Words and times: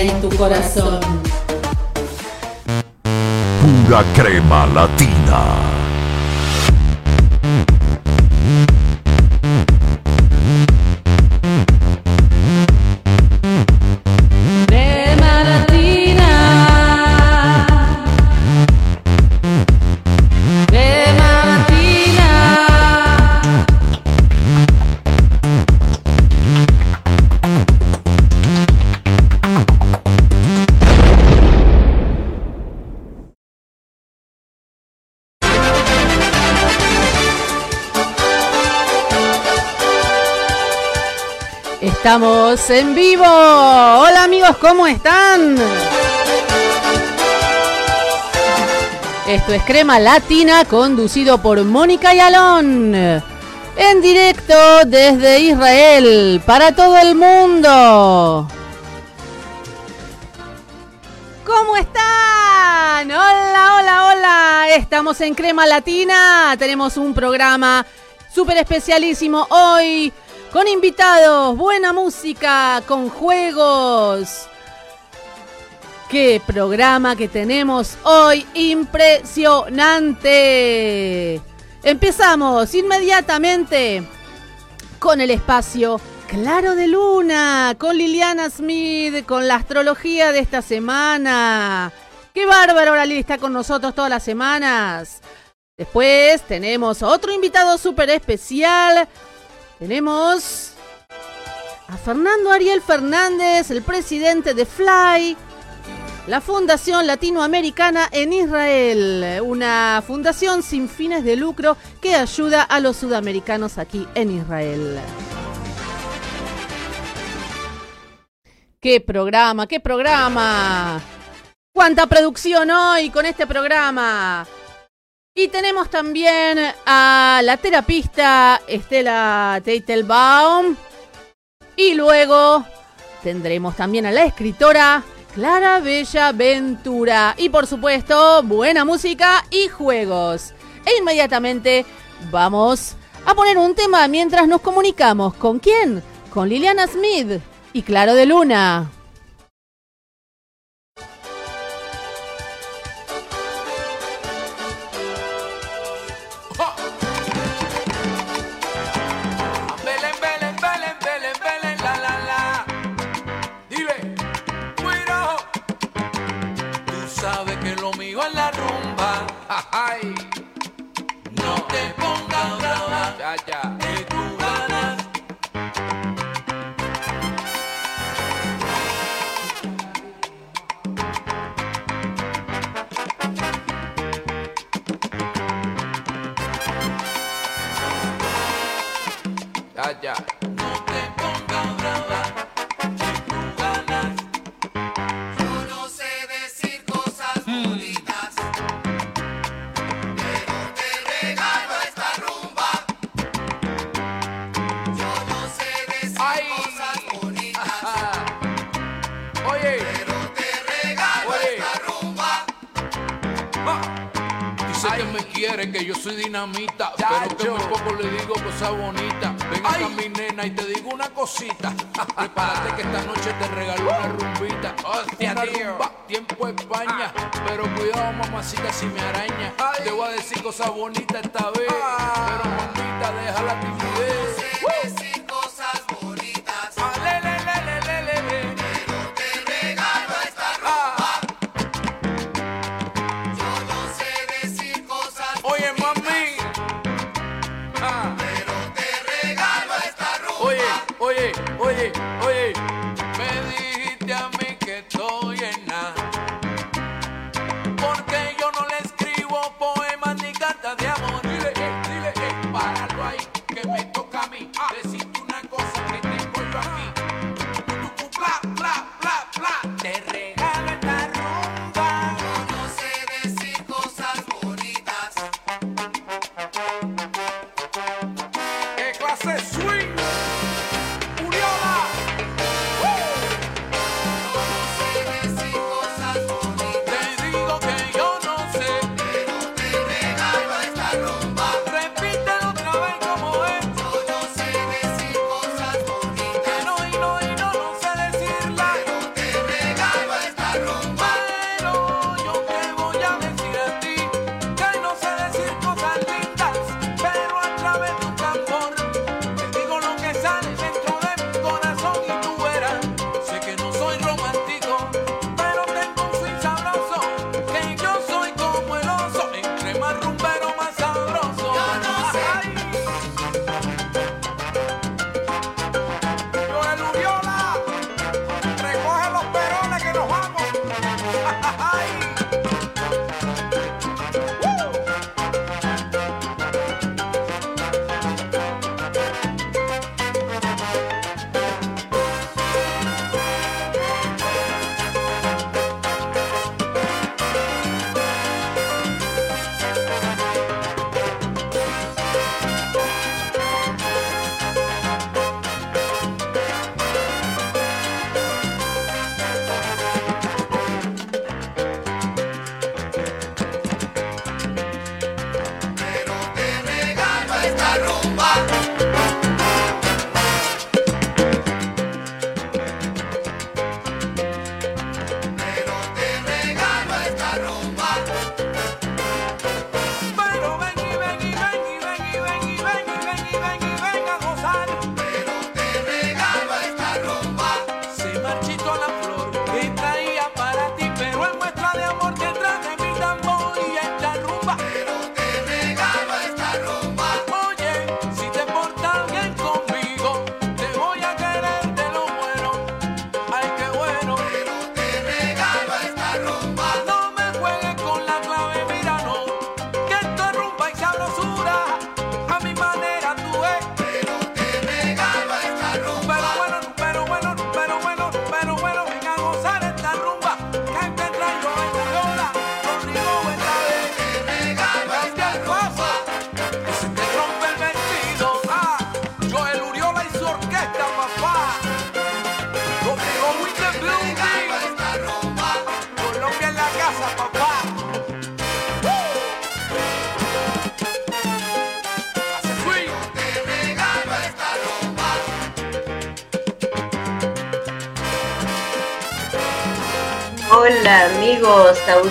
en 0.00 0.20
tu 0.20 0.28
corazón. 0.36 1.00
Pura 3.60 4.04
crema 4.14 4.66
latina. 4.66 5.77
En 42.70 42.94
vivo. 42.94 43.24
Hola 43.24 44.24
amigos, 44.24 44.58
¿cómo 44.58 44.86
están? 44.86 45.56
Esto 49.26 49.54
es 49.54 49.62
Crema 49.62 49.98
Latina 49.98 50.66
conducido 50.66 51.38
por 51.38 51.64
Mónica 51.64 52.12
Yalón. 52.12 52.94
En 52.94 54.02
directo 54.02 54.54
desde 54.84 55.40
Israel 55.40 56.42
para 56.44 56.72
todo 56.72 56.98
el 56.98 57.14
mundo. 57.14 58.46
¿Cómo 61.46 61.76
están? 61.76 63.10
Hola, 63.10 63.76
hola, 63.78 64.06
hola. 64.12 64.66
Estamos 64.76 65.18
en 65.22 65.34
Crema 65.34 65.66
Latina. 65.66 66.54
Tenemos 66.58 66.98
un 66.98 67.14
programa 67.14 67.86
súper 68.30 68.58
especialísimo 68.58 69.46
hoy 69.48 70.12
con 70.52 70.68
invitados, 70.68 71.56
buena 71.56 71.92
música, 71.92 72.80
con 72.86 73.10
juegos. 73.10 74.46
Qué 76.08 76.40
programa 76.46 77.16
que 77.16 77.26
tenemos 77.28 77.98
hoy, 78.02 78.46
impresionante. 78.54 81.40
Empezamos 81.82 82.74
inmediatamente 82.74 84.02
con 84.98 85.20
el 85.20 85.30
espacio 85.30 86.00
Claro 86.26 86.74
de 86.74 86.88
Luna, 86.88 87.76
con 87.78 87.96
Liliana 87.96 88.50
Smith, 88.50 89.24
con 89.26 89.46
la 89.48 89.54
astrología 89.56 90.32
de 90.32 90.40
esta 90.40 90.62
semana. 90.62 91.92
Qué 92.34 92.46
bárbaro, 92.46 92.90
ahora 92.90 93.04
Lili 93.04 93.20
está 93.20 93.38
con 93.38 93.52
nosotros 93.52 93.94
todas 93.94 94.10
las 94.10 94.22
semanas. 94.22 95.20
Después 95.76 96.42
tenemos 96.42 97.02
otro 97.02 97.32
invitado 97.32 97.78
súper 97.78 98.10
especial, 98.10 99.08
tenemos 99.78 100.72
a 101.86 101.96
Fernando 101.96 102.50
Ariel 102.50 102.82
Fernández, 102.82 103.70
el 103.70 103.82
presidente 103.82 104.52
de 104.52 104.66
Fly, 104.66 105.36
la 106.26 106.40
Fundación 106.40 107.06
Latinoamericana 107.06 108.08
en 108.12 108.32
Israel, 108.32 109.40
una 109.42 110.02
fundación 110.06 110.62
sin 110.62 110.88
fines 110.88 111.24
de 111.24 111.36
lucro 111.36 111.76
que 112.02 112.14
ayuda 112.14 112.62
a 112.62 112.80
los 112.80 112.96
sudamericanos 112.96 113.78
aquí 113.78 114.06
en 114.14 114.38
Israel. 114.38 114.98
¡Qué 118.80 119.00
programa, 119.00 119.66
qué 119.66 119.80
programa! 119.80 121.00
¡Cuánta 121.72 122.06
producción 122.06 122.70
hoy 122.70 123.10
con 123.10 123.24
este 123.24 123.46
programa! 123.46 124.46
Y 125.40 125.46
tenemos 125.46 125.88
también 125.88 126.58
a 126.84 127.40
la 127.44 127.56
terapista 127.58 128.60
Estela 128.66 129.60
Teitelbaum. 129.64 130.74
Y 131.76 131.94
luego 131.94 132.64
tendremos 133.22 133.76
también 133.76 134.04
a 134.06 134.10
la 134.10 134.24
escritora 134.24 135.04
Clara 135.32 135.78
Bella 135.78 136.32
Ventura. 136.32 137.36
Y 137.38 137.50
por 137.50 137.68
supuesto, 137.68 138.42
buena 138.42 138.84
música 138.84 139.44
y 139.48 139.68
juegos. 139.68 140.54
E 140.84 140.98
inmediatamente 140.98 141.86
vamos 142.32 142.96
a 143.24 143.32
poner 143.32 143.58
un 143.58 143.76
tema 143.76 144.08
mientras 144.08 144.48
nos 144.48 144.60
comunicamos. 144.60 145.34
¿Con 145.34 145.60
quién? 145.60 146.02
Con 146.34 146.48
Liliana 146.48 146.88
Smith 146.88 147.40
y 147.72 147.82
Claro 147.82 148.14
de 148.14 148.26
Luna. 148.26 148.90
Que 169.88 170.27
Prepárate 222.06 222.76
que 222.76 222.82
esta 222.82 223.02
noche 223.02 223.32
te 223.40 223.48
regalo 223.48 223.82
una 223.82 224.08
rumbita. 224.08 224.74
Hostia, 224.84 225.32
una 225.32 225.44
rumba, 225.44 225.92
tiempo 226.06 226.46
España. 226.46 227.12
Pero 227.46 227.64
cuidado 227.74 228.12
mamacita 228.12 228.72
si 228.72 228.86
me 228.86 229.00
araña. 229.00 229.52
Te 229.82 229.90
voy 229.90 230.08
a 230.08 230.10
decir 230.12 230.42
cosas 230.42 230.70
bonitas 230.70 231.24
esta 231.24 231.47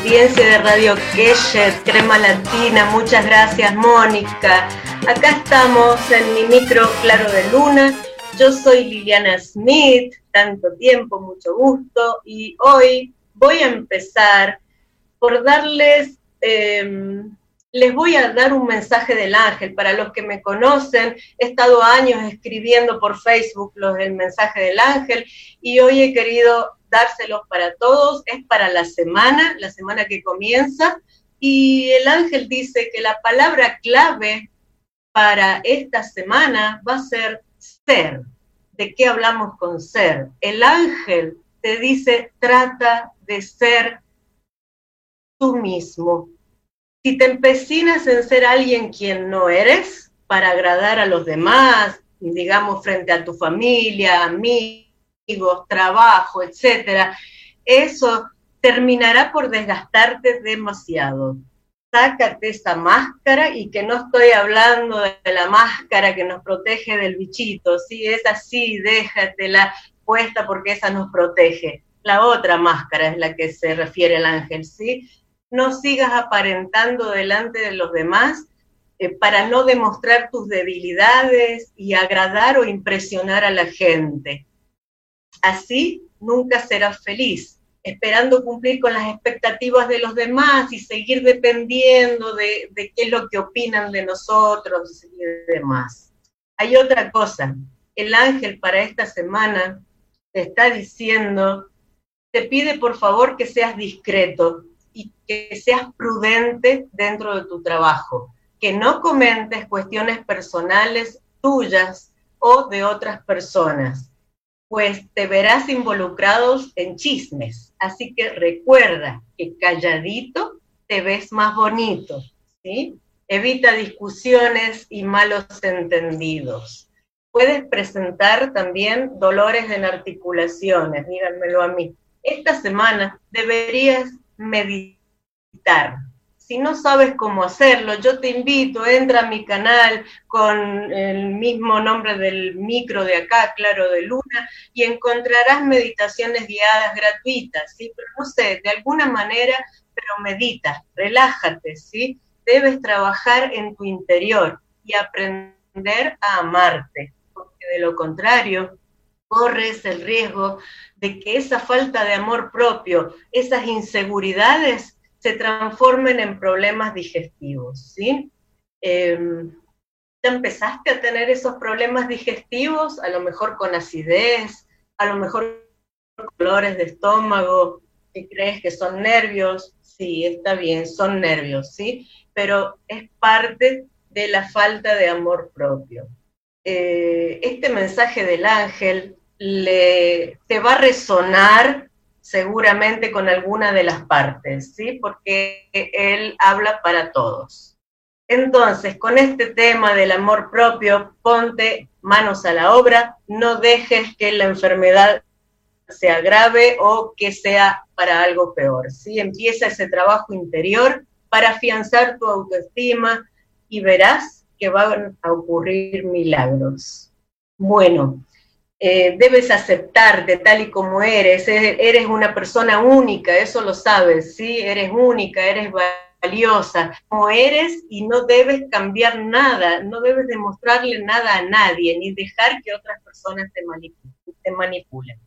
audiencia 0.07 0.45
de 0.45 0.57
Radio 0.59 0.95
Keshet, 1.13 1.83
Crema 1.83 2.17
Latina, 2.17 2.85
muchas 2.91 3.25
gracias 3.25 3.75
Mónica. 3.75 4.69
Acá 5.05 5.31
estamos 5.31 5.99
en 6.09 6.33
mi 6.33 6.43
micro 6.43 6.89
Claro 7.01 7.29
de 7.29 7.51
Luna. 7.51 7.93
Yo 8.39 8.53
soy 8.53 8.85
Liliana 8.85 9.37
Smith, 9.37 10.13
tanto 10.31 10.73
tiempo, 10.77 11.19
mucho 11.19 11.53
gusto, 11.57 12.21
y 12.23 12.55
hoy 12.59 13.13
voy 13.33 13.57
a 13.57 13.67
empezar 13.67 14.59
por 15.19 15.43
darles, 15.43 16.17
em, 16.39 17.35
les 17.73 17.93
voy 17.93 18.15
a 18.15 18.31
dar 18.31 18.53
un 18.53 18.65
mensaje 18.65 19.13
del 19.13 19.35
ángel. 19.35 19.73
Para 19.73 19.91
los 19.91 20.13
que 20.13 20.21
me 20.21 20.41
conocen, 20.41 21.17
he 21.37 21.47
estado 21.47 21.83
años 21.83 22.23
escribiendo 22.31 22.97
por 23.01 23.19
Facebook 23.19 23.73
los 23.75 23.95
del 23.95 24.13
mensaje 24.13 24.61
del 24.61 24.79
ángel 24.79 25.25
y 25.59 25.81
hoy 25.81 26.01
he 26.01 26.13
querido 26.13 26.76
dárselos 26.89 27.41
para 27.49 27.75
todos, 27.75 28.23
es 28.25 28.45
para 28.45 28.69
la 28.69 28.85
semana, 28.85 29.55
la 29.59 29.71
semana 29.71 30.05
que 30.05 30.23
comienza, 30.23 31.01
y 31.39 31.89
el 31.89 32.07
ángel 32.07 32.49
dice 32.49 32.89
que 32.93 33.01
la 33.01 33.19
palabra 33.21 33.79
clave 33.81 34.49
para 35.11 35.61
esta 35.63 36.03
semana 36.03 36.81
va 36.87 36.95
a 36.95 37.03
ser 37.03 37.43
ser. 37.59 38.21
¿De 38.73 38.93
qué 38.93 39.07
hablamos 39.07 39.57
con 39.57 39.81
ser? 39.81 40.29
El 40.41 40.63
ángel 40.63 41.37
te 41.61 41.77
dice, 41.77 42.31
trata 42.39 43.11
de 43.21 43.41
ser 43.41 44.01
tú 45.39 45.55
mismo. 45.57 46.29
Si 47.03 47.17
te 47.17 47.25
empecinas 47.25 48.05
en 48.07 48.23
ser 48.23 48.45
alguien 48.45 48.91
quien 48.91 49.29
no 49.29 49.49
eres, 49.49 50.07
para 50.27 50.51
agradar 50.51 50.99
a 50.99 51.05
los 51.05 51.25
demás, 51.25 52.01
digamos, 52.19 52.83
frente 52.83 53.11
a 53.11 53.23
tu 53.23 53.33
familia, 53.33 54.29
amigos, 55.27 55.67
trabajo, 55.67 56.41
etcétera, 56.41 57.17
eso 57.65 58.29
terminará 58.61 59.31
por 59.31 59.49
desgastarte 59.49 60.41
demasiado. 60.41 61.37
Sácate 61.91 62.49
esa 62.49 62.75
máscara 62.75 63.55
y 63.55 63.69
que 63.69 63.83
no 63.83 63.95
estoy 64.05 64.31
hablando 64.31 64.99
de 64.99 65.33
la 65.33 65.49
máscara 65.49 66.15
que 66.15 66.23
nos 66.23 66.43
protege 66.43 66.97
del 66.97 67.17
bichito, 67.17 67.77
si 67.79 68.05
es 68.05 68.25
así, 68.25 68.79
déjatela 68.79 69.73
puesta 70.05 70.45
porque 70.45 70.73
esa 70.73 70.89
nos 70.89 71.11
protege. 71.11 71.83
La 72.03 72.25
otra 72.25 72.57
máscara 72.57 73.07
es 73.07 73.17
la 73.17 73.35
que 73.35 73.51
se 73.51 73.75
refiere 73.75 74.17
el 74.17 74.25
ángel, 74.25 74.63
¿sí? 74.63 75.09
No 75.49 75.73
sigas 75.73 76.11
aparentando 76.13 77.11
delante 77.11 77.59
de 77.59 77.71
los 77.71 77.91
demás 77.91 78.45
eh, 78.99 79.09
para 79.09 79.47
no 79.47 79.63
demostrar 79.63 80.29
tus 80.31 80.47
debilidades 80.47 81.71
y 81.75 81.93
agradar 81.93 82.57
o 82.57 82.65
impresionar 82.65 83.43
a 83.43 83.51
la 83.51 83.65
gente. 83.65 84.45
Así 85.41 86.07
nunca 86.19 86.65
serás 86.65 87.03
feliz, 87.03 87.59
esperando 87.83 88.43
cumplir 88.43 88.79
con 88.79 88.93
las 88.93 89.13
expectativas 89.13 89.87
de 89.87 89.99
los 89.99 90.15
demás 90.15 90.71
y 90.73 90.79
seguir 90.79 91.23
dependiendo 91.23 92.35
de, 92.35 92.69
qué 92.75 92.91
es 92.95 93.09
lo 93.09 93.27
que 93.29 93.37
opinan 93.37 93.91
de 93.91 94.05
nosotros 94.05 95.03
y 95.03 95.51
demás. 95.51 96.13
Hay 96.57 96.75
otra 96.75 97.11
cosa, 97.11 97.55
el 97.95 98.13
ángel 98.13 98.59
para 98.59 98.81
esta 98.81 99.05
semana 99.05 99.81
te 100.31 100.41
está 100.41 100.69
diciendo, 100.69 101.67
te 102.31 102.43
pide 102.43 102.77
por 102.79 102.97
favor 102.97 103.37
que 103.37 103.45
seas 103.45 103.77
discreto 103.77 104.63
y 104.93 105.13
que 105.27 105.55
seas 105.55 105.87
prudente 105.95 106.87
dentro 106.91 107.35
de 107.35 107.45
tu 107.45 107.61
trabajo, 107.61 108.33
que 108.59 108.73
no 108.73 109.01
comentes 109.01 109.67
cuestiones 109.67 110.25
personales 110.25 111.21
tuyas 111.41 112.13
o 112.39 112.67
de 112.67 112.83
otras 112.83 113.23
personas 113.23 114.11
pues 114.67 115.05
te 115.13 115.27
verás 115.27 115.69
involucrados 115.69 116.71
en 116.75 116.95
chismes. 116.95 117.73
Así 117.79 118.13
que 118.13 118.29
recuerda 118.29 119.23
que 119.37 119.57
calladito 119.57 120.59
te 120.87 121.01
ves 121.01 121.31
más 121.31 121.55
bonito. 121.55 122.21
Evita 123.29 123.73
discusiones 123.73 124.87
y 124.89 125.03
malos 125.03 125.45
entendidos. 125.61 126.89
Puedes 127.31 127.65
presentar 127.67 128.53
también 128.53 129.19
dolores 129.19 129.69
en 129.69 129.85
articulaciones, 129.85 131.07
díganmelo 131.07 131.61
a 131.61 131.67
mí. 131.69 131.95
Esta 132.23 132.59
semana 132.59 133.21
deberías 133.31 134.09
meditar, 134.37 135.97
si 136.47 136.57
no 136.57 136.75
sabes 136.75 137.15
cómo 137.17 137.43
hacerlo, 137.43 137.95
yo 137.95 138.19
te 138.19 138.29
invito, 138.29 138.85
entra 138.85 139.19
a 139.19 139.29
mi 139.29 139.43
canal 139.43 140.05
con 140.27 140.93
el 140.93 141.31
mismo 141.31 141.81
nombre 141.81 142.17
del 142.17 142.55
micro 142.55 143.03
de 143.03 143.17
acá, 143.17 143.53
Claro 143.53 143.91
de 143.91 144.03
Luna, 144.03 144.49
y 144.71 144.83
encontrarás 144.83 145.65
meditaciones 145.65 146.47
guiadas 146.47 146.95
gratuitas, 146.95 147.75
¿sí? 147.75 147.91
Pero 147.93 148.07
no 148.17 148.23
sé, 148.23 148.61
de 148.63 148.69
alguna 148.69 149.07
manera, 149.07 149.57
pero 149.93 150.07
medita, 150.23 150.85
relájate, 150.95 151.75
¿sí? 151.75 152.17
Debes 152.45 152.81
trabajar 152.81 153.53
en 153.53 153.75
tu 153.75 153.83
interior 153.83 154.61
y 154.85 154.95
aprender 154.95 156.17
a 156.21 156.37
amarte, 156.37 157.13
porque 157.33 157.65
de 157.73 157.79
lo 157.79 157.93
contrario, 157.93 158.77
corres 159.27 159.83
el 159.83 160.01
riesgo 160.01 160.59
de 160.95 161.19
que 161.19 161.35
esa 161.35 161.59
falta 161.59 162.05
de 162.05 162.13
amor 162.13 162.51
propio, 162.53 163.13
esas 163.33 163.67
inseguridades, 163.67 164.96
se 165.19 165.33
transformen 165.33 166.19
en 166.19 166.39
problemas 166.39 166.93
digestivos, 166.93 167.93
¿sí? 167.93 168.31
Ya 168.81 170.33
empezaste 170.33 170.91
a 170.91 171.01
tener 171.01 171.29
esos 171.29 171.55
problemas 171.55 172.07
digestivos, 172.07 172.99
a 172.99 173.09
lo 173.09 173.19
mejor 173.19 173.57
con 173.57 173.75
acidez, 173.75 174.67
a 174.97 175.05
lo 175.05 175.15
mejor 175.15 175.67
con 176.15 176.27
dolores 176.37 176.77
de 176.77 176.83
estómago, 176.83 177.81
y 178.13 178.27
crees 178.27 178.61
que 178.61 178.71
son 178.71 179.01
nervios, 179.01 179.75
sí, 179.81 180.25
está 180.25 180.55
bien, 180.55 180.87
son 180.87 181.21
nervios, 181.21 181.73
¿sí? 181.73 182.09
Pero 182.33 182.79
es 182.87 183.09
parte 183.19 183.85
de 184.09 184.27
la 184.27 184.49
falta 184.49 184.95
de 184.95 185.07
amor 185.07 185.51
propio. 185.53 186.07
Eh, 186.63 187.39
este 187.43 187.69
mensaje 187.69 188.25
del 188.25 188.45
ángel 188.45 189.15
le, 189.37 190.39
te 190.47 190.59
va 190.59 190.73
a 190.73 190.81
resonar 190.81 191.89
seguramente 192.27 193.09
con 193.09 193.29
alguna 193.29 193.71
de 193.71 193.83
las 193.83 194.03
partes, 194.03 194.75
¿sí? 194.75 194.99
Porque 195.01 195.69
él 195.71 196.35
habla 196.39 196.81
para 196.83 197.13
todos. 197.13 197.77
Entonces, 198.27 198.97
con 198.97 199.17
este 199.17 199.45
tema 199.45 199.93
del 199.93 200.11
amor 200.11 200.51
propio, 200.51 201.15
ponte 201.21 201.87
manos 202.01 202.45
a 202.45 202.53
la 202.53 202.75
obra, 202.75 203.15
no 203.27 203.61
dejes 203.61 204.13
que 204.17 204.33
la 204.33 204.43
enfermedad 204.43 205.23
se 205.87 206.09
agrave 206.09 206.75
o 206.81 207.13
que 207.15 207.31
sea 207.31 207.85
para 207.95 208.23
algo 208.23 208.53
peor, 208.53 208.91
¿sí? 208.91 209.21
Empieza 209.21 209.67
ese 209.67 209.87
trabajo 209.87 210.33
interior 210.33 211.05
para 211.29 211.51
afianzar 211.51 212.17
tu 212.19 212.25
autoestima 212.25 213.25
y 213.69 213.79
verás 213.79 214.45
que 214.59 214.67
van 214.67 215.17
a 215.21 215.31
ocurrir 215.31 216.03
milagros. 216.03 217.13
Bueno, 217.57 218.21
eh, 218.79 219.15
debes 219.17 219.49
aceptarte 219.49 220.37
tal 220.37 220.61
y 220.61 220.71
como 220.71 221.01
eres, 221.01 221.47
eres 221.47 222.05
una 222.05 222.33
persona 222.33 222.79
única, 222.79 223.35
eso 223.37 223.61
lo 223.61 223.73
sabes, 223.73 224.35
¿sí? 224.35 224.59
Eres 224.59 224.91
única, 224.91 225.43
eres 225.43 225.71
valiosa, 226.21 226.91
como 227.07 227.29
eres 227.29 227.85
y 227.89 228.07
no 228.07 228.25
debes 228.25 228.63
cambiar 228.69 229.19
nada, 229.19 229.81
no 229.83 230.01
debes 230.01 230.27
demostrarle 230.27 230.99
nada 231.03 231.37
a 231.37 231.41
nadie, 231.43 231.97
ni 231.97 232.13
dejar 232.13 232.61
que 232.63 232.73
otras 232.73 233.01
personas 233.03 233.51
te 233.53 234.51
manipulen. 234.51 235.19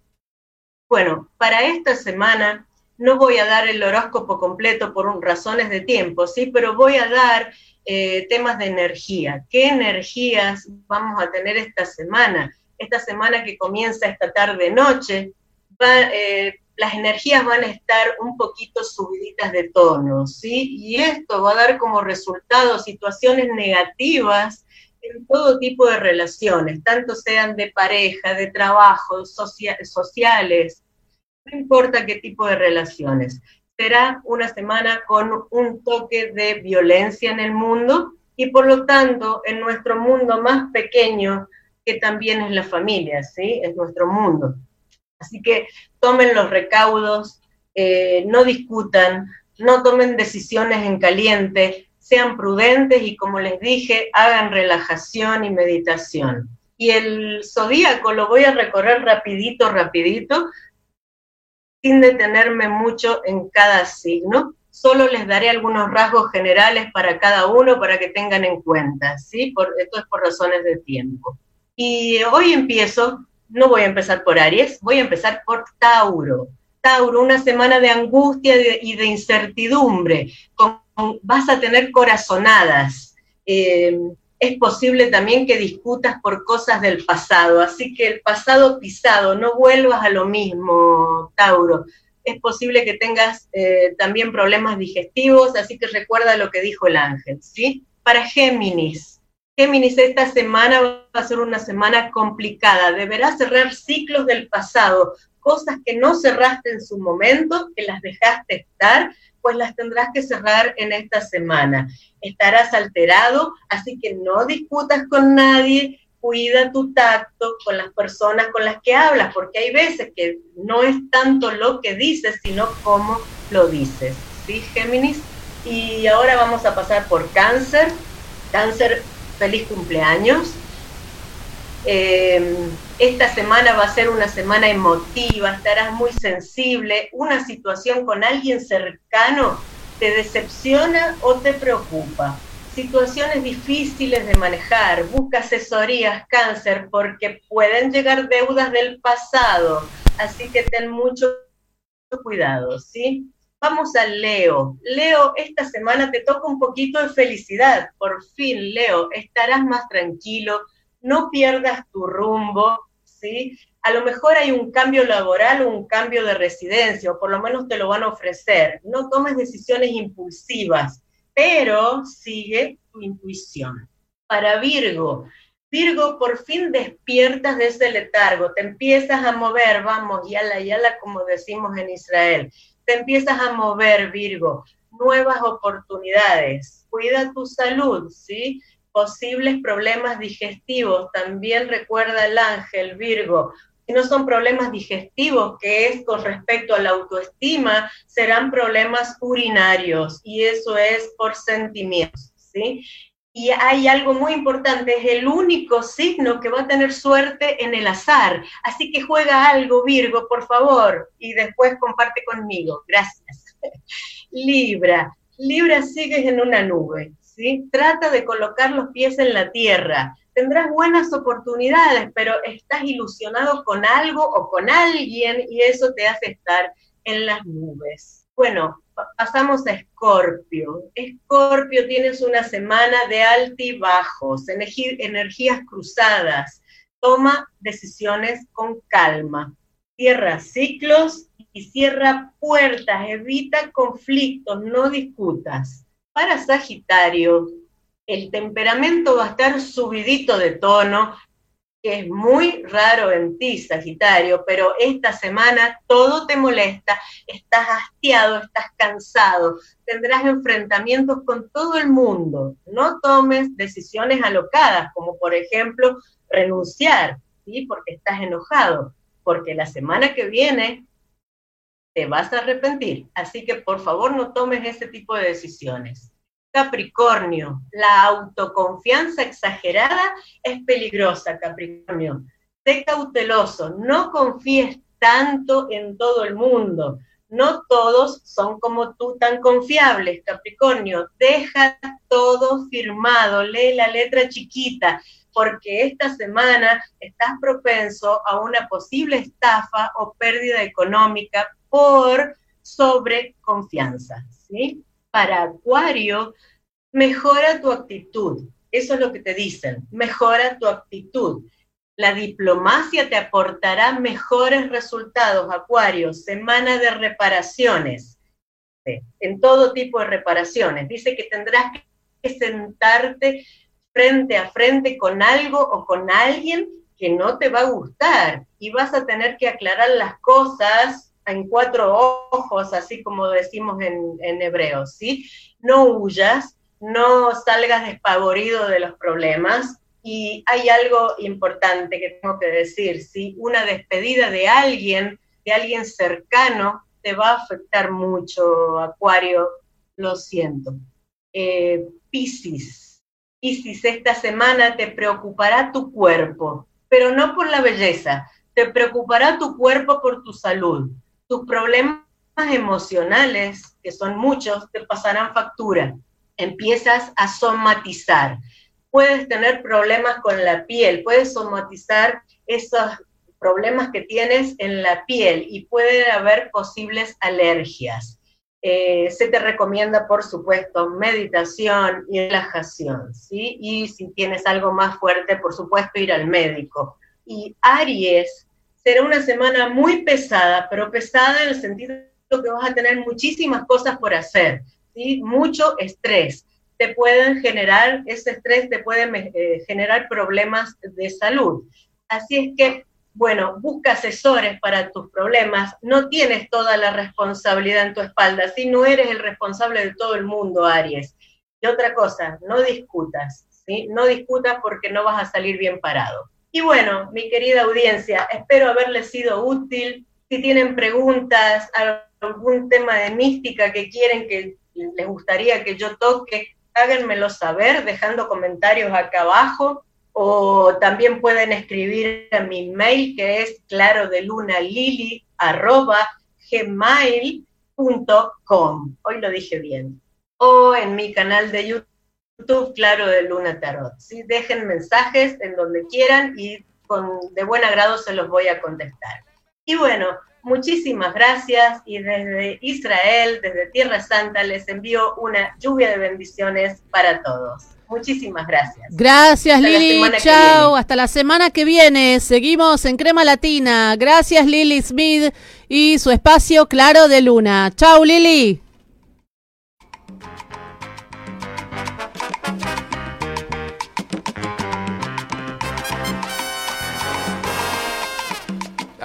Bueno, 0.89 1.29
para 1.37 1.63
esta 1.63 1.95
semana 1.95 2.67
no 2.99 3.17
voy 3.17 3.39
a 3.39 3.47
dar 3.47 3.67
el 3.69 3.83
horóscopo 3.83 4.39
completo 4.39 4.93
por 4.93 5.07
razones 5.25 5.71
de 5.71 5.81
tiempo, 5.81 6.27
¿sí? 6.27 6.51
Pero 6.53 6.77
voy 6.77 6.97
a 6.97 7.09
dar 7.09 7.53
eh, 7.85 8.27
temas 8.29 8.59
de 8.59 8.67
energía. 8.67 9.45
¿Qué 9.49 9.69
energías 9.69 10.69
vamos 10.87 11.23
a 11.23 11.31
tener 11.31 11.57
esta 11.57 11.87
semana? 11.87 12.55
Esta 12.81 12.99
semana 12.99 13.45
que 13.45 13.59
comienza 13.59 14.09
esta 14.09 14.33
tarde-noche, 14.33 15.35
eh, 15.81 16.55
las 16.77 16.95
energías 16.95 17.45
van 17.45 17.63
a 17.63 17.67
estar 17.67 18.17
un 18.21 18.39
poquito 18.39 18.83
subiditas 18.83 19.53
de 19.53 19.69
tono, 19.69 20.27
¿sí? 20.27 20.77
Y 20.79 20.97
esto 20.97 21.43
va 21.43 21.53
a 21.53 21.57
dar 21.57 21.79
como 21.79 22.01
resultado 22.01 22.79
situaciones 22.79 23.49
negativas 23.55 24.65
en 25.03 25.27
todo 25.27 25.59
tipo 25.59 25.87
de 25.87 25.99
relaciones, 25.99 26.83
tanto 26.83 27.15
sean 27.15 27.55
de 27.55 27.71
pareja, 27.71 28.33
de 28.33 28.47
trabajo, 28.47 29.27
sociales, 29.27 30.83
no 31.45 31.59
importa 31.59 32.07
qué 32.07 32.17
tipo 32.17 32.47
de 32.47 32.57
relaciones. 32.57 33.43
Será 33.79 34.23
una 34.25 34.49
semana 34.49 35.03
con 35.07 35.45
un 35.51 35.85
toque 35.85 36.33
de 36.33 36.55
violencia 36.55 37.31
en 37.31 37.41
el 37.41 37.53
mundo 37.53 38.15
y 38.37 38.47
por 38.47 38.67
lo 38.67 38.87
tanto 38.87 39.43
en 39.45 39.61
nuestro 39.61 40.01
mundo 40.01 40.41
más 40.41 40.71
pequeño, 40.73 41.47
que 41.85 41.95
también 41.95 42.41
es 42.43 42.51
la 42.51 42.63
familia, 42.63 43.23
¿sí? 43.23 43.61
Es 43.63 43.75
nuestro 43.77 44.07
mundo. 44.07 44.55
Así 45.19 45.43
que 45.43 45.67
tomen 46.01 46.35
los 46.35 46.51
recaudos, 46.51 47.41
eh, 47.75 48.25
no 48.27 48.45
discutan, 48.45 49.31
no 49.59 49.83
tomen 49.83 50.17
decisiones 50.17 50.87
en 50.87 50.99
caliente, 50.99 51.91
sean 51.99 52.37
prudentes 52.37 53.03
y 53.03 53.17
como 53.17 53.41
les 53.41 53.61
dije, 53.61 54.11
hagan 54.13 54.51
relajación 54.51 55.45
y 55.45 55.51
meditación. 55.51 56.49
Y 56.77 56.91
el 56.91 57.43
zodíaco 57.45 58.13
lo 58.13 58.29
voy 58.29 58.45
a 58.45 58.53
recorrer 58.53 59.03
rapidito, 59.03 59.69
rapidito, 59.69 60.51
sin 61.83 62.01
detenerme 62.01 62.69
mucho 62.69 63.21
en 63.25 63.51
cada 63.51 63.85
signo. 63.85 64.55
Solo 64.71 65.09
les 65.09 65.27
daré 65.27 65.51
algunos 65.51 65.91
rasgos 65.91 66.31
generales 66.31 66.91
para 66.93 67.19
cada 67.19 67.47
uno 67.49 67.79
para 67.79 67.99
que 67.99 68.09
tengan 68.09 68.45
en 68.45 68.63
cuenta, 68.63 69.19
¿sí? 69.19 69.53
Por, 69.55 69.75
esto 69.79 69.99
es 69.99 70.07
por 70.07 70.23
razones 70.23 70.65
de 70.65 70.79
tiempo. 70.79 71.39
Y 71.83 72.23
hoy 72.25 72.53
empiezo, 72.53 73.25
no 73.49 73.69
voy 73.69 73.81
a 73.81 73.87
empezar 73.87 74.23
por 74.23 74.39
Aries, 74.39 74.79
voy 74.83 74.99
a 74.99 75.01
empezar 75.01 75.41
por 75.47 75.65
Tauro. 75.79 76.49
Tauro, 76.83 77.23
una 77.23 77.43
semana 77.43 77.81
de 77.81 77.89
angustia 77.89 78.55
y 78.83 78.97
de 78.97 79.07
incertidumbre. 79.07 80.31
vas 81.23 81.49
a 81.49 81.59
tener 81.59 81.91
corazonadas. 81.91 83.17
Eh, 83.47 83.99
es 84.39 84.59
posible 84.59 85.07
también 85.07 85.47
que 85.47 85.57
discutas 85.57 86.17
por 86.23 86.45
cosas 86.45 86.83
del 86.83 87.03
pasado, 87.07 87.63
así 87.63 87.95
que 87.95 88.09
el 88.09 88.21
pasado 88.21 88.79
pisado, 88.79 89.35
no 89.35 89.55
vuelvas 89.55 90.05
a 90.05 90.11
lo 90.11 90.27
mismo, 90.27 91.33
Tauro. 91.35 91.87
Es 92.25 92.39
posible 92.43 92.85
que 92.85 92.99
tengas 92.99 93.49
eh, 93.55 93.95
también 93.97 94.33
problemas 94.33 94.77
digestivos, 94.77 95.57
así 95.57 95.79
que 95.79 95.87
recuerda 95.87 96.37
lo 96.37 96.51
que 96.51 96.61
dijo 96.61 96.89
el 96.89 96.99
ángel, 96.99 97.43
¿sí? 97.43 97.87
Para 98.03 98.27
Géminis, 98.27 99.10
Géminis 99.61 99.99
esta 99.99 100.27
semana 100.27 100.81
va 100.81 101.07
a 101.13 101.23
ser 101.23 101.39
una 101.39 101.59
semana 101.59 102.11
complicada, 102.13 102.93
deberás 102.93 103.37
cerrar 103.37 103.75
ciclos 103.75 104.25
del 104.25 104.49
pasado, 104.49 105.13
cosas 105.39 105.77
que 105.85 105.99
no 105.99 106.15
cerraste 106.15 106.71
en 106.71 106.81
su 106.81 106.97
momento, 106.97 107.69
que 107.77 107.83
las 107.83 108.01
dejaste 108.01 108.67
estar, 108.71 109.15
pues 109.43 109.57
las 109.57 109.77
tendrás 109.77 110.09
que 110.15 110.23
cerrar 110.23 110.73
en 110.79 110.93
esta 110.93 111.21
semana. 111.21 111.91
Estarás 112.23 112.73
alterado, 112.73 113.53
así 113.69 113.99
que 114.01 114.15
no 114.15 114.47
discutas 114.47 115.07
con 115.11 115.35
nadie, 115.35 116.01
cuida 116.21 116.73
tu 116.73 116.95
tacto 116.95 117.57
con 117.63 117.77
las 117.77 117.93
personas 117.93 118.47
con 118.55 118.65
las 118.65 118.81
que 118.83 118.95
hablas, 118.95 119.35
porque 119.35 119.59
hay 119.59 119.75
veces 119.75 120.11
que 120.17 120.39
no 120.57 120.83
es 120.83 120.97
tanto 121.11 121.51
lo 121.51 121.83
que 121.83 121.97
dices, 121.97 122.41
sino 122.43 122.79
cómo 122.81 123.19
lo 123.51 123.69
dices. 123.69 124.25
¿Sí, 124.47 124.63
Géminis? 124.63 125.23
Y 125.63 126.07
ahora 126.07 126.37
vamos 126.37 126.65
a 126.65 126.75
pasar 126.75 127.09
por 127.09 127.31
cáncer. 127.31 127.93
Cáncer, 128.51 129.05
feliz 129.41 129.67
cumpleaños. 129.67 130.53
Eh, 131.87 132.69
esta 132.99 133.35
semana 133.35 133.73
va 133.73 133.85
a 133.85 133.95
ser 133.95 134.11
una 134.11 134.29
semana 134.29 134.69
emotiva, 134.69 135.53
estarás 135.53 135.93
muy 135.95 136.13
sensible, 136.13 137.09
una 137.13 137.43
situación 137.45 138.05
con 138.05 138.23
alguien 138.23 138.61
cercano 138.61 139.59
te 139.99 140.11
decepciona 140.11 141.17
o 141.23 141.41
te 141.41 141.55
preocupa. 141.55 142.39
Situaciones 142.75 143.43
difíciles 143.43 144.27
de 144.27 144.35
manejar, 144.35 145.05
busca 145.09 145.39
asesorías 145.39 146.27
cáncer 146.29 146.89
porque 146.91 147.41
pueden 147.49 147.91
llegar 147.91 148.29
deudas 148.29 148.71
del 148.73 149.01
pasado, 149.01 149.89
así 150.19 150.51
que 150.51 150.63
ten 150.65 150.91
mucho 150.91 151.27
cuidado, 152.23 152.79
¿sí? 152.79 153.27
Vamos 153.61 153.95
a 153.95 154.07
Leo. 154.07 154.79
Leo, 154.83 155.35
esta 155.37 155.69
semana 155.69 156.11
te 156.11 156.21
toca 156.21 156.47
un 156.47 156.59
poquito 156.59 157.03
de 157.03 157.11
felicidad. 157.11 157.91
Por 157.99 158.25
fin, 158.35 158.73
Leo, 158.73 159.11
estarás 159.13 159.63
más 159.65 159.87
tranquilo, 159.89 160.63
no 161.03 161.29
pierdas 161.31 161.85
tu 161.93 162.07
rumbo, 162.07 162.79
¿sí? 163.05 163.59
A 163.83 163.93
lo 163.93 164.03
mejor 164.03 164.39
hay 164.39 164.51
un 164.51 164.71
cambio 164.71 165.05
laboral 165.05 165.63
o 165.63 165.69
un 165.69 165.87
cambio 165.87 166.25
de 166.25 166.35
residencia, 166.35 167.13
o 167.13 167.19
por 167.19 167.31
lo 167.31 167.41
menos 167.41 167.69
te 167.69 167.77
lo 167.77 167.89
van 167.89 168.03
a 168.03 168.09
ofrecer. 168.09 168.81
No 168.83 169.11
tomes 169.11 169.37
decisiones 169.37 169.91
impulsivas, 169.91 171.03
pero 171.35 172.07
sigue 172.07 172.79
tu 172.91 173.03
intuición. 173.03 173.89
Para 174.27 174.59
Virgo, 174.59 175.27
Virgo, 175.71 176.19
por 176.19 176.45
fin 176.45 176.73
despiertas 176.73 177.57
de 177.57 177.69
ese 177.69 177.93
letargo, 177.93 178.53
te 178.53 178.63
empiezas 178.63 179.25
a 179.25 179.33
mover, 179.33 179.85
vamos, 179.85 180.29
yala, 180.29 180.61
yala, 180.61 180.99
como 180.99 181.25
decimos 181.25 181.77
en 181.79 181.91
Israel, 181.91 182.53
te 182.91 182.99
empiezas 182.99 183.41
a 183.41 183.53
mover, 183.53 184.11
Virgo, 184.11 184.65
nuevas 184.91 185.41
oportunidades, 185.43 186.89
cuida 186.91 187.33
tu 187.33 187.47
salud, 187.47 188.11
¿sí? 188.11 188.61
posibles 188.91 189.61
problemas 189.63 190.19
digestivos. 190.19 191.09
También 191.13 191.69
recuerda 191.69 192.27
el 192.27 192.37
ángel 192.37 192.97
Virgo. 192.97 193.53
Si 193.87 193.93
no 193.93 194.03
son 194.03 194.27
problemas 194.27 194.73
digestivos, 194.73 195.57
que 195.61 195.87
es 195.87 196.05
con 196.05 196.25
respecto 196.25 196.75
a 196.75 196.81
la 196.81 196.91
autoestima, 196.91 197.89
serán 198.09 198.51
problemas 198.51 199.17
urinarios 199.21 200.21
y 200.25 200.43
eso 200.43 200.77
es 200.77 201.15
por 201.17 201.37
sentimientos, 201.37 202.33
¿sí? 202.35 202.85
Y 203.33 203.51
hay 203.51 203.87
algo 203.87 204.13
muy 204.13 204.33
importante, 204.33 204.97
es 204.99 205.05
el 205.05 205.29
único 205.29 205.83
signo 205.83 206.41
que 206.41 206.49
va 206.49 206.63
a 206.63 206.69
tener 206.69 206.93
suerte 206.93 207.63
en 207.65 207.75
el 207.75 207.87
azar. 207.87 208.43
Así 208.65 208.91
que 208.91 209.03
juega 209.03 209.49
algo, 209.49 209.85
Virgo, 209.85 210.27
por 210.29 210.47
favor, 210.47 211.11
y 211.19 211.33
después 211.35 211.77
comparte 211.79 212.25
conmigo. 212.25 212.83
Gracias. 212.89 213.57
Libra. 214.31 215.17
Libra 215.39 215.83
sigues 215.83 216.27
en 216.27 216.41
una 216.41 216.63
nube. 216.63 217.13
Trata 217.73 218.11
de 218.11 218.25
colocar 218.25 218.73
los 218.73 218.89
pies 218.93 219.19
en 219.19 219.33
la 219.33 219.51
tierra. 219.51 220.15
Tendrás 220.35 220.71
buenas 220.71 221.13
oportunidades, 221.13 222.11
pero 222.15 222.35
estás 222.45 222.83
ilusionado 222.85 223.65
con 223.65 223.85
algo 223.85 224.23
o 224.23 224.51
con 224.51 224.69
alguien 224.69 225.47
y 225.49 225.63
eso 225.63 225.93
te 225.95 226.07
hace 226.07 226.33
estar 226.33 226.73
en 227.05 227.27
las 227.27 227.45
nubes. 227.47 228.20
Bueno, 228.41 228.83
pasamos 229.19 229.67
a 229.67 229.73
Escorpio. 229.73 230.85
Escorpio, 230.95 231.87
tienes 231.87 232.23
una 232.23 232.43
semana 232.43 232.97
de 233.11 233.21
altibajos, 233.21 234.49
energías 234.49 235.61
cruzadas. 235.69 236.63
Toma 237.01 237.53
decisiones 237.59 238.47
con 238.53 238.81
calma. 238.89 239.55
Cierra 239.95 240.41
ciclos 240.41 241.27
y 241.53 241.65
cierra 241.65 242.33
puertas. 242.41 243.11
Evita 243.11 243.71
conflictos, 243.73 244.63
no 244.63 244.89
discutas. 244.89 245.85
Para 246.15 246.43
Sagitario, 246.43 247.47
el 248.07 248.31
temperamento 248.31 249.19
va 249.19 249.27
a 249.27 249.31
estar 249.33 249.61
subidito 249.61 250.39
de 250.39 250.53
tono, 250.53 251.15
que 251.83 252.01
es 252.01 252.09
muy 252.09 252.63
raro 252.65 253.11
en 253.11 253.39
ti, 253.39 253.59
Sagitario, 253.59 254.45
pero 254.47 254.75
esta 254.79 255.13
semana 255.13 255.81
todo 255.87 256.27
te 256.27 256.37
molesta, 256.37 257.01
estás 257.27 257.67
hastiado, 257.69 258.39
estás 258.43 258.67
cansado, 258.77 259.59
tendrás 259.87 260.25
enfrentamientos 260.25 261.23
con 261.25 261.49
todo 261.51 261.79
el 261.79 261.89
mundo. 261.89 262.57
No 262.67 263.01
tomes 263.01 263.57
decisiones 263.57 264.23
alocadas, 264.23 264.91
como 264.95 265.17
por 265.19 265.35
ejemplo 265.35 265.99
renunciar, 266.29 267.19
porque 267.69 267.95
estás 267.95 268.21
enojado, 268.21 268.95
porque 269.25 269.55
la 269.55 269.67
semana 269.67 270.15
que 270.15 270.27
viene 270.29 270.87
te 271.95 272.07
vas 272.07 272.33
a 272.33 272.39
arrepentir. 272.39 273.07
Así 273.15 273.45
que 273.45 273.57
por 273.57 273.81
favor 273.81 274.15
no 274.15 274.33
tomes 274.33 274.65
ese 274.65 274.87
tipo 274.87 275.15
de 275.17 275.29
decisiones. 275.29 276.10
Capricornio, 276.53 277.63
la 277.73 278.05
autoconfianza 278.05 279.23
exagerada 279.23 280.15
es 280.43 280.63
peligrosa, 280.65 281.39
Capricornio. 281.39 282.23
Sé 282.65 282.85
cauteloso, 282.85 283.71
no 283.79 284.11
confíes 284.11 284.79
tanto 284.99 285.69
en 285.71 285.97
todo 285.97 286.25
el 286.25 286.35
mundo. 286.35 286.99
No 287.29 287.63
todos 287.69 288.23
son 288.25 288.59
como 288.59 288.95
tú 288.97 289.17
tan 289.19 289.41
confiables, 289.41 290.23
Capricornio. 290.25 291.09
Deja 291.19 291.79
todo 292.09 292.69
firmado, 292.69 293.45
lee 293.45 293.75
la 293.75 293.87
letra 293.87 294.29
chiquita, 294.29 295.01
porque 295.33 295.87
esta 295.87 296.15
semana 296.17 296.83
estás 296.99 297.31
propenso 297.41 298.21
a 298.27 298.41
una 298.41 298.67
posible 298.67 299.19
estafa 299.19 299.93
o 299.97 300.13
pérdida 300.15 300.63
económica 300.63 301.49
por 301.69 302.37
sobreconfianza. 302.63 304.25
¿sí? 304.49 304.85
Para 305.11 305.43
Acuario, 305.43 306.35
mejora 306.93 307.61
tu 307.61 307.71
actitud. 307.73 308.49
Eso 308.71 308.95
es 308.95 309.01
lo 309.01 309.13
que 309.13 309.21
te 309.21 309.35
dicen, 309.35 309.87
mejora 309.91 310.59
tu 310.59 310.67
actitud. 310.67 311.45
La 311.97 312.15
diplomacia 312.15 313.09
te 313.09 313.17
aportará 313.17 313.99
mejores 313.99 314.71
resultados, 314.71 315.53
Acuario, 315.53 316.15
semana 316.15 316.79
de 316.79 316.91
reparaciones, 316.91 318.19
en 318.85 319.41
todo 319.41 319.73
tipo 319.73 319.99
de 319.99 320.07
reparaciones. 320.07 320.89
Dice 320.89 321.17
que 321.17 321.25
tendrás 321.25 321.73
que 322.23 322.31
sentarte 322.31 323.45
frente 323.93 324.37
a 324.37 324.51
frente 324.51 324.97
con 324.97 325.23
algo 325.23 325.59
o 325.59 325.85
con 325.85 326.11
alguien 326.11 326.69
que 326.97 327.11
no 327.11 327.39
te 327.39 327.49
va 327.49 327.61
a 327.61 327.71
gustar 327.71 328.47
y 328.59 328.71
vas 328.71 328.95
a 328.95 329.07
tener 329.07 329.37
que 329.37 329.49
aclarar 329.49 329.91
las 329.91 330.21
cosas 330.21 331.10
en 331.31 331.49
cuatro 331.49 331.97
ojos, 332.31 332.73
así 332.73 333.03
como 333.03 333.29
decimos 333.29 333.81
en, 333.81 334.17
en 334.21 334.43
hebreo, 334.43 334.87
¿sí? 334.87 335.29
No 335.61 335.85
huyas, 335.85 336.57
no 336.81 337.35
salgas 337.35 337.87
despavorido 337.87 338.69
de 338.69 338.81
los 338.81 338.95
problemas. 338.95 339.77
Y 340.03 340.43
hay 340.47 340.69
algo 340.69 341.15
importante 341.19 342.01
que 342.01 342.19
tengo 342.23 342.39
que 342.39 342.47
decir, 342.47 343.03
¿sí? 343.03 343.35
Una 343.39 343.65
despedida 343.65 344.31
de 344.31 344.49
alguien, 344.49 345.21
de 345.45 345.53
alguien 345.53 345.85
cercano, 345.85 346.83
te 347.03 347.15
va 347.15 347.31
a 347.31 347.37
afectar 347.37 347.91
mucho, 347.91 348.79
Acuario, 348.79 349.49
lo 349.97 350.17
siento. 350.17 350.73
Eh, 351.33 351.87
Piscis, 352.11 353.03
Piscis, 353.41 353.85
esta 353.85 354.15
semana 354.15 354.77
te 354.77 354.89
preocupará 354.89 355.73
tu 355.73 355.93
cuerpo, 355.93 356.67
pero 356.89 357.13
no 357.13 357.35
por 357.35 357.49
la 357.49 357.61
belleza, 357.61 358.31
te 358.55 358.67
preocupará 358.67 359.39
tu 359.39 359.57
cuerpo 359.57 360.01
por 360.03 360.23
tu 360.23 360.33
salud. 360.33 360.91
Tus 361.31 361.47
problemas 361.47 362.05
emocionales, 362.37 363.79
que 363.83 363.91
son 363.91 364.19
muchos, 364.19 364.71
te 364.73 364.85
pasarán 364.85 365.33
factura 365.33 365.95
empiezas 366.41 367.13
a 367.17 367.29
somatizar. 367.29 368.39
Puedes 368.91 369.29
tener 369.29 369.63
problemas 369.63 370.17
con 370.21 370.43
la 370.45 370.67
piel, 370.67 371.03
puedes 371.05 371.33
somatizar 371.35 372.23
esos 372.47 372.99
problemas 373.39 373.91
que 373.93 374.03
tienes 374.03 374.55
en 374.59 374.83
la 374.83 375.05
piel 375.07 375.47
y 375.49 375.67
puede 375.67 376.11
haber 376.11 376.51
posibles 376.51 377.17
alergias. 377.21 378.19
Eh, 378.63 379.11
se 379.11 379.29
te 379.29 379.39
recomienda, 379.39 380.07
por 380.07 380.23
supuesto, 380.23 380.91
meditación 380.91 382.05
y 382.11 382.21
relajación, 382.21 383.15
¿sí? 383.15 383.57
Y 383.61 383.89
si 383.89 384.09
tienes 384.13 384.47
algo 384.47 384.73
más 384.73 384.99
fuerte, 384.99 385.37
por 385.37 385.55
supuesto, 385.55 385.99
ir 385.99 386.13
al 386.13 386.27
médico. 386.27 386.99
Y 387.25 387.57
Aries, 387.63 388.47
será 388.83 389.03
una 389.03 389.23
semana 389.23 389.69
muy 389.69 390.03
pesada, 390.03 390.69
pero 390.71 390.91
pesada 390.91 391.43
en 391.43 391.51
el 391.51 391.61
sentido 391.61 391.95
de 391.95 392.11
que 392.31 392.51
vas 392.51 392.71
a 392.71 392.75
tener 392.75 392.99
muchísimas 393.01 393.67
cosas 393.67 393.99
por 393.99 394.15
hacer 394.15 394.63
mucho 395.23 395.79
estrés. 395.79 396.47
Te 396.79 396.95
pueden 396.95 397.41
generar, 397.41 398.03
ese 398.07 398.33
estrés 398.33 398.69
te 398.71 398.81
puede 398.81 399.11
eh, 399.35 399.65
generar 399.67 400.09
problemas 400.09 400.79
de 400.81 401.11
salud. 401.11 401.65
Así 402.09 402.37
es 402.37 402.53
que, 402.57 402.87
bueno, 403.13 403.59
busca 403.61 403.93
asesores 403.93 404.59
para 404.61 404.91
tus 404.91 405.11
problemas. 405.11 405.75
No 405.83 406.09
tienes 406.09 406.49
toda 406.49 406.77
la 406.77 406.93
responsabilidad 406.93 407.87
en 407.87 407.95
tu 407.95 408.01
espalda. 408.01 408.49
Si 408.55 408.67
no 408.67 408.87
eres 408.87 409.11
el 409.11 409.19
responsable 409.19 409.85
de 409.85 409.95
todo 409.95 410.15
el 410.15 410.25
mundo, 410.25 410.65
Aries. 410.65 411.17
Y 411.61 411.67
otra 411.67 411.95
cosa, 411.95 412.39
no 412.47 412.63
discutas. 412.63 413.47
¿sí? 413.67 413.87
No 413.89 414.07
discutas 414.07 414.59
porque 414.63 414.91
no 414.91 415.05
vas 415.05 415.23
a 415.23 415.31
salir 415.31 415.59
bien 415.59 415.81
parado. 415.81 416.31
Y 416.53 416.61
bueno, 416.61 417.11
mi 417.13 417.31
querida 417.31 417.63
audiencia, 417.63 418.29
espero 418.33 418.71
haberles 418.71 419.11
sido 419.11 419.45
útil. 419.45 420.07
Si 420.29 420.43
tienen 420.43 420.75
preguntas, 420.75 421.71
algún 422.21 422.69
tema 422.69 422.97
de 422.97 423.11
mística 423.11 423.73
que 423.73 423.89
quieren 423.89 424.29
que 424.29 424.57
les 424.75 425.07
gustaría 425.07 425.65
que 425.65 425.77
yo 425.77 425.97
toque, 425.97 426.57
háganmelo 426.75 427.31
saber 427.31 427.85
dejando 427.85 428.29
comentarios 428.29 428.93
acá 428.93 429.23
abajo 429.23 429.85
o 430.13 430.77
también 430.81 431.21
pueden 431.21 431.53
escribir 431.53 432.29
a 432.33 432.41
mi 432.41 432.71
mail 432.71 433.15
que 433.17 433.43
es 433.43 433.63
claro 433.69 434.09
de 434.09 434.23
luna 434.23 434.57
gmail.com. 436.51 437.97
Hoy 439.03 439.21
lo 439.21 439.31
dije 439.31 439.59
bien. 439.61 440.01
O 440.39 440.75
en 440.75 440.97
mi 440.97 441.13
canal 441.13 441.53
de 441.53 441.69
YouTube, 441.69 441.90
Claro 442.75 443.07
de 443.07 443.23
Luna 443.23 443.61
Tarot. 443.61 443.93
¿sí? 443.99 444.23
Dejen 444.27 444.67
mensajes 444.67 445.37
en 445.41 445.57
donde 445.57 445.87
quieran 445.87 446.35
y 446.37 446.65
con, 446.87 447.19
de 447.33 447.45
buen 447.45 447.65
agrado 447.65 447.99
se 447.99 448.15
los 448.15 448.29
voy 448.29 448.49
a 448.49 448.61
contestar. 448.61 449.25
Y 449.65 449.77
bueno, 449.77 450.19
Muchísimas 450.43 451.13
gracias 451.13 451.83
y 451.85 451.99
desde 451.99 452.59
Israel, 452.63 453.41
desde 453.43 453.67
Tierra 453.73 454.01
Santa, 454.01 454.43
les 454.43 454.67
envío 454.69 455.15
una 455.17 455.55
lluvia 455.59 455.91
de 455.91 455.99
bendiciones 455.99 456.83
para 456.91 457.23
todos. 457.23 457.63
Muchísimas 457.89 458.47
gracias. 458.47 458.87
Gracias 458.91 459.61
Lili, 459.61 460.01
chao, 460.19 460.77
hasta 460.77 460.95
la 460.95 461.09
semana 461.09 461.51
que 461.51 461.65
viene. 461.65 462.21
Seguimos 462.21 462.85
en 462.85 462.97
Crema 462.97 463.25
Latina. 463.25 463.97
Gracias 463.99 464.47
Lili 464.47 464.81
Smith 464.81 465.35
y 465.69 465.99
su 465.99 466.11
espacio 466.11 466.67
Claro 466.67 467.09
de 467.09 467.21
Luna. 467.21 467.71
Chao 467.75 468.05
Lili. 468.05 468.63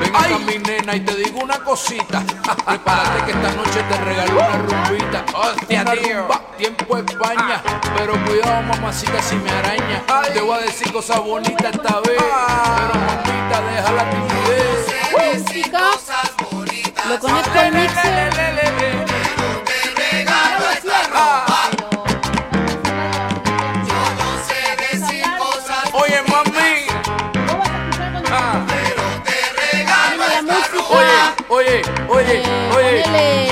Ven 0.00 0.14
acá 0.14 0.38
mi 0.38 0.58
nena 0.58 0.96
y 0.96 1.00
te 1.00 1.14
digo 1.14 1.40
una 1.42 1.58
cosita. 1.58 2.22
Prepárate 2.66 3.24
que 3.24 3.32
esta 3.32 3.50
noche 3.52 3.82
te 3.88 3.96
regalo 4.04 4.32
una 4.32 4.58
rumbita. 4.58 5.24
Hostia, 5.34 5.82
una 5.82 5.94
rumba, 5.94 6.40
tiempo 6.56 6.96
España. 6.98 7.62
Pero 7.96 8.12
cuidado, 8.24 8.62
mamacita, 8.62 9.22
si 9.22 9.36
me 9.36 9.50
araña. 9.50 10.02
Te 10.32 10.40
voy 10.40 10.58
a 10.58 10.62
decir 10.62 10.92
cosas 10.92 11.20
bonitas 11.20 11.74
esta 11.74 12.00
vez. 12.00 12.22
Pero 12.22 12.94
mamita, 13.06 13.60
deja 13.70 13.92
la 13.92 14.10
timidez. 14.10 14.86
Música. 15.12 15.80
Lo 17.08 17.18
conecto 17.20 17.58
al 17.58 17.72
mixer. 17.72 18.36
Oye, 32.08 32.42
oye. 32.76 33.45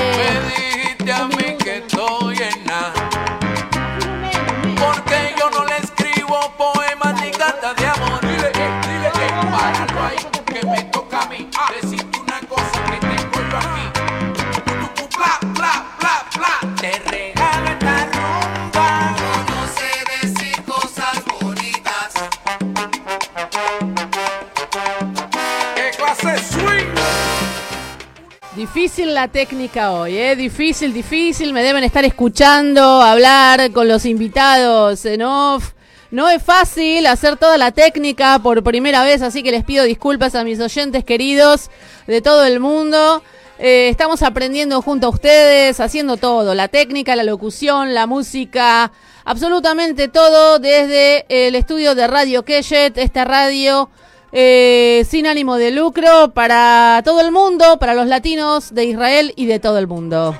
Difícil 28.75 29.13
la 29.13 29.29
técnica 29.29 29.93
hoy, 29.93 30.17
¿eh? 30.17 30.35
Difícil, 30.35 30.93
difícil. 30.93 31.53
Me 31.53 31.63
deben 31.63 31.85
estar 31.85 32.03
escuchando, 32.03 33.01
hablar 33.01 33.71
con 33.71 33.87
los 33.87 34.05
invitados 34.05 35.05
en 35.05 35.21
off. 35.21 35.71
No 36.11 36.29
es 36.29 36.43
fácil 36.43 37.07
hacer 37.07 37.37
toda 37.37 37.57
la 37.57 37.71
técnica 37.71 38.37
por 38.39 38.61
primera 38.65 39.01
vez, 39.05 39.21
así 39.21 39.43
que 39.43 39.51
les 39.51 39.63
pido 39.63 39.85
disculpas 39.85 40.35
a 40.35 40.43
mis 40.43 40.59
oyentes 40.59 41.05
queridos 41.05 41.71
de 42.05 42.21
todo 42.21 42.43
el 42.43 42.59
mundo. 42.59 43.23
Eh, 43.59 43.87
estamos 43.87 44.21
aprendiendo 44.23 44.81
junto 44.81 45.07
a 45.07 45.11
ustedes, 45.11 45.79
haciendo 45.79 46.17
todo, 46.17 46.53
la 46.53 46.67
técnica, 46.67 47.15
la 47.15 47.23
locución, 47.23 47.93
la 47.93 48.07
música, 48.07 48.91
absolutamente 49.23 50.09
todo 50.09 50.59
desde 50.59 51.25
el 51.29 51.55
estudio 51.55 51.95
de 51.95 52.07
Radio 52.07 52.43
Keshet, 52.43 52.97
esta 52.97 53.23
radio 53.23 53.89
eh, 54.37 55.05
sin 55.09 55.27
ánimo 55.27 55.55
de 55.55 55.71
lucro 55.71 56.33
para 56.33 57.01
todo 57.05 57.21
el 57.21 57.31
mundo, 57.31 57.79
para 57.79 57.93
los 57.93 58.05
latinos 58.05 58.73
de 58.73 58.83
Israel 58.83 59.31
y 59.37 59.45
de 59.45 59.61
todo 59.61 59.79
el 59.79 59.87
mundo. 59.87 60.35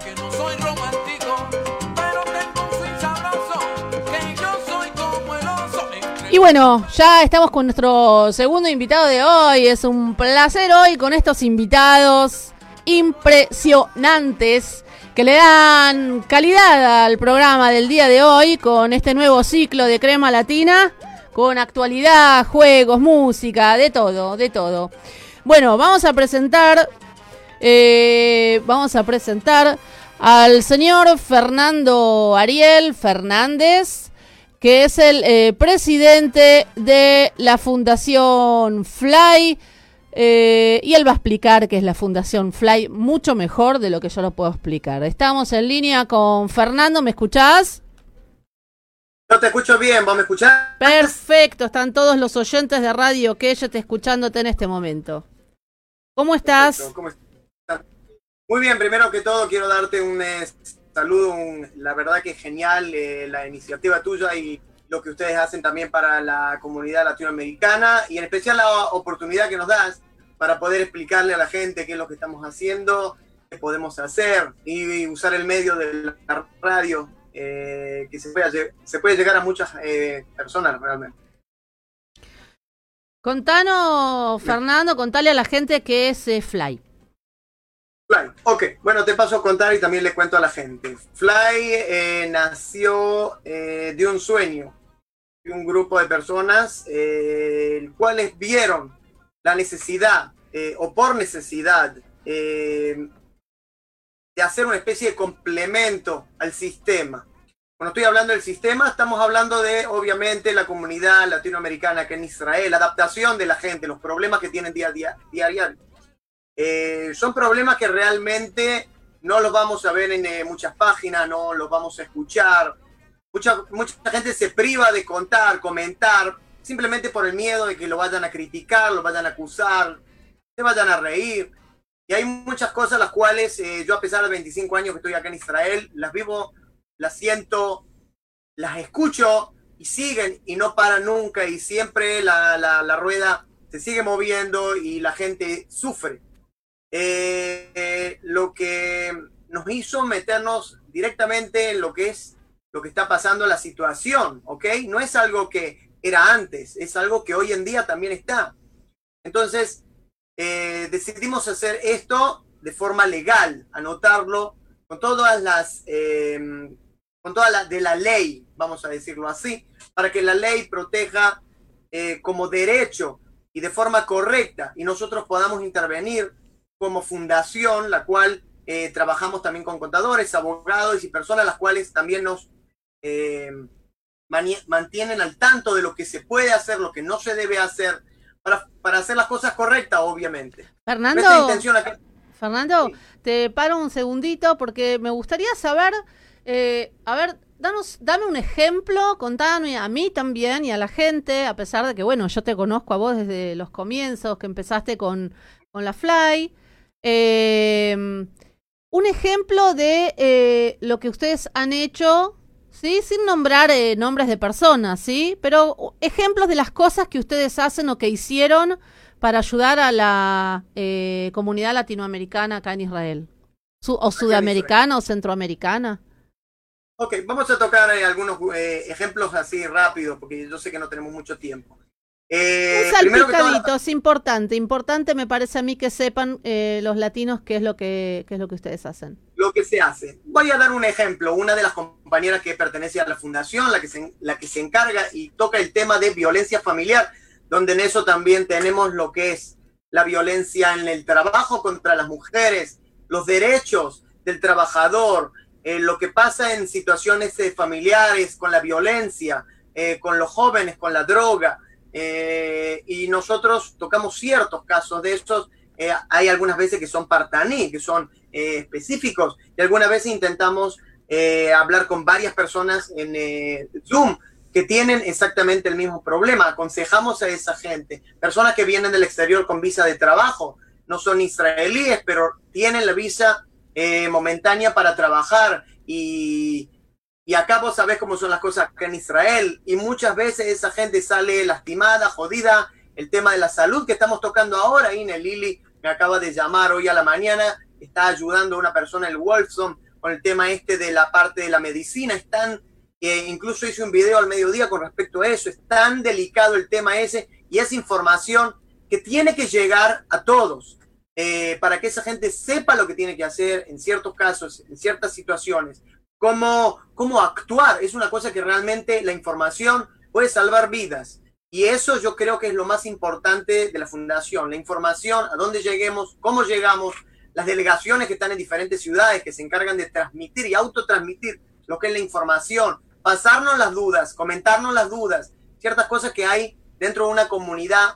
Y 6.30 6.38
bueno, 6.38 6.86
ya 6.94 7.24
estamos 7.24 7.52
con 7.52 7.68
nuestro 7.68 8.34
segundo 8.34 8.68
invitado 8.68 9.08
de 9.08 9.24
hoy. 9.24 9.68
Es 9.68 9.86
un 9.86 10.16
placer 10.16 10.70
hoy 10.74 10.98
con 10.98 11.14
estos 11.14 11.42
invitados 11.42 12.52
impresionantes 12.84 14.84
que 15.16 15.24
le 15.24 15.36
dan 15.36 16.22
calidad 16.28 17.06
al 17.06 17.18
programa 17.18 17.72
del 17.72 17.88
día 17.88 18.10
de 18.10 18.24
hoy 18.24 18.58
con 18.58 18.92
este 18.92 19.14
nuevo 19.14 19.42
ciclo 19.46 19.86
de 19.86 20.02
crema 20.02 20.32
latina 20.32 20.92
con 21.36 21.58
actualidad, 21.58 22.48
juegos, 22.48 22.98
música, 23.02 23.76
de 23.76 23.90
todo, 23.90 24.38
de 24.38 24.50
todo. 24.50 24.90
Bueno, 25.44 25.78
vamos 25.78 26.06
a 26.06 26.14
presentar, 26.14 26.88
eh, 27.60 28.62
vamos 28.66 28.96
a 28.96 29.04
presentar 29.04 29.78
al 30.18 30.64
señor 30.64 31.20
Fernando 31.20 32.38
Ariel 32.38 32.96
Fernández, 32.96 34.12
que 34.62 34.86
es 34.86 34.98
el 34.98 35.26
eh, 35.26 35.52
presidente 35.52 36.68
de 36.78 37.34
la 37.36 37.58
Fundación 37.58 38.86
Fly. 38.86 39.60
Eh, 40.14 40.80
y 40.84 40.94
él 40.94 41.06
va 41.06 41.12
a 41.12 41.16
explicar 41.16 41.68
qué 41.68 41.76
es 41.76 41.84
la 41.84 41.96
Fundación 41.96 42.54
Fly 42.54 42.88
mucho 42.88 43.36
mejor 43.36 43.80
de 43.80 43.90
lo 43.90 44.00
que 44.00 44.08
yo 44.08 44.22
lo 44.22 44.32
puedo 44.32 44.52
explicar. 44.52 45.04
Estamos 45.04 45.52
en 45.52 45.68
línea 45.68 46.06
con 46.06 46.48
Fernando, 46.48 47.02
¿me 47.02 47.10
escuchás? 47.10 47.82
No 49.36 49.42
te 49.42 49.48
escucho 49.48 49.78
bien, 49.78 50.06
¿vos 50.06 50.16
me 50.16 50.22
escuchás? 50.22 50.78
Perfecto, 50.80 51.66
están 51.66 51.92
todos 51.92 52.16
los 52.16 52.38
oyentes 52.38 52.82
de 52.82 52.94
radio 52.94 53.36
que 53.36 53.52
ella 53.52 53.68
te 53.68 53.80
escuchándote 53.80 54.40
en 54.40 54.48
este 54.48 54.66
momento. 54.66 55.26
¿Cómo 56.16 56.36
estás? 56.36 56.94
Muy 58.48 58.62
bien, 58.62 58.78
primero 58.78 59.12
que 59.12 59.20
todo 59.20 59.50
quiero 59.50 59.68
darte 59.68 60.02
un 60.02 60.22
eh, 60.22 60.48
saludo, 60.94 61.36
la 61.76 61.94
verdad 61.94 62.24
que 62.24 62.30
es 62.30 62.38
genial 62.38 62.94
eh, 62.96 63.28
la 63.28 63.46
iniciativa 63.46 64.02
tuya 64.02 64.34
y 64.36 64.62
lo 64.88 65.02
que 65.02 65.10
ustedes 65.10 65.36
hacen 65.36 65.62
también 65.62 65.92
para 65.92 66.22
la 66.22 66.58
comunidad 66.62 67.04
latinoamericana 67.04 68.04
y 68.08 68.18
en 68.18 68.24
especial 68.24 68.56
la 68.56 68.86
oportunidad 68.94 69.50
que 69.50 69.58
nos 69.58 69.68
das 69.68 70.02
para 70.38 70.58
poder 70.60 70.80
explicarle 70.80 71.34
a 71.34 71.38
la 71.38 71.48
gente 71.48 71.86
qué 71.86 71.92
es 71.92 71.98
lo 71.98 72.08
que 72.08 72.14
estamos 72.14 72.42
haciendo, 72.46 73.18
qué 73.50 73.58
podemos 73.58 74.00
hacer 74.00 74.54
y 74.64 75.06
usar 75.08 75.34
el 75.34 75.44
medio 75.44 75.76
de 75.76 76.14
la 76.26 76.48
radio 76.62 77.10
eh, 77.38 78.08
que 78.10 78.18
se 78.18 78.30
puede, 78.30 78.74
se 78.86 79.00
puede 79.00 79.18
llegar 79.18 79.36
a 79.36 79.42
muchas 79.42 79.76
eh, 79.84 80.26
personas 80.38 80.80
realmente. 80.80 81.18
Contanos, 83.22 84.42
Fernando, 84.42 84.96
contale 84.96 85.32
a 85.32 85.34
la 85.34 85.44
gente 85.44 85.84
qué 85.84 86.10
es 86.10 86.28
eh, 86.30 86.42
Fly. 86.42 86.82
Fly, 88.08 88.32
ok. 88.44 88.64
Bueno, 88.84 89.04
te 89.04 89.16
paso 89.16 89.36
a 89.36 89.42
contar 89.42 89.74
y 89.74 89.82
también 89.82 90.06
le 90.06 90.14
cuento 90.14 90.38
a 90.38 90.40
la 90.40 90.48
gente. 90.48 90.96
Fly 91.14 92.30
nació 92.30 93.42
de 93.44 94.08
un 94.08 94.20
sueño 94.20 94.74
de 95.44 95.52
un 95.52 95.66
grupo 95.66 96.00
de 96.00 96.06
personas, 96.06 96.86
el 96.88 97.92
cuales 97.94 98.38
vieron 98.38 98.98
la 99.44 99.56
necesidad, 99.56 100.32
o 100.78 100.94
por 100.94 101.16
necesidad, 101.16 101.96
de 104.36 104.44
hacer 104.44 104.66
una 104.66 104.76
especie 104.76 105.12
de 105.12 105.16
complemento 105.16 106.28
al 106.40 106.52
sistema. 106.52 107.26
Cuando 107.78 107.90
estoy 107.90 108.04
hablando 108.04 108.34
del 108.34 108.42
sistema, 108.42 108.88
estamos 108.88 109.20
hablando 109.20 109.62
de, 109.62 109.86
obviamente, 109.88 110.54
la 110.54 110.66
comunidad 110.66 111.28
latinoamericana 111.28 112.08
que 112.08 112.14
en 112.14 112.24
Israel, 112.24 112.72
la 112.72 112.78
adaptación 112.78 113.38
de 113.38 113.46
la 113.46 113.56
gente, 113.56 113.88
los 113.88 114.00
problemas 114.00 114.40
que 114.40 114.50
tienen 114.50 114.74
día 114.74 114.90
a 114.90 114.92
día. 114.92 115.18
día, 115.32 115.76
eh, 116.56 117.12
son 117.14 117.34
problemas 117.34 117.76
que 117.76 117.88
realmente 117.88 118.90
no 119.22 119.42
los 119.42 119.52
vamos 119.52 119.86
a 119.86 119.92
ver 119.92 120.12
en 120.12 120.26
eh, 120.26 120.44
muchas 120.44 120.76
páginas, 120.76 121.28
no 121.28 121.54
los 121.54 121.70
vamos 121.70 122.00
a 122.00 122.04
escuchar. 122.04 122.76
Mucha, 123.34 123.64
mucha 123.72 123.96
gente 124.10 124.34
se 124.34 124.52
priva 124.52 124.92
de 124.94 125.04
contar, 125.04 125.60
comentar, 125.60 126.38
simplemente 126.62 127.10
por 127.10 127.26
el 127.26 127.34
miedo 127.34 127.66
de 127.66 127.76
que 127.76 127.88
lo 127.88 127.98
vayan 127.98 128.24
a 128.24 128.32
criticar, 128.32 128.94
lo 128.94 129.02
vayan 129.02 129.26
a 129.26 129.30
acusar, 129.30 130.00
se 130.56 130.64
vayan 130.64 130.90
a 130.90 130.98
reír. 131.02 131.52
Y 132.08 132.14
hay 132.14 132.26
muchas 132.26 132.72
cosas 132.72 133.00
las 133.00 133.12
cuales 133.12 133.60
eh, 133.60 133.84
yo 133.86 133.96
a 133.96 134.02
pesar 134.02 134.24
de 134.24 134.30
25 134.30 134.76
años 134.76 134.92
que 134.92 135.00
estoy 135.00 135.14
acá 135.14 135.30
en 135.30 135.36
Israel, 135.36 135.90
las 135.94 136.12
vivo, 136.12 136.54
las 136.98 137.18
siento, 137.18 137.88
las 138.56 138.78
escucho 138.78 139.54
y 139.80 139.86
siguen 139.86 140.42
y 140.46 140.56
no 140.56 140.76
paran 140.76 141.06
nunca 141.06 141.46
y 141.46 141.60
siempre 141.60 142.24
la, 142.24 142.58
la, 142.58 142.96
rueda 142.96 143.48
se 143.70 143.80
sigue 143.80 144.04
moviendo 144.04 144.76
y 144.76 145.00
la 145.00 145.14
gente 145.14 145.66
sufre. 145.70 146.22
Eh, 146.92 147.72
eh, 147.74 148.20
lo 148.22 148.54
que 148.54 149.12
nos 149.50 149.70
hizo 149.70 150.06
meternos 150.06 150.80
directamente 150.90 151.72
en 151.72 151.82
lo 151.82 151.94
que 151.94 152.10
es 152.10 152.38
lo 152.72 152.82
que 152.82 152.90
está 152.90 153.08
pasando 153.08 153.48
la 153.48 153.58
situación, 153.58 154.42
¿ok? 154.46 154.66
No 154.88 155.00
es 155.00 155.16
algo 155.16 155.50
que 155.50 155.92
era 156.02 156.34
antes, 156.34 156.76
es 156.76 156.96
algo 156.98 157.24
que 157.24 157.34
hoy 157.34 157.54
en 157.54 157.64
día 157.64 157.88
también 157.88 158.12
está. 158.12 158.54
Entonces, 159.24 159.85
eh, 160.38 160.90
decidimos 160.92 161.48
hacer 161.48 161.80
esto 161.82 162.46
de 162.62 162.74
forma 162.74 163.06
legal, 163.06 163.68
anotarlo 163.72 164.56
con 164.88 165.00
todas 165.00 165.42
las, 165.42 165.84
eh, 165.86 166.38
con 167.22 167.34
todas 167.34 167.52
las 167.52 167.70
de 167.70 167.80
la 167.80 167.96
ley, 167.96 168.46
vamos 168.56 168.84
a 168.84 168.90
decirlo 168.90 169.30
así, 169.30 169.66
para 169.94 170.12
que 170.12 170.22
la 170.22 170.34
ley 170.34 170.68
proteja 170.68 171.42
eh, 171.92 172.22
como 172.22 172.50
derecho 172.50 173.22
y 173.54 173.62
de 173.62 173.70
forma 173.70 174.06
correcta 174.06 174.74
y 174.76 174.84
nosotros 174.84 175.26
podamos 175.26 175.64
intervenir 175.64 176.34
como 176.78 177.02
fundación, 177.02 177.90
la 177.90 178.06
cual 178.06 178.44
trabajamos 178.94 179.44
también 179.44 179.64
con 179.64 179.78
contadores, 179.78 180.34
abogados 180.34 181.04
y 181.04 181.10
personas 181.10 181.46
las 181.46 181.58
cuales 181.58 181.94
también 181.94 182.24
nos 182.24 182.50
mantienen 184.68 185.22
al 185.22 185.38
tanto 185.38 185.76
de 185.76 185.84
lo 185.84 185.94
que 185.94 186.04
se 186.04 186.22
puede 186.22 186.52
hacer, 186.52 186.80
lo 186.80 186.92
que 186.92 187.04
no 187.04 187.20
se 187.20 187.36
debe 187.36 187.60
hacer, 187.60 188.04
para, 188.82 189.00
hacer 189.00 189.18
las 189.18 189.28
cosas 189.28 189.54
correctas, 189.54 190.00
obviamente. 190.04 190.68
Fernando, 190.86 191.50
Fernando 192.40 192.92
te 193.22 193.50
paro 193.50 193.78
un 193.80 193.90
segundito 193.90 194.58
porque 194.58 195.00
me 195.00 195.10
gustaría 195.10 195.54
saber, 195.56 195.94
eh, 196.46 196.94
a 197.06 197.16
ver, 197.16 197.40
danos, 197.58 197.98
dame 198.02 198.26
un 198.26 198.36
ejemplo, 198.36 199.18
contame 199.18 199.78
a 199.78 199.88
mí 199.90 200.12
también 200.12 200.64
y 200.64 200.72
a 200.72 200.78
la 200.78 200.88
gente, 200.88 201.48
a 201.48 201.56
pesar 201.56 201.88
de 201.88 201.96
que, 201.96 202.04
bueno, 202.04 202.28
yo 202.28 202.44
te 202.44 202.56
conozco 202.56 202.94
a 202.94 202.98
vos 202.98 203.18
desde 203.18 203.56
los 203.56 203.72
comienzos, 203.72 204.38
que 204.38 204.46
empezaste 204.46 204.98
con, 204.98 205.34
con 205.72 205.84
la 205.84 205.94
Fly. 205.94 206.54
Eh, 207.02 207.96
un 208.92 209.06
ejemplo 209.06 209.74
de 209.74 210.14
eh, 210.18 210.78
lo 210.82 211.00
que 211.00 211.10
ustedes 211.10 211.50
han 211.54 211.74
hecho 211.74 212.38
Sí, 212.76 213.02
sin 213.02 213.26
nombrar 213.26 213.72
eh, 213.72 213.96
nombres 213.96 214.28
de 214.28 214.38
personas, 214.38 215.00
¿sí? 215.00 215.40
Pero 215.42 215.96
ejemplos 216.02 216.50
de 216.50 216.56
las 216.56 216.72
cosas 216.72 217.08
que 217.08 217.20
ustedes 217.20 217.58
hacen 217.58 217.88
o 217.88 217.98
que 217.98 218.10
hicieron 218.10 218.78
para 219.20 219.40
ayudar 219.40 219.80
a 219.80 219.94
la 219.94 220.66
eh, 220.76 221.32
comunidad 221.34 221.74
latinoamericana 221.74 222.58
acá 222.58 222.74
en 222.74 222.82
Israel. 222.82 223.30
o 223.88 224.12
sudamericana 224.12 224.98
o 224.98 225.02
centroamericana. 225.02 226.02
Ok, 226.98 227.16
vamos 227.26 227.50
a 227.50 227.58
tocar 227.58 227.96
eh, 227.96 228.04
algunos 228.04 228.38
ejemplos 228.54 229.34
así 229.34 229.66
rápidos, 229.66 230.20
porque 230.20 230.50
yo 230.50 230.58
sé 230.58 230.70
que 230.70 230.80
no 230.80 230.90
tenemos 230.90 231.14
mucho 231.14 231.38
tiempo. 231.38 231.80
Eh, 232.28 232.86
un 232.88 232.92
salpicadito, 232.92 233.76
es 233.76 233.88
importante, 233.88 234.56
importante 234.56 235.14
me 235.14 235.28
parece 235.28 235.60
a 235.60 235.62
mí 235.62 235.76
que 235.76 235.92
sepan 235.92 236.40
eh, 236.44 236.80
los 236.82 236.98
latinos 236.98 237.42
qué 237.46 237.58
es 237.58 237.62
lo 237.62 237.78
que 237.78 238.26
es 238.28 238.40
lo 238.40 238.48
que 238.48 238.56
ustedes 238.56 238.86
hacen. 238.88 239.20
Lo 239.36 239.54
que 239.54 239.64
se 239.64 239.80
hace. 239.80 240.20
Voy 240.26 240.50
a 240.50 240.58
dar 240.58 240.72
un 240.72 240.84
ejemplo. 240.84 241.36
Una 241.36 241.56
de 241.56 241.62
las 241.62 241.74
compañeras 241.74 242.42
que 242.42 242.56
pertenece 242.56 243.00
a 243.00 243.08
la 243.08 243.16
fundación, 243.16 243.72
la 243.72 243.80
que 243.80 243.88
se, 243.88 244.14
la 244.22 244.40
que 244.40 244.48
se 244.48 244.60
encarga 244.60 245.04
y 245.14 245.30
toca 245.32 245.60
el 245.60 245.72
tema 245.72 246.00
de 246.00 246.12
violencia 246.12 246.60
familiar, 246.60 247.12
donde 247.48 247.74
en 247.74 247.82
eso 247.82 248.04
también 248.06 248.48
tenemos 248.48 248.94
lo 248.94 249.12
que 249.12 249.34
es 249.34 249.58
la 249.92 250.04
violencia 250.04 250.74
en 250.74 250.88
el 250.88 251.06
trabajo 251.06 251.62
contra 251.62 251.96
las 251.96 252.08
mujeres, 252.08 252.80
los 253.08 253.28
derechos 253.28 254.04
del 254.24 254.40
trabajador, 254.40 255.32
eh, 255.64 255.78
lo 255.80 256.00
que 256.00 256.08
pasa 256.08 256.56
en 256.56 256.68
situaciones 256.68 257.36
familiares 257.56 258.36
con 258.36 258.50
la 258.50 258.62
violencia, 258.62 259.46
con 260.00 260.18
los 260.18 260.30
jóvenes, 260.30 260.78
con 260.78 260.94
la 260.94 261.04
droga 261.04 261.60
eh, 261.98 262.84
y 262.88 263.08
nosotros 263.08 263.76
tocamos 263.80 264.20
ciertos 264.20 264.66
casos 264.66 265.02
de 265.02 265.14
estos. 265.14 265.50
Eh, 265.78 265.94
hay 266.10 266.28
algunas 266.28 266.58
veces 266.58 266.78
que 266.78 266.88
son 266.88 267.08
partaní, 267.08 267.72
que 267.72 267.80
son 267.80 268.12
eh, 268.34 268.58
específicos 268.58 269.38
y 269.58 269.62
alguna 269.62 269.88
vez 269.88 270.06
intentamos 270.06 270.78
hablar 271.56 271.86
con 271.88 272.04
varias 272.04 272.34
personas 272.34 272.92
en 272.98 273.70
Zoom 273.88 274.18
que 274.52 274.64
tienen 274.64 275.04
exactamente 275.06 275.70
el 275.70 275.76
mismo 275.76 276.04
problema. 276.04 276.50
Aconsejamos 276.50 277.22
a 277.22 277.30
esa 277.30 277.56
gente, 277.56 278.02
personas 278.20 278.56
que 278.56 278.66
vienen 278.66 278.92
del 278.92 279.04
exterior 279.04 279.46
con 279.46 279.62
visa 279.62 279.86
de 279.86 279.96
trabajo, 279.96 280.58
no 280.88 280.98
son 280.98 281.22
israelíes, 281.22 282.02
pero 282.06 282.32
tienen 282.52 282.88
la 282.88 282.94
visa 282.94 283.46
momentánea 284.10 284.74
para 284.74 284.96
trabajar 284.96 285.64
y, 285.86 286.70
y 287.26 287.34
acá 287.34 287.60
vos 287.60 287.76
sabés 287.76 287.98
cómo 287.98 288.18
son 288.18 288.30
las 288.30 288.40
cosas 288.40 288.70
en 288.80 288.94
Israel 288.94 289.60
y 289.66 289.76
muchas 289.76 290.16
veces 290.16 290.46
esa 290.46 290.70
gente 290.70 291.02
sale 291.02 291.44
lastimada, 291.44 292.10
jodida. 292.10 292.72
El 292.96 293.10
tema 293.10 293.32
de 293.32 293.40
la 293.40 293.50
salud 293.50 293.86
que 293.86 293.94
estamos 293.94 294.22
tocando 294.22 294.56
ahora, 294.56 294.94
Ine 294.94 295.18
Lili 295.18 295.62
me 295.82 295.90
acaba 295.90 296.20
de 296.20 296.32
llamar 296.32 296.72
hoy 296.72 296.88
a 296.88 296.94
la 296.94 297.04
mañana, 297.04 297.44
está 297.80 298.08
ayudando 298.08 298.56
a 298.56 298.60
una 298.60 298.72
persona 298.72 299.08
el 299.08 299.18
Wolfson 299.18 299.78
con 300.00 300.12
el 300.12 300.22
tema 300.22 300.52
este 300.52 300.78
de 300.78 300.92
la 300.92 301.12
parte 301.12 301.42
de 301.42 301.50
la 301.50 301.60
medicina. 301.60 302.14
Están, 302.14 302.62
eh, 303.02 303.26
incluso 303.28 303.66
hice 303.66 303.84
un 303.84 303.92
video 303.92 304.20
al 304.20 304.28
mediodía 304.28 304.70
con 304.70 304.82
respecto 304.82 305.24
a 305.24 305.28
eso. 305.28 305.50
Es 305.50 305.60
tan 305.68 306.04
delicado 306.04 306.56
el 306.56 306.70
tema 306.70 307.00
ese 307.00 307.28
y 307.50 307.58
es 307.58 307.74
información 307.74 308.56
que 308.88 309.00
tiene 309.00 309.36
que 309.36 309.48
llegar 309.48 310.06
a 310.10 310.24
todos 310.24 310.78
eh, 311.16 311.58
para 311.60 311.82
que 311.82 311.88
esa 311.88 312.04
gente 312.04 312.30
sepa 312.30 312.76
lo 312.76 312.86
que 312.86 312.94
tiene 312.94 313.18
que 313.18 313.24
hacer 313.24 313.66
en 313.68 313.80
ciertos 313.80 314.14
casos, 314.14 314.64
en 314.70 314.78
ciertas 314.78 315.14
situaciones, 315.14 315.82
cómo, 316.18 316.80
cómo 316.94 317.22
actuar. 317.22 317.84
Es 317.84 317.94
una 317.94 318.10
cosa 318.10 318.34
que 318.34 318.42
realmente 318.42 319.02
la 319.04 319.12
información 319.12 319.88
puede 320.12 320.30
salvar 320.30 320.70
vidas. 320.70 321.22
Y 321.52 321.66
eso 321.66 322.00
yo 322.02 322.16
creo 322.16 322.38
que 322.40 322.48
es 322.48 322.54
lo 322.54 322.66
más 322.66 322.86
importante 322.86 323.72
de 323.72 323.80
la 323.80 323.88
fundación, 323.88 324.50
la 324.50 324.56
información, 324.56 325.26
a 325.32 325.36
dónde 325.38 325.62
lleguemos, 325.62 326.18
cómo 326.20 326.44
llegamos, 326.44 326.96
las 327.34 327.46
delegaciones 327.46 328.08
que 328.08 328.14
están 328.14 328.32
en 328.32 328.38
diferentes 328.38 328.82
ciudades 328.82 329.22
que 329.22 329.34
se 329.34 329.44
encargan 329.44 329.78
de 329.78 329.90
transmitir 329.90 330.46
y 330.48 330.54
autotransmitir 330.54 331.42
lo 331.68 331.78
que 331.78 331.88
es 331.88 331.94
la 331.94 332.00
información, 332.00 332.80
pasarnos 333.02 333.58
las 333.58 333.72
dudas, 333.74 334.14
comentarnos 334.14 334.74
las 334.74 334.90
dudas, 334.90 335.34
ciertas 335.60 335.88
cosas 335.88 336.14
que 336.14 336.26
hay 336.26 336.58
dentro 336.80 337.06
de 337.06 337.12
una 337.12 337.28
comunidad. 337.28 337.96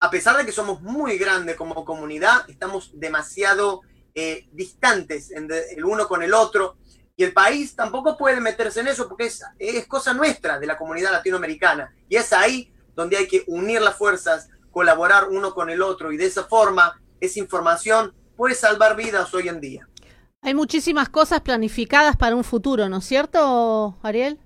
A 0.00 0.10
pesar 0.10 0.36
de 0.36 0.44
que 0.44 0.52
somos 0.52 0.82
muy 0.82 1.16
grandes 1.18 1.56
como 1.56 1.84
comunidad, 1.84 2.48
estamos 2.48 2.90
demasiado 2.94 3.82
eh, 4.14 4.48
distantes 4.52 5.30
el 5.30 5.84
uno 5.84 6.06
con 6.06 6.22
el 6.22 6.34
otro. 6.34 6.76
Y 7.16 7.24
el 7.24 7.32
país 7.32 7.76
tampoco 7.76 8.16
puede 8.16 8.40
meterse 8.40 8.80
en 8.80 8.88
eso 8.88 9.08
porque 9.08 9.26
es, 9.26 9.42
es 9.58 9.86
cosa 9.86 10.12
nuestra 10.12 10.58
de 10.58 10.66
la 10.66 10.76
comunidad 10.76 11.12
latinoamericana. 11.12 11.94
Y 12.08 12.16
es 12.16 12.32
ahí 12.32 12.72
donde 12.94 13.16
hay 13.16 13.28
que 13.28 13.44
unir 13.46 13.80
las 13.80 13.96
fuerzas, 13.96 14.48
colaborar 14.70 15.28
uno 15.28 15.54
con 15.54 15.70
el 15.70 15.82
otro 15.82 16.12
y 16.12 16.16
de 16.16 16.26
esa 16.26 16.44
forma 16.44 17.00
esa 17.20 17.38
información 17.38 18.14
puede 18.36 18.54
salvar 18.54 18.96
vidas 18.96 19.32
hoy 19.34 19.48
en 19.48 19.60
día. 19.60 19.88
Hay 20.42 20.54
muchísimas 20.54 21.08
cosas 21.08 21.40
planificadas 21.40 22.16
para 22.16 22.36
un 22.36 22.44
futuro, 22.44 22.88
¿no 22.88 22.98
es 22.98 23.04
cierto, 23.04 23.98
Ariel? 24.02 24.38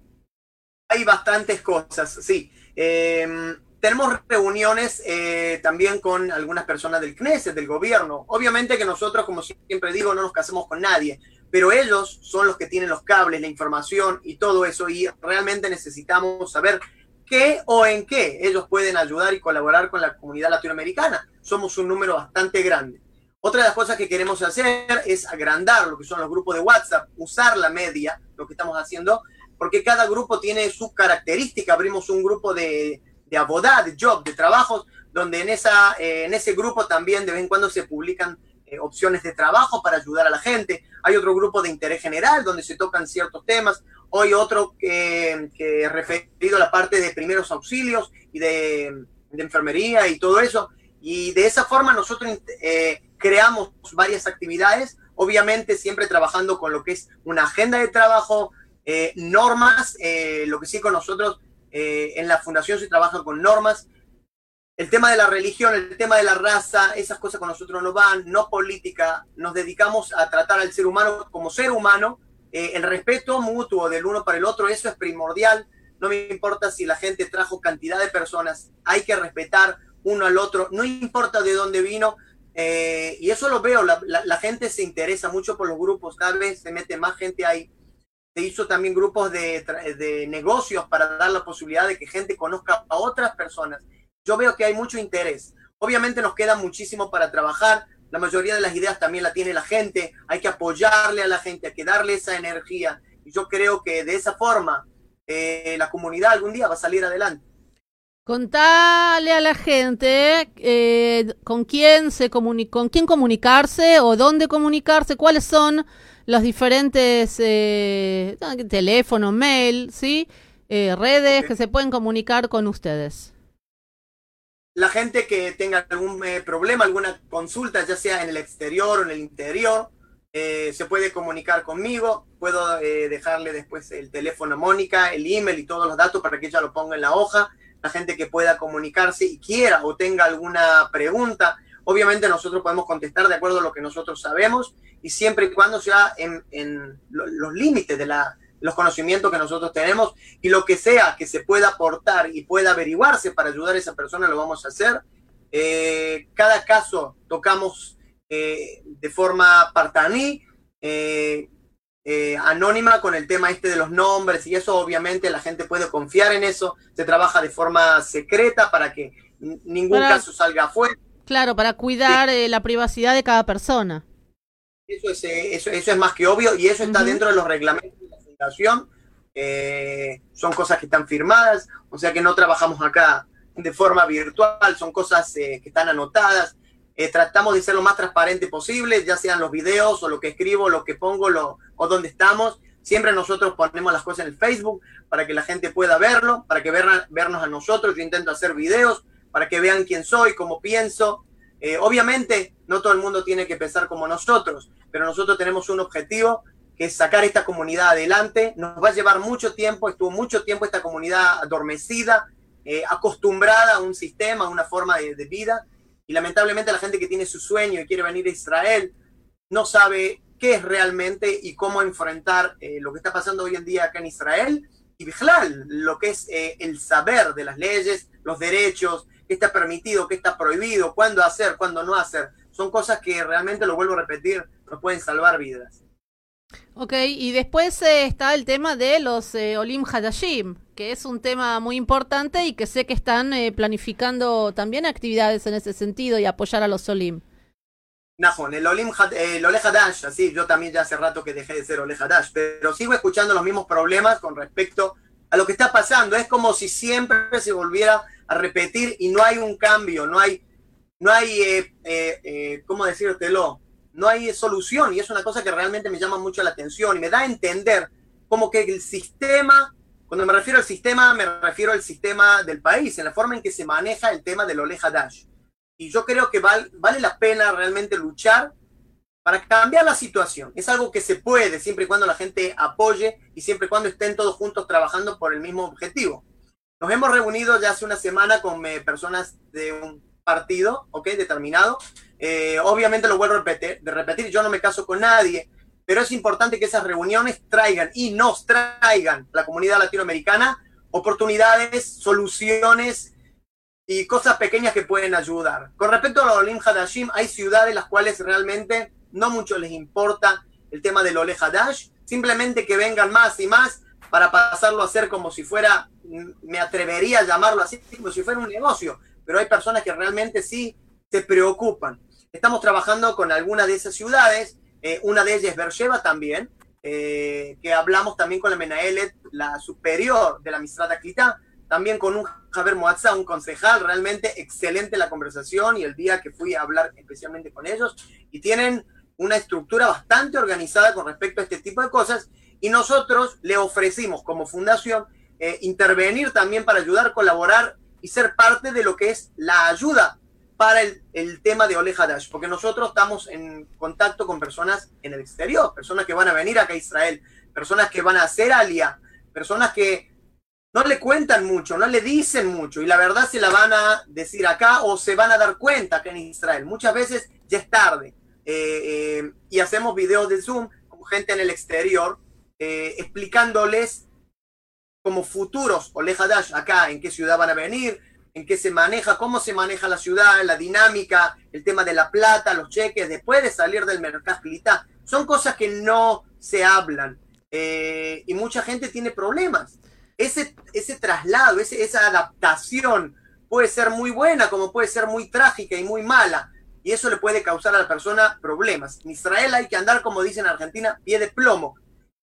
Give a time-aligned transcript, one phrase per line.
[0.89, 2.53] Hay bastantes cosas, sí.
[2.77, 8.25] Em, tenemos reuniones eh, también con algunas personas del CNESET, del gobierno.
[8.29, 11.19] Obviamente que nosotros, como siempre digo, no nos casamos con nadie,
[11.51, 15.71] pero ellos son los que tienen los cables, la información y todo eso, y realmente
[15.71, 16.81] necesitamos saber
[17.25, 21.29] qué o en qué ellos pueden ayudar y colaborar con la comunidad latinoamericana.
[21.43, 23.01] Somos un número bastante grande.
[23.41, 26.61] Otra de las cosas que queremos hacer es agrandar lo que son los grupos de
[26.61, 29.23] WhatsApp, usar la media, lo que estamos haciendo,
[29.57, 31.75] porque cada grupo tiene su característica.
[31.75, 36.55] Abrimos un grupo de, de de job, de trabajos, donde en, esa, eh, en ese
[36.55, 38.39] grupo también de vez en cuando se publican
[38.71, 40.85] eh, opciones de trabajo para ayudar a la gente.
[41.03, 43.83] Hay otro grupo de interés general donde se tocan ciertos temas.
[44.11, 50.19] Hoy otro que, que referido a la parte de primeros auxilios y de, enfermería y
[50.19, 50.71] todo eso.
[51.01, 56.93] Y de esa forma nosotros eh, creamos varias actividades, obviamente siempre trabajando con lo que
[56.93, 58.53] es una agenda de trabajo,
[58.85, 63.87] eh, normas, eh, lo que sí con nosotros en la fundación se trabaja con normas.
[64.79, 67.93] El tema de la religión, el tema de la raza, esas cosas con nosotros no
[67.93, 69.27] van, no política.
[69.35, 72.21] Nos dedicamos a tratar al ser humano como ser humano,
[72.53, 75.67] el respeto mutuo del uno para el otro, eso es primordial.
[75.99, 80.39] No me importa si la gente trajo cantidad de personas, hay que respetar uno al
[80.39, 82.17] otro, no importa de dónde vino,
[82.55, 86.61] eh, y eso lo veo, la, gente se interesa mucho por los grupos, cada vez
[86.61, 87.69] se mete más gente ahí.
[88.33, 89.65] Se hizo también grupos de,
[89.99, 93.83] de negocios para dar la posibilidad de que gente conozca a otras personas.
[94.29, 95.55] Yo veo que hay mucho interés.
[95.79, 97.87] Obviamente nos queda muchísimo para trabajar.
[98.11, 100.13] La mayoría de las ideas también la tiene la gente.
[100.27, 103.01] Hay que apoyarle a la gente, hay que darle esa energía.
[103.25, 104.87] Y yo creo que de esa forma
[105.27, 107.43] eh, la comunidad algún día va a salir adelante.
[108.25, 115.45] Contale a la gente eh, con quién se con quién comunicarse o dónde comunicarse, cuáles
[115.45, 115.87] son
[116.27, 118.37] los diferentes eh,
[118.69, 120.29] teléfono, mail, sí,
[120.69, 123.33] eh, redes que se pueden comunicar con ustedes.
[124.79, 129.03] La gente que tenga algún eh, problema, alguna consulta, ya sea en el exterior o
[129.03, 129.91] en el interior,
[130.33, 132.25] se puede comunicar conmigo.
[132.39, 136.47] Puedo dejarle después el teléfono a Mónica, el email y todos los datos para que
[136.47, 137.51] ella lo ponga en la hoja
[137.83, 141.57] la gente que pueda comunicarse y quiera o tenga alguna pregunta.
[141.85, 145.81] Obviamente nosotros podemos contestar de acuerdo a lo que nosotros sabemos y siempre y cuando
[145.81, 151.17] sea en, los límites de la, los conocimientos que nosotros tenemos y lo que sea
[151.19, 154.69] que se pueda aportar y pueda averiguarse para ayudar a esa persona lo vamos a
[154.69, 155.01] hacer.
[155.51, 160.43] Eh, cada caso tocamos eh, de forma partaní,
[160.81, 161.49] eh,
[162.41, 166.33] anónima con el tema este de los nombres y eso obviamente la gente puede confiar
[166.33, 170.95] en eso, se trabaja de forma secreta para que ningún caso salga afuera.
[171.27, 174.07] Claro, para cuidar la privacidad de cada persona.
[174.89, 177.47] Eso es, eh, eso, eso es más que obvio y eso está dentro de los
[177.47, 177.99] reglamentos
[178.39, 178.89] fundación.
[180.33, 184.93] son cosas que están firmadas, o sea que no trabajamos acá de forma virtual, son
[184.93, 186.57] cosas que están anotadas.
[186.97, 190.29] Eh, tratamos de ser lo más transparente posible, ya sean los videos o lo que
[190.29, 192.61] escribo, lo que pongo lo, o donde estamos.
[192.83, 196.61] Siempre nosotros ponemos las cosas en el Facebook para que la gente pueda verlo, para
[196.63, 197.95] que vean, vernos a nosotros.
[197.95, 201.25] Yo intento hacer videos para que vean quién soy, cómo pienso.
[201.61, 205.79] Eh, obviamente, no todo el mundo tiene que pensar como nosotros, pero nosotros tenemos un
[205.79, 206.43] objetivo
[206.79, 208.55] que es sacar esta comunidad adelante.
[208.57, 212.27] Nos va a llevar mucho tiempo, estuvo mucho tiempo esta comunidad adormecida,
[212.65, 215.67] eh, acostumbrada a un sistema, a una forma de, de, vida,
[216.07, 218.95] y lamentablemente la gente que tiene su sueño y quiere venir a Israel
[219.51, 223.65] no sabe qué es realmente y cómo enfrentar eh, lo que está pasando hoy en
[223.65, 228.09] día acá en Israel y Bijlal, lo que es eh, el saber de las leyes,
[228.25, 232.31] los derechos, qué está permitido, qué está prohibido, cuándo hacer, cuándo no hacer.
[232.51, 235.85] Son cosas que realmente, lo vuelvo a repetir, nos pueden salvar vidas.
[236.75, 241.21] Ok, y después eh, está el tema de los eh, Olim Hadashim, que es un
[241.21, 246.19] tema muy importante y que sé que están eh, planificando también actividades en ese sentido
[246.19, 247.21] y apoyar a los Olim.
[248.19, 251.65] Najón, el Olim el Ole Hadash, así, yo también ya hace rato que dejé de
[251.65, 254.97] ser Ole Hadash, pero sigo escuchando los mismos problemas con respecto
[255.31, 256.17] a lo que está pasando.
[256.17, 260.45] Es como si siempre se volviera a repetir y no hay un cambio, no hay,
[260.99, 263.61] no hay, eh, eh, ¿cómo decírtelo?
[263.93, 267.01] No hay solución y es una cosa que realmente me llama mucho la atención y
[267.01, 267.91] me da a entender
[268.29, 269.75] como que el sistema,
[270.07, 273.43] cuando me refiero al sistema, me refiero al sistema del país, en la forma en
[273.43, 275.25] que se maneja el tema del Ole Hadash
[275.79, 278.53] y yo creo que val, vale la pena realmente luchar
[279.23, 280.53] para cambiar la situación.
[280.57, 283.89] Es algo que se puede siempre y cuando la gente apoye y siempre y cuando
[283.89, 286.25] estén todos juntos trabajando por el mismo objetivo.
[286.81, 291.09] Nos hemos reunido ya hace una semana con eh, personas de un partido, ¿ok?
[291.11, 291.79] Determinado.
[292.19, 295.49] Eh, obviamente lo vuelvo a repetir, de repetir, yo no me caso con nadie,
[295.85, 300.59] pero es importante que esas reuniones traigan y nos traigan la comunidad latinoamericana
[300.91, 303.15] oportunidades, soluciones
[303.87, 305.71] y cosas pequeñas que pueden ayudar.
[305.77, 310.45] Con respecto a los Olim Hadashim, hay ciudades las cuales realmente no mucho les importa
[310.71, 315.09] el tema del Ole Hadash, simplemente que vengan más y más para pasarlo a hacer
[315.09, 315.91] como si fuera,
[316.43, 320.43] me atrevería a llamarlo así, como si fuera un negocio, pero hay personas que realmente
[320.43, 320.77] sí
[321.11, 321.99] se preocupan.
[322.39, 326.49] Estamos trabajando con algunas de esas ciudades, eh, una de ellas es Beersheba también,
[326.85, 332.15] eh, que hablamos también con la Menaelet, la superior de la Mistrata Clitá, también con
[332.15, 336.63] un Javier Moatza, un concejal, realmente excelente la conversación y el día que fui a
[336.63, 337.97] hablar especialmente con ellos,
[338.31, 343.39] y tienen una estructura bastante organizada con respecto a este tipo de cosas, y nosotros
[343.43, 345.07] le ofrecimos como fundación
[345.41, 350.18] eh, intervenir también para ayudar, colaborar y ser parte de lo que es la ayuda
[350.59, 355.21] para el, tema de Ole Hadash, porque nosotros estamos en contacto con personas en el
[355.21, 357.23] exterior, personas que van a venir acá a Israel,
[357.55, 359.01] personas que van a hacer alia,
[359.33, 360.13] personas que
[360.75, 364.03] no le cuentan mucho, no le dicen mucho y la verdad se la van a
[364.09, 366.67] decir acá o se van a dar cuenta que en Israel.
[366.67, 371.41] Muchas veces ya es tarde eh, eh, y hacemos videos de Zoom con gente en
[371.41, 372.19] el exterior
[372.59, 374.09] eh, explicándoles
[375.03, 378.01] como futuros o Hadash acá en qué ciudad van a venir,
[378.39, 382.11] en qué se maneja, cómo se maneja la ciudad, la dinámica, el tema de la
[382.11, 384.41] plata, los cheques, después de salir del mercado
[385.05, 387.19] Son cosas que no se hablan
[387.51, 389.79] y mucha gente tiene problemas
[390.19, 393.17] ese, traslado, esa adaptación
[393.49, 396.53] puede ser muy buena como puede ser muy trágica y muy mala.
[396.83, 399.01] Y eso le puede causar a la persona problemas.
[399.05, 401.75] En Israel hay que andar, como dicen en Argentina, pie de plomo.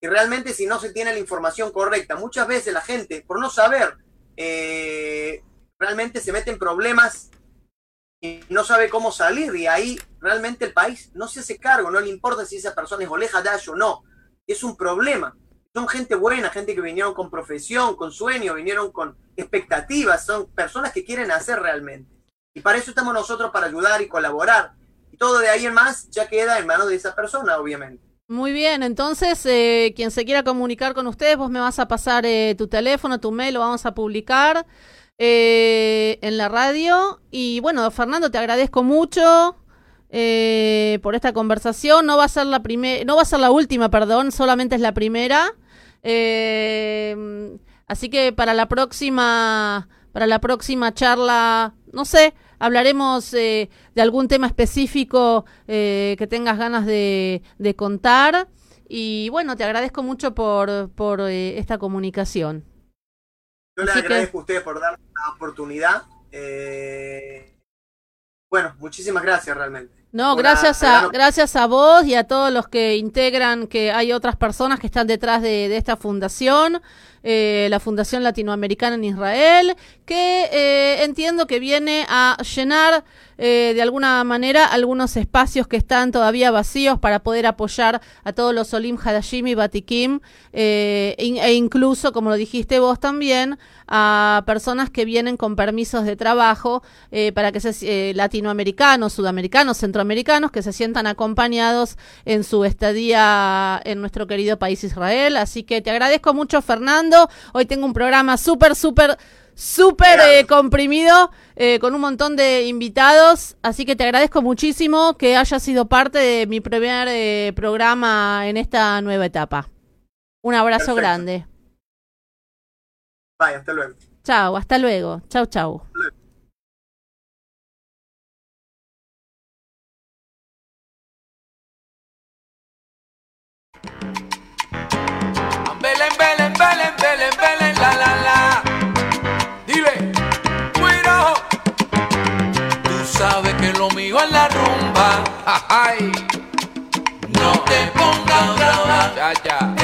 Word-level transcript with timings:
Y 0.01 0.07
realmente 0.07 0.53
si 0.53 0.65
no 0.65 0.79
se 0.79 0.91
tiene 0.91 1.13
la 1.13 1.19
información 1.19 1.71
correcta, 1.71 2.15
muchas 2.15 2.47
veces 2.47 2.73
la 2.73 2.81
gente, 2.81 3.23
por 3.25 3.39
no 3.39 3.49
saber, 3.49 3.95
eh, 4.37 5.41
realmente 5.79 6.19
se 6.19 6.31
mete 6.31 6.51
en 6.51 6.59
problemas 6.59 7.29
y 8.21 8.41
no 8.49 8.63
sabe 8.63 8.89
cómo 8.89 9.11
salir. 9.11 9.55
Y 9.55 9.67
ahí 9.67 9.99
realmente 10.19 10.65
el 10.65 10.73
país 10.73 11.11
no 11.13 11.27
se 11.27 11.41
hace 11.41 11.57
cargo, 11.57 11.91
no 11.91 11.99
le 11.99 12.09
importa 12.09 12.45
si 12.45 12.57
esa 12.57 12.75
persona 12.75 13.03
es 13.03 13.09
oleja 13.09 13.41
dash 13.41 13.69
o 13.69 13.75
no. 13.75 14.03
Es 14.47 14.63
un 14.63 14.75
problema 14.75 15.35
son 15.75 15.89
gente 15.89 16.15
buena, 16.15 16.49
gente 16.49 16.73
que 16.73 16.79
vinieron 16.79 17.13
con 17.13 17.29
profesión, 17.29 17.97
con 17.97 18.09
sueño, 18.09 18.53
vinieron 18.53 18.93
con 18.93 19.17
expectativas, 19.35 20.25
son 20.25 20.45
personas 20.45 20.93
que 20.93 21.03
quieren 21.03 21.31
hacer 21.31 21.59
realmente. 21.59 22.09
Y 22.53 22.61
para 22.61 22.77
eso 22.77 22.91
estamos 22.91 23.13
nosotros, 23.13 23.51
para 23.51 23.67
ayudar 23.67 24.01
y 24.01 24.07
colaborar. 24.07 24.71
Y 25.11 25.17
todo 25.17 25.39
de 25.39 25.49
ahí 25.49 25.65
en 25.65 25.73
más 25.73 26.09
ya 26.09 26.29
queda 26.29 26.59
en 26.59 26.65
manos 26.65 26.87
de 26.87 26.95
esa 26.95 27.13
persona, 27.13 27.57
obviamente. 27.57 28.01
Muy 28.29 28.53
bien, 28.53 28.83
entonces 28.83 29.45
eh, 29.45 29.91
quien 29.97 30.11
se 30.11 30.23
quiera 30.23 30.43
comunicar 30.43 30.93
con 30.93 31.07
ustedes, 31.07 31.35
vos 31.35 31.49
me 31.49 31.59
vas 31.59 31.77
a 31.77 31.89
pasar 31.89 32.25
eh, 32.25 32.55
tu 32.57 32.69
teléfono, 32.69 33.19
tu 33.19 33.33
mail, 33.33 33.55
lo 33.55 33.59
vamos 33.59 33.85
a 33.85 33.93
publicar 33.93 34.65
eh, 35.17 36.19
en 36.21 36.37
la 36.37 36.49
radio. 36.49 37.21
Y 37.31 37.59
bueno, 37.59 37.89
Fernando, 37.91 38.31
te 38.31 38.37
agradezco 38.37 38.83
mucho. 38.83 39.57
por 40.09 41.15
esta 41.15 41.33
conversación 41.33 42.05
no 42.05 42.17
va 42.17 42.25
a 42.25 42.29
ser 42.29 42.45
la 42.45 42.61
primera 42.61 43.03
no 43.03 43.15
va 43.17 43.23
a 43.23 43.25
ser 43.25 43.39
la 43.39 43.51
última 43.51 43.89
perdón 43.89 44.31
solamente 44.31 44.75
es 44.75 44.81
la 44.81 44.93
primera 44.93 45.53
eh, 46.07 47.57
así 47.87 48.09
que 48.09 48.31
para 48.31 48.53
la 48.53 48.67
próxima, 48.67 49.89
para 50.11 50.27
la 50.27 50.39
próxima 50.39 50.93
charla, 50.93 51.73
no 51.91 52.05
sé, 52.05 52.35
hablaremos 52.59 53.33
eh, 53.33 53.69
de 53.95 54.01
algún 54.03 54.27
tema 54.27 54.45
específico 54.45 55.45
eh, 55.67 56.15
que 56.19 56.27
tengas 56.27 56.59
ganas 56.59 56.85
de, 56.85 57.41
de, 57.57 57.75
contar. 57.75 58.47
Y 58.87 59.29
bueno, 59.29 59.55
te 59.55 59.63
agradezco 59.63 60.03
mucho 60.03 60.35
por, 60.35 60.89
por 60.91 61.21
eh, 61.21 61.57
esta 61.57 61.79
comunicación. 61.79 62.63
Yo 63.75 63.83
le 63.83 63.91
agradezco 63.91 64.31
que... 64.31 64.37
a 64.37 64.41
ustedes 64.41 64.61
por 64.61 64.79
dar 64.79 64.91
la 64.93 65.33
oportunidad. 65.35 66.03
bueno, 68.49 68.75
muchísimas 68.79 69.23
gracias 69.23 69.55
realmente. 69.55 70.05
No, 70.15 70.37
gracias 70.37 70.81
a, 70.81 71.09
gracias 71.09 71.57
a 71.57 71.67
vos 71.67 72.05
y 72.05 72.15
a 72.15 72.23
todos 72.23 72.49
los 72.49 72.69
que 72.69 72.95
integran, 72.95 73.67
que 73.67 73.91
hay 73.91 74.13
otras 74.13 74.37
personas 74.37 74.79
que 74.79 74.87
están 74.87 75.07
detrás 75.07 75.41
de, 75.41 75.75
esta 75.75 75.97
fundación. 75.97 76.81
Eh, 77.27 77.67
la 77.71 77.79
Fundación 77.79 78.23
Latinoamericana 78.23 78.95
en 78.95 79.03
Israel, 79.03 79.75
que 80.05 80.47
eh, 80.53 81.03
entiendo 81.03 81.47
que 81.47 81.59
viene 81.59 82.05
a 82.07 82.37
llenar 82.55 83.03
eh, 83.37 83.73
de 83.75 83.81
alguna 83.81 84.23
manera 84.23 84.65
algunos 84.65 85.17
espacios 85.17 85.67
que 85.67 85.75
están 85.75 86.13
todavía 86.13 86.51
vacíos 86.51 86.99
para 86.99 87.19
poder 87.19 87.45
apoyar 87.45 88.01
a 88.23 88.31
todos 88.31 88.55
los 88.55 88.73
Olim 88.73 88.97
Hadashim 88.97 89.47
y 89.47 89.55
Batikim 89.55 90.21
eh, 90.53 91.15
e 91.17 91.53
incluso, 91.53 92.13
como 92.13 92.29
lo 92.29 92.37
dijiste 92.37 92.79
vos 92.79 92.99
también, 92.99 93.59
a 93.87 94.43
personas 94.45 94.89
que 94.89 95.03
vienen 95.03 95.35
con 95.35 95.55
permisos 95.55 96.05
de 96.05 96.15
trabajo 96.15 96.81
eh, 97.11 97.33
para 97.33 97.51
que 97.51 97.59
se, 97.59 98.13
latinoamericanos, 98.13 99.13
sudamericanos, 99.13 99.77
centroamericanos 99.77 100.51
que 100.51 100.61
se 100.61 100.71
sientan 100.71 101.05
acompañados 101.05 101.97
en 102.23 102.43
su 102.43 102.63
estadía 102.63 103.81
en 103.83 103.99
nuestro 103.99 104.27
querido 104.27 104.57
país 104.57 104.83
Israel. 104.83 105.37
Así 105.37 105.63
que 105.63 105.81
te 105.81 105.91
agradezco 105.91 106.33
mucho, 106.33 106.61
Fernando. 106.61 107.14
Hoy 107.53 107.65
tengo 107.65 107.85
un 107.85 107.93
programa 107.93 108.37
súper, 108.37 108.75
súper 108.75 109.17
súper 109.55 110.19
eh, 110.19 110.45
comprimido, 110.45 111.31
eh, 111.55 111.79
con 111.79 111.95
un 111.95 112.01
montón 112.01 112.35
de 112.35 112.63
invitados. 112.67 113.55
Así 113.63 113.85
que 113.85 113.95
te 113.95 114.03
agradezco 114.03 114.41
muchísimo 114.41 115.17
que 115.17 115.37
hayas 115.37 115.63
sido 115.63 115.85
parte 115.87 116.19
de 116.19 116.45
mi 116.45 116.61
primer 116.61 117.07
eh, 117.09 117.53
programa 117.55 118.47
en 118.47 118.57
esta 118.57 119.01
nueva 119.01 119.25
etapa. 119.25 119.69
Un 120.43 120.53
abrazo 120.53 120.93
grande. 120.93 121.45
Bye, 123.39 123.55
hasta 123.55 123.73
luego. 123.73 123.95
Chao, 124.23 124.57
hasta 124.57 124.77
luego. 124.77 125.21
Chao, 125.29 125.45
chao. 125.45 125.87
Ay. 145.69 146.11
No 147.29 147.51
te 147.63 147.91
pongas 147.93 148.55
brava, 148.55 149.13
ya, 149.15 149.33
ya. 149.43 149.74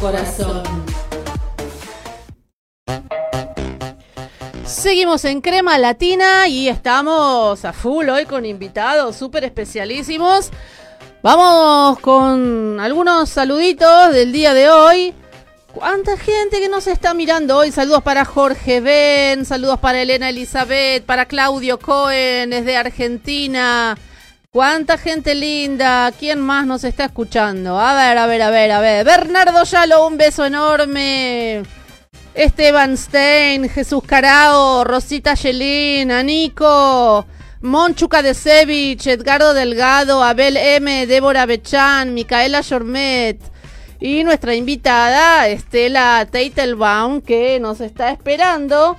Corazón. 0.00 0.62
Seguimos 4.64 5.24
en 5.24 5.40
Crema 5.40 5.78
Latina 5.78 6.48
y 6.48 6.68
estamos 6.68 7.64
a 7.64 7.72
full 7.72 8.08
hoy 8.08 8.26
con 8.26 8.44
invitados 8.44 9.16
súper 9.16 9.44
especialísimos. 9.44 10.50
Vamos 11.22 11.98
con 12.00 12.78
algunos 12.80 13.30
saluditos 13.30 14.12
del 14.12 14.32
día 14.32 14.54
de 14.54 14.68
hoy. 14.68 15.14
¿Cuánta 15.72 16.16
gente 16.16 16.60
que 16.60 16.68
nos 16.68 16.86
está 16.86 17.14
mirando 17.14 17.56
hoy? 17.56 17.70
Saludos 17.70 18.02
para 18.02 18.24
Jorge 18.24 18.80
Ben, 18.80 19.44
saludos 19.44 19.78
para 19.78 20.00
Elena 20.00 20.28
Elizabeth, 20.28 21.04
para 21.04 21.26
Claudio 21.26 21.78
Cohen 21.78 22.50
desde 22.50 22.76
Argentina. 22.76 23.96
¿Cuánta 24.56 24.96
gente 24.96 25.34
linda? 25.34 26.10
¿Quién 26.18 26.40
más 26.40 26.64
nos 26.64 26.82
está 26.82 27.04
escuchando? 27.04 27.78
A 27.78 27.94
ver, 27.94 28.16
a 28.16 28.26
ver, 28.26 28.40
a 28.40 28.48
ver, 28.48 28.72
a 28.72 28.80
ver. 28.80 29.04
Bernardo 29.04 29.62
Yalo, 29.64 30.06
un 30.06 30.16
beso 30.16 30.46
enorme. 30.46 31.62
Esteban 32.32 32.96
Stein, 32.96 33.68
Jesús 33.68 34.02
Carao, 34.06 34.82
Rosita 34.82 35.34
Yelina, 35.34 36.22
Nico, 36.22 37.26
Monchuca 37.60 38.22
de 38.22 38.32
Sevich, 38.32 39.06
Edgardo 39.06 39.52
Delgado, 39.52 40.22
Abel 40.22 40.56
M, 40.56 41.06
Débora 41.06 41.44
Bechan, 41.44 42.14
Micaela 42.14 42.62
Jormet 42.62 43.38
y 44.00 44.24
nuestra 44.24 44.54
invitada 44.54 45.48
Estela 45.48 46.26
Teitelbaum 46.30 47.20
que 47.20 47.60
nos 47.60 47.82
está 47.82 48.10
esperando 48.10 48.96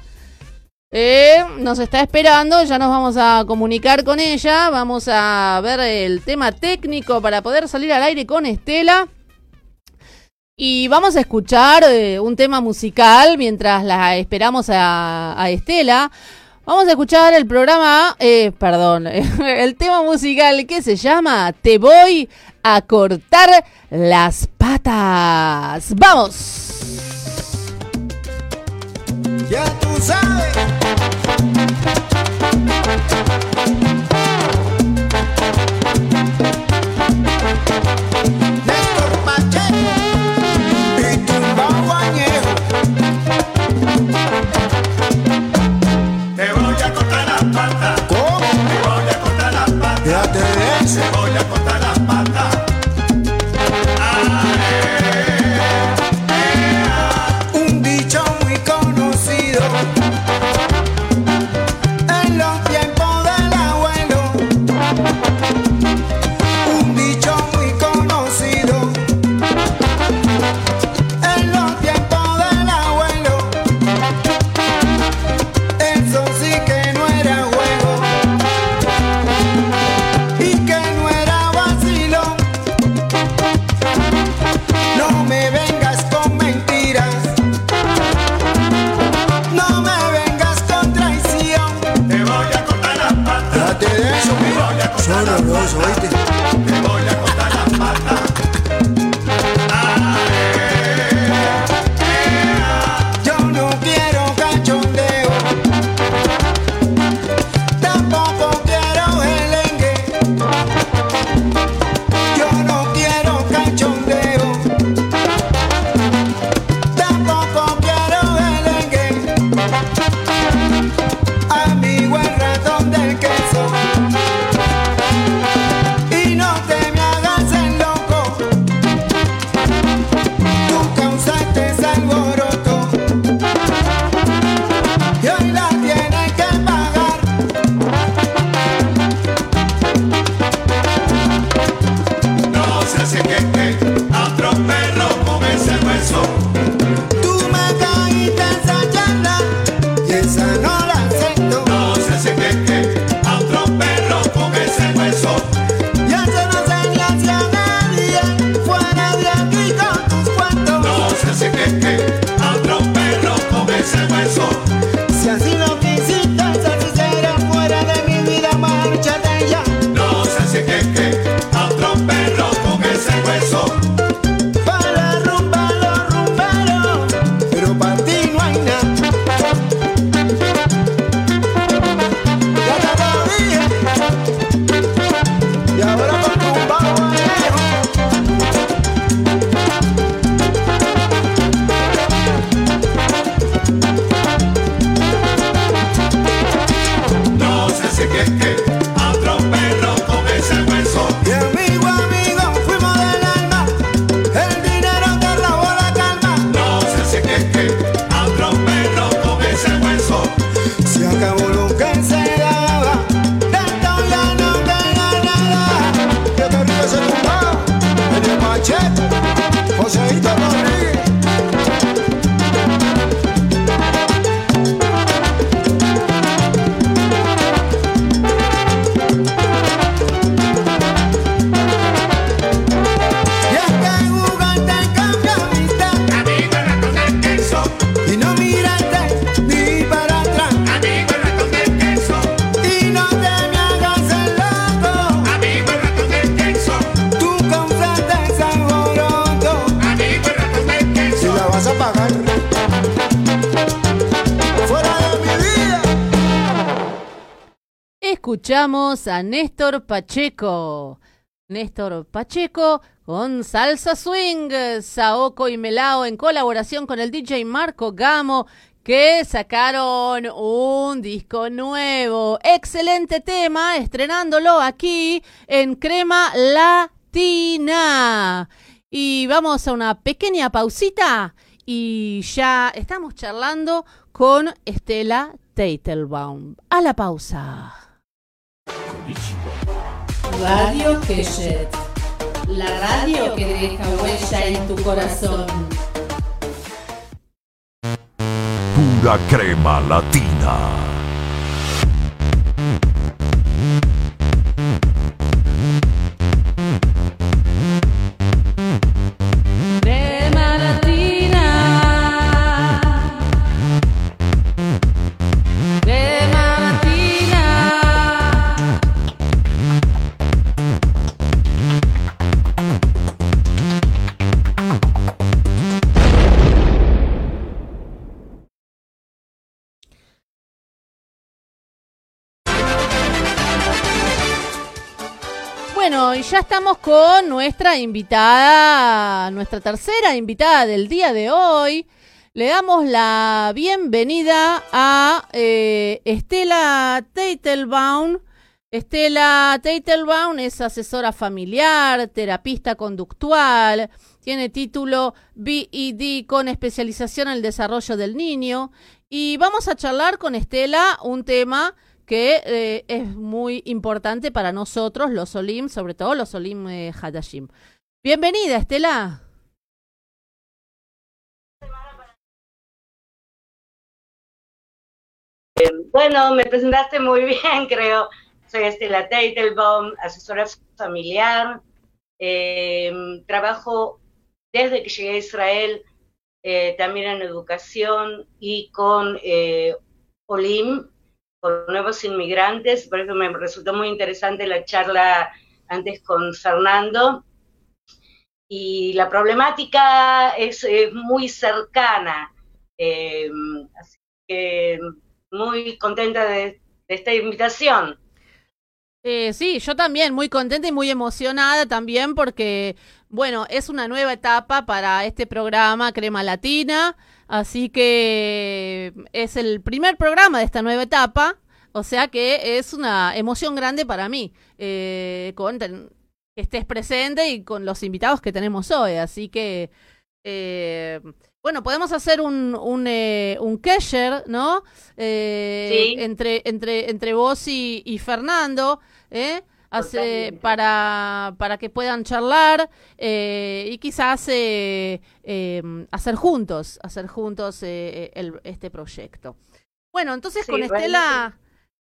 eh, 0.89 1.43
nos 1.59 1.79
está 1.79 2.01
esperando, 2.01 2.63
ya 2.63 2.79
nos 2.79 2.89
vamos 2.89 3.17
a 3.17 3.43
comunicar 3.45 4.05
con 4.05 4.19
ella, 4.19 4.69
vamos 4.69 5.09
a 5.11 5.59
ver 5.61 5.81
el 5.81 6.21
tema 6.21 6.53
técnico 6.53 7.21
para 7.21 7.41
poder 7.41 7.67
salir 7.67 7.91
al 7.91 8.03
aire 8.03 8.25
con 8.25 8.45
Estela. 8.45 9.07
Y 10.55 10.87
vamos 10.87 11.15
a 11.15 11.19
escuchar 11.19 11.83
eh, 11.83 12.19
un 12.19 12.35
tema 12.35 12.61
musical 12.61 13.37
mientras 13.37 13.83
la 13.83 14.15
esperamos 14.17 14.67
a, 14.69 15.45
Estela. 15.49 16.09
Vamos 16.65 16.87
a 16.87 16.91
escuchar 16.91 17.33
el 17.33 17.45
programa, 17.45 18.15
eh, 18.17 18.51
perdón, 18.57 19.07
el 19.45 19.75
tema 19.75 20.01
musical 20.03 20.65
que 20.65 20.81
se 20.81 20.95
llama 20.95 21.53
Te 21.53 21.77
voy 21.77 22.27
a 22.63 22.81
cortar 22.81 23.65
las 23.89 24.47
patas. 24.57 25.93
¡Vamos! 25.95 27.06
Ya 29.49 29.63
tú 29.79 29.89
sabes. 30.01 30.55
Néstor 38.65 39.11
Pacheco 39.25 39.77
y 40.99 41.17
Tumbao 41.25 41.93
Añejo. 41.93 42.51
Te 46.35 46.53
voy 46.53 46.81
a 46.83 46.93
cortar 46.93 47.27
las 47.27 47.43
patas. 47.55 48.01
¿Cómo? 48.07 48.39
Te 48.39 48.77
voy 48.87 49.09
a 49.09 49.19
cortar 49.19 49.53
las 49.53 49.71
patas. 49.71 50.01
Fíjate 50.01 50.39
Te 50.39 51.09
voy 51.09 51.16
a 259.05 259.21
Néstor 259.21 259.85
Pacheco. 259.85 260.99
Néstor 261.49 262.07
Pacheco 262.07 262.81
con 263.05 263.43
Salsa 263.43 263.95
Swing, 263.95 264.49
Saoko 264.81 265.47
y 265.47 265.57
Melao 265.57 266.05
en 266.05 266.17
colaboración 266.17 266.87
con 266.87 266.99
el 266.99 267.11
DJ 267.11 267.45
Marco 267.45 267.91
Gamo 267.91 268.47
que 268.83 269.23
sacaron 269.23 270.25
un 270.35 271.03
disco 271.03 271.51
nuevo. 271.51 272.39
Excelente 272.43 273.21
tema, 273.21 273.77
estrenándolo 273.77 274.59
aquí 274.59 275.23
en 275.45 275.75
Crema 275.75 276.31
Latina. 276.35 277.69
Y 278.89 279.27
vamos 279.27 279.67
a 279.67 279.73
una 279.73 280.01
pequeña 280.01 280.49
pausita 280.49 281.35
y 281.65 282.21
ya 282.21 282.71
estamos 282.73 283.13
charlando 283.13 283.85
con 284.11 284.51
Estela 284.65 285.35
Teitelbaum. 285.53 286.55
A 286.69 286.81
la 286.81 286.95
pausa. 286.95 287.86
Radio 290.41 290.99
Keshet. 291.01 291.69
La 292.47 292.65
radio 292.79 293.35
que 293.35 293.45
deja 293.45 293.85
huella 294.01 294.45
en 294.45 294.67
tu 294.67 294.75
corazón. 294.83 295.45
Pura 298.75 299.17
crema 299.29 299.79
latina. 299.81 300.96
Ya 336.37 336.41
estamos 336.41 336.77
con 336.77 337.29
nuestra 337.29 337.79
invitada, 337.79 339.31
nuestra 339.31 339.59
tercera 339.59 340.15
invitada 340.15 340.67
del 340.67 340.87
día 340.87 341.11
de 341.11 341.31
hoy. 341.31 341.87
Le 342.35 342.45
damos 342.45 342.85
la 342.85 343.51
bienvenida 343.55 344.63
a 344.71 345.27
eh, 345.33 345.99
Estela 346.05 347.03
Teitelbaum. 347.11 348.19
Estela 348.69 349.59
Teitelbaum 349.63 350.37
es 350.37 350.61
asesora 350.61 351.11
familiar, 351.11 352.07
terapista 352.09 352.75
conductual, 352.75 353.89
tiene 354.21 354.49
título 354.49 355.15
BED 355.33 356.27
con 356.27 356.49
especialización 356.49 357.29
en 357.29 357.33
el 357.33 357.41
desarrollo 357.41 357.97
del 357.97 358.15
niño. 358.15 358.71
Y 359.09 359.37
vamos 359.37 359.67
a 359.67 359.75
charlar 359.75 360.19
con 360.19 360.35
Estela 360.35 360.99
un 361.01 361.23
tema 361.23 361.73
que 362.07 362.41
eh, 362.45 362.85
es 362.87 363.05
muy 363.05 363.61
importante 363.65 364.31
para 364.31 364.53
nosotros, 364.53 365.11
los 365.11 365.35
Olim, 365.35 365.67
sobre 365.67 365.93
todo 365.93 366.15
los 366.15 366.33
Olim 366.33 366.67
eh, 366.69 366.93
Hadashim. 366.99 367.49
Bienvenida, 368.01 368.55
Estela. 368.55 369.21
Bueno, 375.91 376.33
me 376.33 376.45
presentaste 376.45 376.99
muy 376.99 377.25
bien, 377.25 377.65
creo. 377.67 378.09
Soy 378.47 378.63
Estela 378.63 379.09
Teitelbaum, 379.09 379.93
asesora 379.99 380.45
familiar. 380.77 381.61
Eh, 382.19 382.91
trabajo 383.27 383.99
desde 384.53 384.81
que 384.81 384.89
llegué 384.89 385.09
a 385.09 385.17
Israel 385.17 385.83
eh, 386.43 386.75
también 386.77 387.09
en 387.09 387.21
educación 387.21 388.25
y 388.39 388.71
con 388.71 389.19
eh, 389.21 389.75
OLIM, 390.27 390.87
con 391.39 391.65
nuevos 391.67 392.03
inmigrantes. 392.03 392.87
Por 392.87 392.99
eso 392.99 393.13
me 393.13 393.29
resultó 393.29 393.73
muy 393.73 393.87
interesante 393.89 394.47
la 394.47 394.63
charla 394.65 395.31
antes 395.67 396.01
con 396.03 396.33
Fernando. 396.33 397.23
Y 398.49 398.93
la 398.93 399.09
problemática 399.09 400.29
es, 400.37 400.63
es 400.63 400.93
muy 400.93 401.27
cercana. 401.29 402.33
Eh, 402.77 403.29
así 403.79 403.97
que 404.27 404.79
muy 405.31 405.77
contenta 405.77 406.25
de, 406.25 406.61
de 406.87 406.95
esta 406.95 407.13
invitación. 407.13 407.99
Eh, 409.03 409.31
sí, 409.31 409.59
yo 409.59 409.75
también, 409.75 410.13
muy 410.13 410.27
contenta 410.27 410.67
y 410.67 410.71
muy 410.71 410.89
emocionada 410.89 411.65
también 411.65 412.13
porque, 412.13 412.75
bueno, 413.09 413.45
es 413.49 413.69
una 413.69 413.87
nueva 413.87 414.11
etapa 414.11 414.65
para 414.65 415.05
este 415.05 415.25
programa 415.25 415.93
Crema 415.93 416.23
Latina, 416.23 416.97
así 417.27 417.69
que 417.69 418.93
es 419.13 419.35
el 419.37 419.61
primer 419.61 419.97
programa 419.97 420.39
de 420.39 420.45
esta 420.45 420.61
nueva 420.61 420.83
etapa, 420.83 421.37
o 421.71 421.83
sea 421.83 422.07
que 422.07 422.57
es 422.57 422.73
una 422.73 423.15
emoción 423.17 423.55
grande 423.55 423.85
para 423.85 424.09
mí 424.09 424.33
eh, 424.57 425.33
con 425.35 425.59
que 425.59 426.41
estés 426.41 426.65
presente 426.65 427.29
y 427.29 427.43
con 427.43 427.65
los 427.65 427.83
invitados 427.83 428.21
que 428.21 428.31
tenemos 428.33 428.71
hoy, 428.71 428.93
así 428.95 429.29
que... 429.29 429.69
eh, 430.23 431.01
bueno, 431.43 431.63
podemos 431.63 431.93
hacer 431.93 432.19
un, 432.19 432.55
un, 432.55 432.87
eh, 432.87 433.37
un 433.39 433.57
kesher, 433.59 434.23
¿no? 434.27 434.63
Eh, 434.97 435.93
Sí. 435.95 436.03
entre, 436.03 436.41
entre, 436.45 436.89
entre 436.89 437.13
vos 437.13 437.47
y, 437.47 437.83
y 437.85 437.99
Fernando, 437.99 438.81
¿eh? 439.11 439.43
Hace- 439.69 439.97
Totalmente. 439.97 440.39
para, 440.41 441.35
para 441.37 441.57
que 441.57 441.69
puedan 441.69 442.03
charlar 442.03 442.69
eh, 442.97 443.67
y 443.71 443.77
quizás 443.79 444.27
eh, 444.29 445.01
eh, 445.23 445.61
hacer 445.91 446.15
juntos, 446.15 446.79
hacer 446.83 447.07
juntos 447.07 447.61
eh, 447.63 448.11
el- 448.15 448.39
este 448.43 448.69
proyecto. 448.69 449.35
Bueno, 449.93 450.13
entonces 450.13 450.45
Sí, 450.45 450.51
con 450.51 450.61
Estela, 450.63 451.37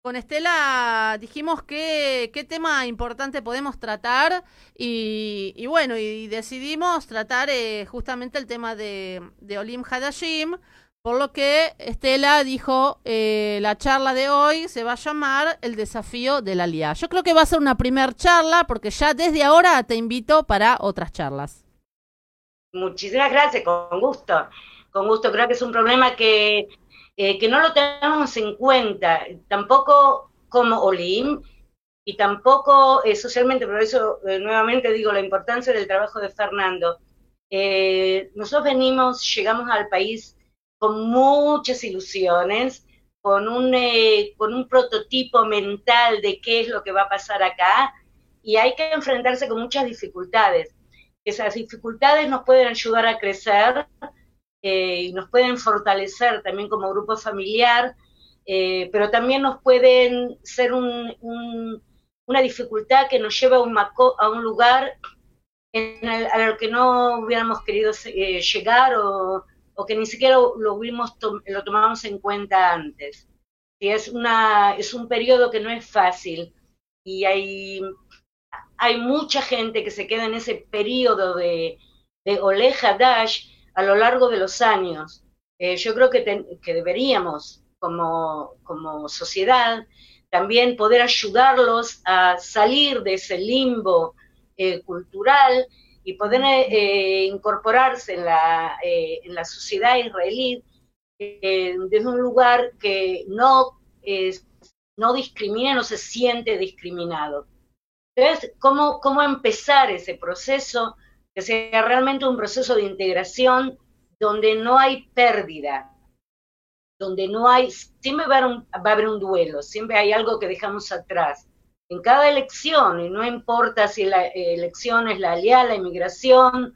con 0.03 0.15
Estela 0.15 1.17
dijimos 1.21 1.63
que, 1.63 2.31
qué 2.33 2.43
tema 2.43 2.87
importante 2.87 3.41
podemos 3.41 3.79
tratar 3.79 4.43
y, 4.75 5.53
y 5.55 5.67
bueno, 5.67 5.95
y 5.97 6.27
decidimos 6.27 7.05
tratar 7.07 7.49
eh, 7.51 7.85
justamente 7.85 8.37
el 8.39 8.47
tema 8.47 8.75
de, 8.75 9.21
de 9.39 9.57
Olim 9.59 9.83
Hadashim, 9.89 10.57
por 11.03 11.17
lo 11.17 11.31
que 11.31 11.73
Estela 11.79 12.43
dijo, 12.43 12.99
eh, 13.05 13.59
la 13.61 13.77
charla 13.77 14.13
de 14.13 14.29
hoy 14.29 14.67
se 14.67 14.83
va 14.83 14.93
a 14.93 14.95
llamar 14.95 15.57
El 15.61 15.75
desafío 15.75 16.41
de 16.41 16.55
la 16.55 16.67
LIA. 16.67 16.93
Yo 16.93 17.09
creo 17.09 17.23
que 17.23 17.33
va 17.33 17.41
a 17.41 17.45
ser 17.45 17.59
una 17.59 17.75
primer 17.75 18.13
charla 18.13 18.65
porque 18.67 18.91
ya 18.91 19.13
desde 19.13 19.43
ahora 19.43 19.81
te 19.83 19.95
invito 19.95 20.43
para 20.43 20.77
otras 20.79 21.11
charlas. 21.11 21.65
Muchísimas 22.73 23.31
gracias, 23.31 23.63
con 23.63 23.99
gusto. 23.99 24.47
Con 24.91 25.07
gusto, 25.07 25.31
creo 25.31 25.47
que 25.47 25.53
es 25.53 25.61
un 25.61 25.71
problema 25.71 26.15
que, 26.15 26.67
eh, 27.17 27.39
que 27.39 27.49
no 27.49 27.59
lo 27.59 27.73
tenemos 27.73 28.35
en 28.37 28.55
cuenta, 28.55 29.25
tampoco 29.47 30.31
como 30.49 30.81
OLIM 30.81 31.41
y 32.05 32.17
tampoco 32.17 33.03
eh, 33.03 33.15
socialmente, 33.15 33.65
por 33.65 33.81
eso 33.81 34.19
eh, 34.27 34.39
nuevamente 34.39 34.91
digo 34.91 35.11
la 35.11 35.19
importancia 35.19 35.73
del 35.73 35.87
trabajo 35.87 36.19
de 36.19 36.29
Fernando. 36.29 36.99
Eh, 37.49 38.31
nosotros 38.35 38.65
venimos, 38.65 39.23
llegamos 39.35 39.69
al 39.69 39.87
país 39.89 40.35
con 40.81 41.11
muchas 41.11 41.83
ilusiones, 41.83 42.87
con 43.21 43.47
un, 43.47 43.71
eh, 43.75 44.33
con 44.35 44.51
un 44.51 44.67
prototipo 44.67 45.45
mental 45.45 46.21
de 46.23 46.41
qué 46.41 46.61
es 46.61 46.69
lo 46.69 46.83
que 46.83 46.91
va 46.91 47.03
a 47.03 47.09
pasar 47.09 47.43
acá, 47.43 47.93
y 48.41 48.55
hay 48.55 48.73
que 48.73 48.91
enfrentarse 48.91 49.47
con 49.47 49.61
muchas 49.61 49.85
dificultades. 49.85 50.73
Esas 51.23 51.53
dificultades 51.53 52.27
nos 52.27 52.45
pueden 52.45 52.67
ayudar 52.67 53.05
a 53.05 53.19
crecer 53.19 53.85
eh, 54.63 55.03
y 55.03 55.13
nos 55.13 55.29
pueden 55.29 55.59
fortalecer 55.59 56.41
también 56.41 56.67
como 56.67 56.89
grupo 56.89 57.15
familiar, 57.15 57.95
eh, 58.47 58.89
pero 58.91 59.11
también 59.11 59.43
nos 59.43 59.61
pueden 59.61 60.39
ser 60.41 60.73
un, 60.73 61.15
un, 61.21 61.83
una 62.25 62.41
dificultad 62.41 63.07
que 63.07 63.19
nos 63.19 63.39
lleva 63.39 63.57
a 63.57 63.61
un, 63.61 63.71
maco, 63.71 64.19
a 64.19 64.31
un 64.31 64.41
lugar 64.41 64.97
en 65.73 66.09
el, 66.09 66.25
al 66.25 66.57
que 66.57 66.69
no 66.69 67.19
hubiéramos 67.19 67.63
querido 67.63 67.91
eh, 68.05 68.41
llegar 68.41 68.95
o, 68.95 69.45
o, 69.75 69.85
que 69.85 69.95
ni 69.95 70.05
siquiera 70.05 70.35
lo, 70.35 70.79
to 71.19 71.41
lo 71.45 71.63
tomamos 71.63 72.03
en 72.05 72.19
cuenta 72.19 72.73
antes. 72.73 73.27
Y 73.79 73.89
es, 73.89 74.09
una, 74.09 74.75
es 74.75 74.93
un 74.93 75.07
periodo 75.07 75.49
que 75.49 75.59
no 75.59 75.69
es 75.69 75.89
fácil 75.89 76.53
y 77.03 77.25
hay, 77.25 77.81
hay 78.77 78.97
mucha 78.99 79.41
gente 79.41 79.83
que 79.83 79.91
se 79.91 80.07
queda 80.07 80.25
en 80.25 80.35
ese 80.35 80.67
periodo 80.69 81.35
de, 81.35 81.79
de 82.25 82.39
Ole 82.39 82.73
Hadash 82.73 83.49
a 83.73 83.83
lo 83.83 83.95
largo 83.95 84.29
de 84.29 84.37
los 84.37 84.61
años. 84.61 85.23
Eh, 85.59 85.77
yo 85.77 85.93
creo 85.93 86.09
que, 86.09 86.21
ten, 86.21 86.45
que 86.61 86.73
deberíamos, 86.73 87.63
como, 87.79 88.55
como 88.63 89.09
sociedad, 89.09 89.85
también 90.29 90.75
poder 90.77 91.01
ayudarlos 91.01 92.01
a 92.05 92.37
salir 92.37 93.01
de 93.01 93.15
ese 93.15 93.37
limbo 93.37 94.15
eh, 94.57 94.81
cultural 94.83 95.67
y 96.03 96.13
poder 96.13 96.41
eh, 96.43 97.25
incorporarse 97.25 98.15
en 98.15 98.25
la, 98.25 98.77
eh, 98.83 99.19
en 99.23 99.35
la 99.35 99.45
sociedad 99.45 99.97
israelí 99.97 100.63
eh, 101.19 101.75
desde 101.89 102.07
un 102.07 102.19
lugar 102.19 102.71
que 102.79 103.25
no 103.27 103.77
no 104.97 105.13
discrimina, 105.13 105.73
no 105.73 105.83
se 105.83 105.97
siente 105.97 106.57
discriminado. 106.57 107.47
Entonces, 108.15 108.53
¿cómo, 108.59 108.99
¿cómo 108.99 109.21
empezar 109.21 109.89
ese 109.89 110.15
proceso? 110.15 110.95
Que 111.33 111.41
sea 111.41 111.81
realmente 111.81 112.27
un 112.27 112.37
proceso 112.37 112.75
de 112.75 112.83
integración 112.83 113.77
donde 114.19 114.55
no 114.55 114.77
hay 114.77 115.07
pérdida, 115.09 115.91
donde 116.99 117.27
no 117.27 117.49
hay, 117.49 117.71
siempre 117.71 118.27
va 118.27 118.35
a, 118.35 118.37
haber 118.39 118.51
un, 118.51 118.63
va 118.85 118.89
a 118.91 118.93
haber 118.93 119.07
un 119.07 119.19
duelo, 119.19 119.63
siempre 119.63 119.97
hay 119.97 120.11
algo 120.11 120.39
que 120.39 120.47
dejamos 120.47 120.91
atrás. 120.91 121.47
En 121.91 122.01
cada 122.01 122.29
elección, 122.29 123.01
y 123.01 123.09
no 123.09 123.21
importa 123.25 123.89
si 123.89 124.05
la 124.05 124.27
elección 124.27 125.09
es 125.09 125.19
la 125.19 125.33
alianza, 125.33 125.73
la 125.73 125.75
inmigración 125.75 126.73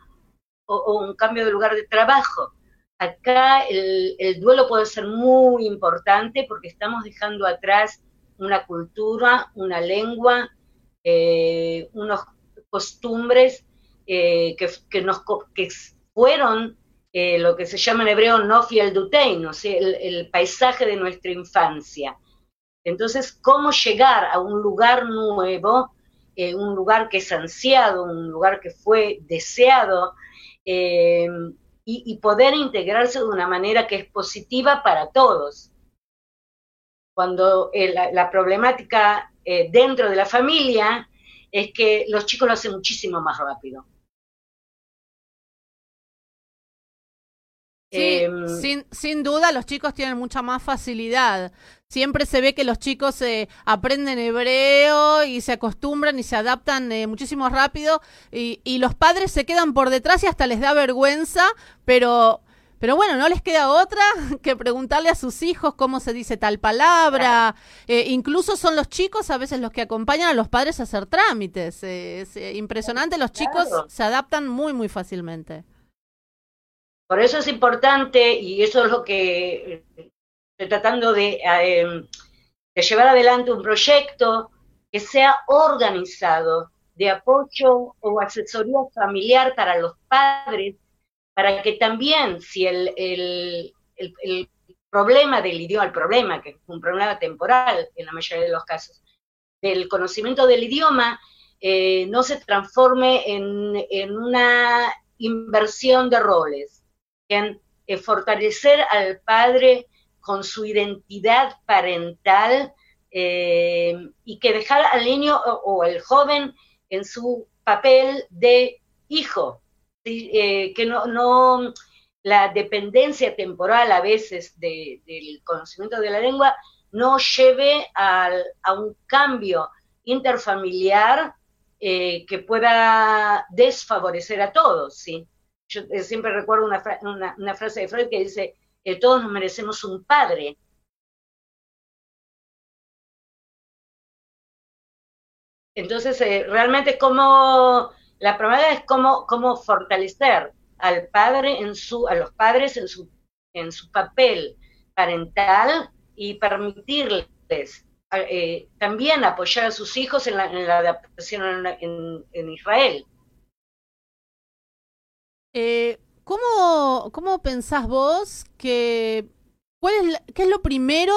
o, 0.65 0.99
un 0.99 1.15
cambio 1.15 1.45
de 1.45 1.51
lugar 1.51 1.73
de 1.73 1.87
trabajo, 1.87 2.51
acá 2.97 3.61
el, 3.61 4.17
el, 4.19 4.41
duelo 4.41 4.67
puede 4.67 4.85
ser 4.85 5.07
muy 5.07 5.65
importante 5.65 6.45
porque 6.49 6.67
estamos 6.67 7.05
dejando 7.05 7.47
atrás 7.47 8.01
una 8.37 8.65
cultura, 8.65 9.51
una 9.55 9.79
lengua, 9.79 10.49
eh, 11.01 11.87
unas 11.93 12.21
costumbres 12.69 13.65
eh, 14.07 14.53
que, 14.57 14.69
que, 14.89 15.01
nos, 15.01 15.21
que 15.53 15.69
fueron 16.13 16.77
eh, 17.13 17.39
lo 17.39 17.55
que 17.55 17.65
se 17.65 17.77
llama 17.77 18.03
en 18.03 18.09
hebreo 18.09 18.39
nofiel 18.39 18.93
dutein, 18.93 19.45
o 19.45 19.53
sea, 19.53 19.77
el, 19.77 20.29
paisaje 20.29 20.85
de 20.85 20.97
nuestra 20.97 21.31
infancia. 21.31 22.17
Entonces, 22.85 23.33
¿cómo 23.33 23.71
llegar 23.71 24.25
a 24.25 24.39
un 24.39 24.61
lugar 24.61 25.05
nuevo, 25.07 25.91
eh, 26.35 26.53
un 26.53 26.75
lugar 26.75 27.09
que 27.09 27.17
es 27.17 27.31
ansiado, 27.31 28.03
un 28.03 28.29
lugar 28.29 28.61
que 28.61 28.69
fue 28.69 29.17
deseado, 29.23 30.13
eh, 30.63 31.27
y, 31.87 32.17
poder 32.17 32.55
integrarse 32.55 33.19
de 33.19 33.25
una 33.25 33.47
manera 33.47 33.85
que 33.87 33.95
es 33.95 34.05
positiva 34.05 34.83
para 34.83 35.11
todos? 35.11 35.71
Cuando 37.15 37.71
eh, 37.73 37.93
la, 37.93 38.29
problemática 38.29 39.31
dentro 39.71 40.09
de 40.09 40.15
la 40.15 40.25
familia 40.25 41.07
es 41.51 41.71
que 41.71 42.05
los 42.09 42.25
chicos 42.25 42.47
lo 42.47 42.53
hacen 42.53 42.71
muchísimo 42.71 43.21
más 43.21 43.37
rápido. 43.39 43.85
Sí, 47.95 48.01
eh, 48.01 48.29
sin, 48.61 48.85
sin 48.91 49.23
duda 49.23 49.51
los 49.51 49.65
chicos 49.65 49.93
tienen 49.93 50.17
mucha 50.17 50.41
más 50.41 50.61
facilidad. 50.61 51.51
Siempre 51.87 52.25
se 52.25 52.41
ve 52.41 52.55
que 52.55 52.63
los 52.63 52.79
chicos 52.79 53.21
eh, 53.21 53.47
aprenden 53.63 54.17
hebreo 54.17 55.23
y 55.23 55.41
se 55.41 55.53
acostumbran 55.53 56.17
y 56.17 56.23
se 56.23 56.35
adaptan 56.35 56.91
eh, 56.91 57.05
muchísimo 57.07 57.47
rápido 57.47 58.01
y, 58.31 58.59
y, 58.63 58.79
los 58.79 58.95
padres 58.95 59.31
se 59.31 59.45
quedan 59.45 59.73
por 59.73 59.91
detrás 59.91 60.23
y 60.23 60.27
hasta 60.27 60.47
les 60.47 60.59
da 60.59 60.73
vergüenza, 60.73 61.45
pero, 61.85 62.41
pero 62.79 62.95
bueno, 62.95 63.17
no 63.17 63.29
les 63.29 63.41
queda 63.41 63.69
otra 63.69 64.01
que 64.41 64.55
preguntarle 64.55 65.09
a 65.09 65.15
sus 65.15 65.43
hijos 65.43 65.75
cómo 65.75 65.99
se 65.99 66.11
dice 66.11 66.37
tal 66.37 66.59
palabra. 66.59 67.55
Eh, 67.87 68.05
incluso 68.09 68.57
son 68.57 68.75
los 68.75 68.89
chicos 68.89 69.29
a 69.29 69.37
veces 69.37 69.59
los 69.59 69.71
que 69.71 69.81
acompañan 69.83 70.29
a 70.29 70.33
los 70.33 70.49
padres 70.49 70.79
a 70.79 70.83
hacer 70.83 71.05
trámites. 71.05 71.83
es 71.83 72.35
impresionante, 72.55 73.19
los 73.19 73.31
chicos 73.31 73.67
claro. 73.67 73.85
se 73.89 74.03
adaptan 74.03 74.47
muy, 74.47 74.73
muy 74.73 74.89
fácilmente. 74.89 75.63
Por 77.07 77.19
eso 77.19 77.37
es 77.37 77.47
importante, 77.47 78.33
y 78.33 78.63
eso 78.63 78.85
es 78.85 78.91
lo 78.91 79.03
que 79.03 79.83
estoy 79.95 80.69
tratando 80.69 81.13
de, 81.13 81.39
eh, 81.43 81.85
de, 82.73 82.81
llevar 82.81 83.09
adelante 83.09 83.51
un 83.51 83.61
proyecto 83.61 84.49
que 84.91 84.99
sea 84.99 85.39
organizado 85.47 86.71
de 86.95 87.11
apoyo 87.11 87.95
o 87.99 88.21
asesoría 88.21 88.79
familiar 88.93 89.53
para 89.55 89.77
los 89.77 89.93
padres, 90.07 90.77
para 91.35 91.61
que 91.61 91.73
también 91.73 92.41
si 92.41 92.65
el, 92.65 92.91
el, 92.97 93.73
el, 93.97 94.13
el 94.23 94.49
problema 94.89 95.41
del 95.41 95.61
idioma, 95.61 95.85
el 95.85 95.91
problema, 95.91 96.41
que 96.41 96.51
es 96.51 96.57
un 96.67 96.81
problema 96.81 97.19
temporal 97.19 97.87
en 97.95 98.05
la 98.07 98.13
mayoría 98.13 98.45
de 98.45 98.51
los 98.51 98.65
casos, 98.65 99.03
del 99.61 99.87
conocimiento 99.87 100.47
del 100.47 100.63
idioma, 100.63 101.19
eh, 101.59 102.07
no 102.07 102.23
se 102.23 102.37
transforme 102.37 103.29
en, 103.29 103.85
en 103.91 104.17
una 104.17 104.91
inversión 105.17 106.09
de 106.09 106.19
roles 106.19 106.84
en 107.27 107.61
eh, 107.87 107.97
fortalecer 107.97 108.79
al 108.89 109.19
padre 109.21 109.87
con 110.19 110.43
su 110.43 110.65
identidad 110.65 111.57
parental 111.65 112.73
eh, 113.11 113.95
y 114.23 114.39
que 114.39 114.53
dejar 114.53 114.85
al 114.91 115.05
niño 115.05 115.35
o, 115.37 115.61
o, 115.65 115.83
el 115.83 116.01
joven 116.01 116.55
en 116.89 117.05
su 117.05 117.47
papel 117.63 118.25
de 118.29 118.81
hijo, 119.07 119.61
eh, 120.03 120.73
que 120.73 120.85
no, 120.85 121.05
no, 121.05 121.73
la 122.23 122.49
dependencia 122.49 123.35
temporal 123.35 123.91
a 123.91 124.01
veces 124.01 124.59
de, 124.59 125.01
del 125.05 125.43
conocimiento 125.43 125.99
de 125.99 126.09
la 126.09 126.19
lengua 126.19 126.55
no 126.91 127.17
lleve 127.17 127.87
al, 127.93 128.43
a 128.63 128.73
un 128.73 128.97
cambio 129.05 129.69
interfamiliar 130.03 131.33
que 131.77 132.43
pueda 132.47 133.45
desfavorecer 133.51 134.41
a 134.41 134.51
todos, 134.51 134.97
¿sí? 134.97 135.27
Yo 135.67 135.81
eh, 135.91 136.03
siempre 136.03 136.31
recuerdo 136.33 136.65
una, 136.65 136.79
fra 136.79 136.99
una, 137.01 137.55
frase 137.55 137.81
de 137.81 137.87
Freud 137.87 138.09
que 138.09 138.19
dice, 138.19 138.55
eh, 138.83 138.99
todos 138.99 139.23
nos 139.23 139.31
merecemos 139.31 139.83
un 139.83 140.03
padre. 140.03 140.57
Entonces, 145.75 146.19
eh, 146.21 146.45
realmente 146.47 146.97
como, 146.97 147.91
la 148.19 148.37
primera 148.37 148.71
es 148.71 148.83
cómo, 148.85 149.25
cómo 149.27 149.57
fortalecer 149.57 150.53
al 150.77 151.07
padre 151.09 151.59
en 151.59 151.75
su, 151.75 152.07
a 152.07 152.15
los 152.15 152.31
padres 152.33 152.77
en 152.77 152.87
su, 152.87 153.09
en 153.53 153.71
su 153.71 153.91
papel 153.91 154.57
parental 154.93 155.89
y 156.15 156.35
permitirles 156.35 157.27
también 158.79 159.25
apoyar 159.25 159.65
a 159.65 159.71
sus 159.71 159.97
hijos 159.97 160.25
en 160.27 160.37
la, 160.37 160.45
en 160.45 160.65
la 160.65 160.77
adaptación 160.77 161.65
en, 161.65 162.25
en 162.31 162.49
Israel. 162.49 163.05
Eh, 165.57 165.99
¿cómo, 166.25 167.09
¿Cómo 167.13 167.41
pensás 167.41 167.87
vos 167.87 168.43
que... 168.57 169.25
¿Cuál 169.79 169.93
es, 169.95 170.33
¿Qué 170.33 170.43
es 170.43 170.49
lo 170.49 170.61
primero 170.61 171.13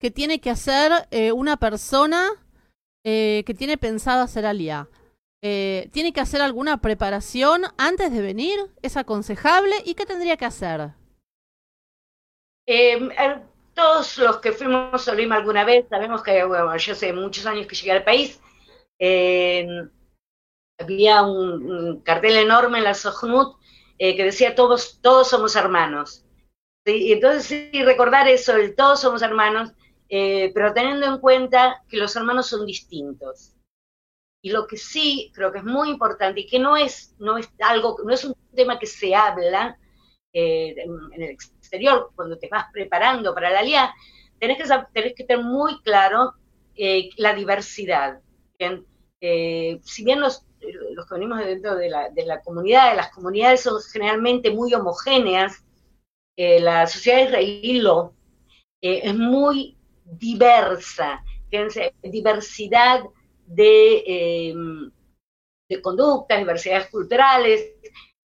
que 0.00 0.10
tiene 0.10 0.40
que 0.40 0.50
hacer 0.50 0.90
eh, 1.12 1.30
una 1.30 1.56
persona 1.56 2.30
eh, 3.04 3.44
que 3.46 3.54
tiene 3.54 3.78
pensado 3.78 4.24
hacer 4.24 4.44
alía? 4.44 4.88
Eh, 5.42 5.88
¿Tiene 5.92 6.12
que 6.12 6.20
hacer 6.20 6.42
alguna 6.42 6.80
preparación 6.80 7.62
antes 7.78 8.12
de 8.12 8.20
venir? 8.20 8.58
¿Es 8.82 8.96
aconsejable? 8.96 9.76
¿Y 9.84 9.94
qué 9.94 10.04
tendría 10.04 10.36
que 10.36 10.46
hacer? 10.46 10.90
Eh, 12.66 13.08
todos 13.72 14.18
los 14.18 14.38
que 14.38 14.50
fuimos 14.50 15.06
a 15.06 15.14
Lima 15.14 15.36
alguna 15.36 15.64
vez 15.64 15.86
sabemos 15.88 16.24
que, 16.24 16.44
bueno, 16.44 16.76
yo 16.76 16.92
hace 16.92 17.12
muchos 17.12 17.46
años 17.46 17.68
que 17.68 17.76
llegué 17.76 17.92
al 17.92 18.04
país, 18.04 18.40
eh, 18.98 19.66
había 20.80 21.22
un, 21.22 22.00
cartel 22.02 22.36
enorme 22.36 22.78
en 22.78 22.84
la 22.84 22.94
Sohnut 22.94 23.59
eh, 24.00 24.16
que 24.16 24.24
decía 24.24 24.54
todos, 24.54 24.98
todos 25.00 25.28
somos 25.28 25.54
hermanos. 25.54 26.24
¿sí? 26.84 27.08
Y 27.08 27.12
entonces 27.12 27.44
sí, 27.44 27.82
recordar 27.84 28.26
eso, 28.26 28.56
el 28.56 28.74
todos 28.74 29.00
somos 29.00 29.20
hermanos, 29.22 29.72
eh, 30.08 30.50
pero 30.54 30.72
teniendo 30.72 31.06
en 31.06 31.18
cuenta 31.18 31.84
que 31.88 31.98
los 31.98 32.16
hermanos 32.16 32.48
son 32.48 32.66
distintos. 32.66 33.54
Y 34.42 34.50
lo 34.50 34.66
que 34.66 34.78
sí 34.78 35.30
creo 35.34 35.52
que 35.52 35.58
es 35.58 35.64
muy 35.64 35.90
importante 35.90 36.40
y 36.40 36.46
que 36.46 36.58
no 36.58 36.76
es, 36.76 37.14
no 37.18 37.36
es 37.36 37.48
algo, 37.60 37.98
no 38.02 38.12
es 38.12 38.24
un 38.24 38.34
tema 38.56 38.78
que 38.78 38.86
se 38.86 39.14
habla 39.14 39.78
eh, 40.32 40.74
en, 40.78 40.90
en, 41.12 41.22
el 41.22 41.30
exterior 41.30 42.10
cuando 42.16 42.38
te 42.38 42.48
vas 42.48 42.66
preparando 42.72 43.34
para 43.34 43.50
la 43.50 43.62
LIA, 43.62 43.92
tenés 44.38 44.56
que, 44.56 44.64
tenés 44.94 45.14
que 45.14 45.24
tener 45.24 45.44
muy 45.44 45.78
claro 45.82 46.32
eh, 46.74 47.10
la 47.18 47.34
diversidad. 47.34 48.20
¿bien? 48.58 48.86
Eh, 49.20 49.78
si 49.82 50.02
bien 50.02 50.20
los, 50.20 50.46
los 50.94 51.06
que 51.06 51.14
venimos 51.14 51.38
dentro 51.38 51.76
de 51.76 51.88
la, 51.88 52.10
de 52.10 52.26
la 52.26 52.40
comunidad, 52.40 52.96
las 52.96 53.10
comunidades 53.10 53.62
son 53.62 53.80
generalmente 53.92 54.50
muy 54.50 54.74
homogéneas, 54.74 55.64
eh, 56.36 56.60
la 56.60 56.86
sociedad 56.86 57.24
israelí 57.26 57.80
lo, 57.80 58.14
eh, 58.82 59.00
es 59.04 59.14
muy 59.14 59.76
diversa, 60.04 61.22
fíjense, 61.50 61.94
diversidad 62.02 63.02
de, 63.46 64.04
eh, 64.06 64.54
de, 65.68 65.82
conductas, 65.82 66.38
diversidades 66.38 66.88
culturales. 66.88 67.74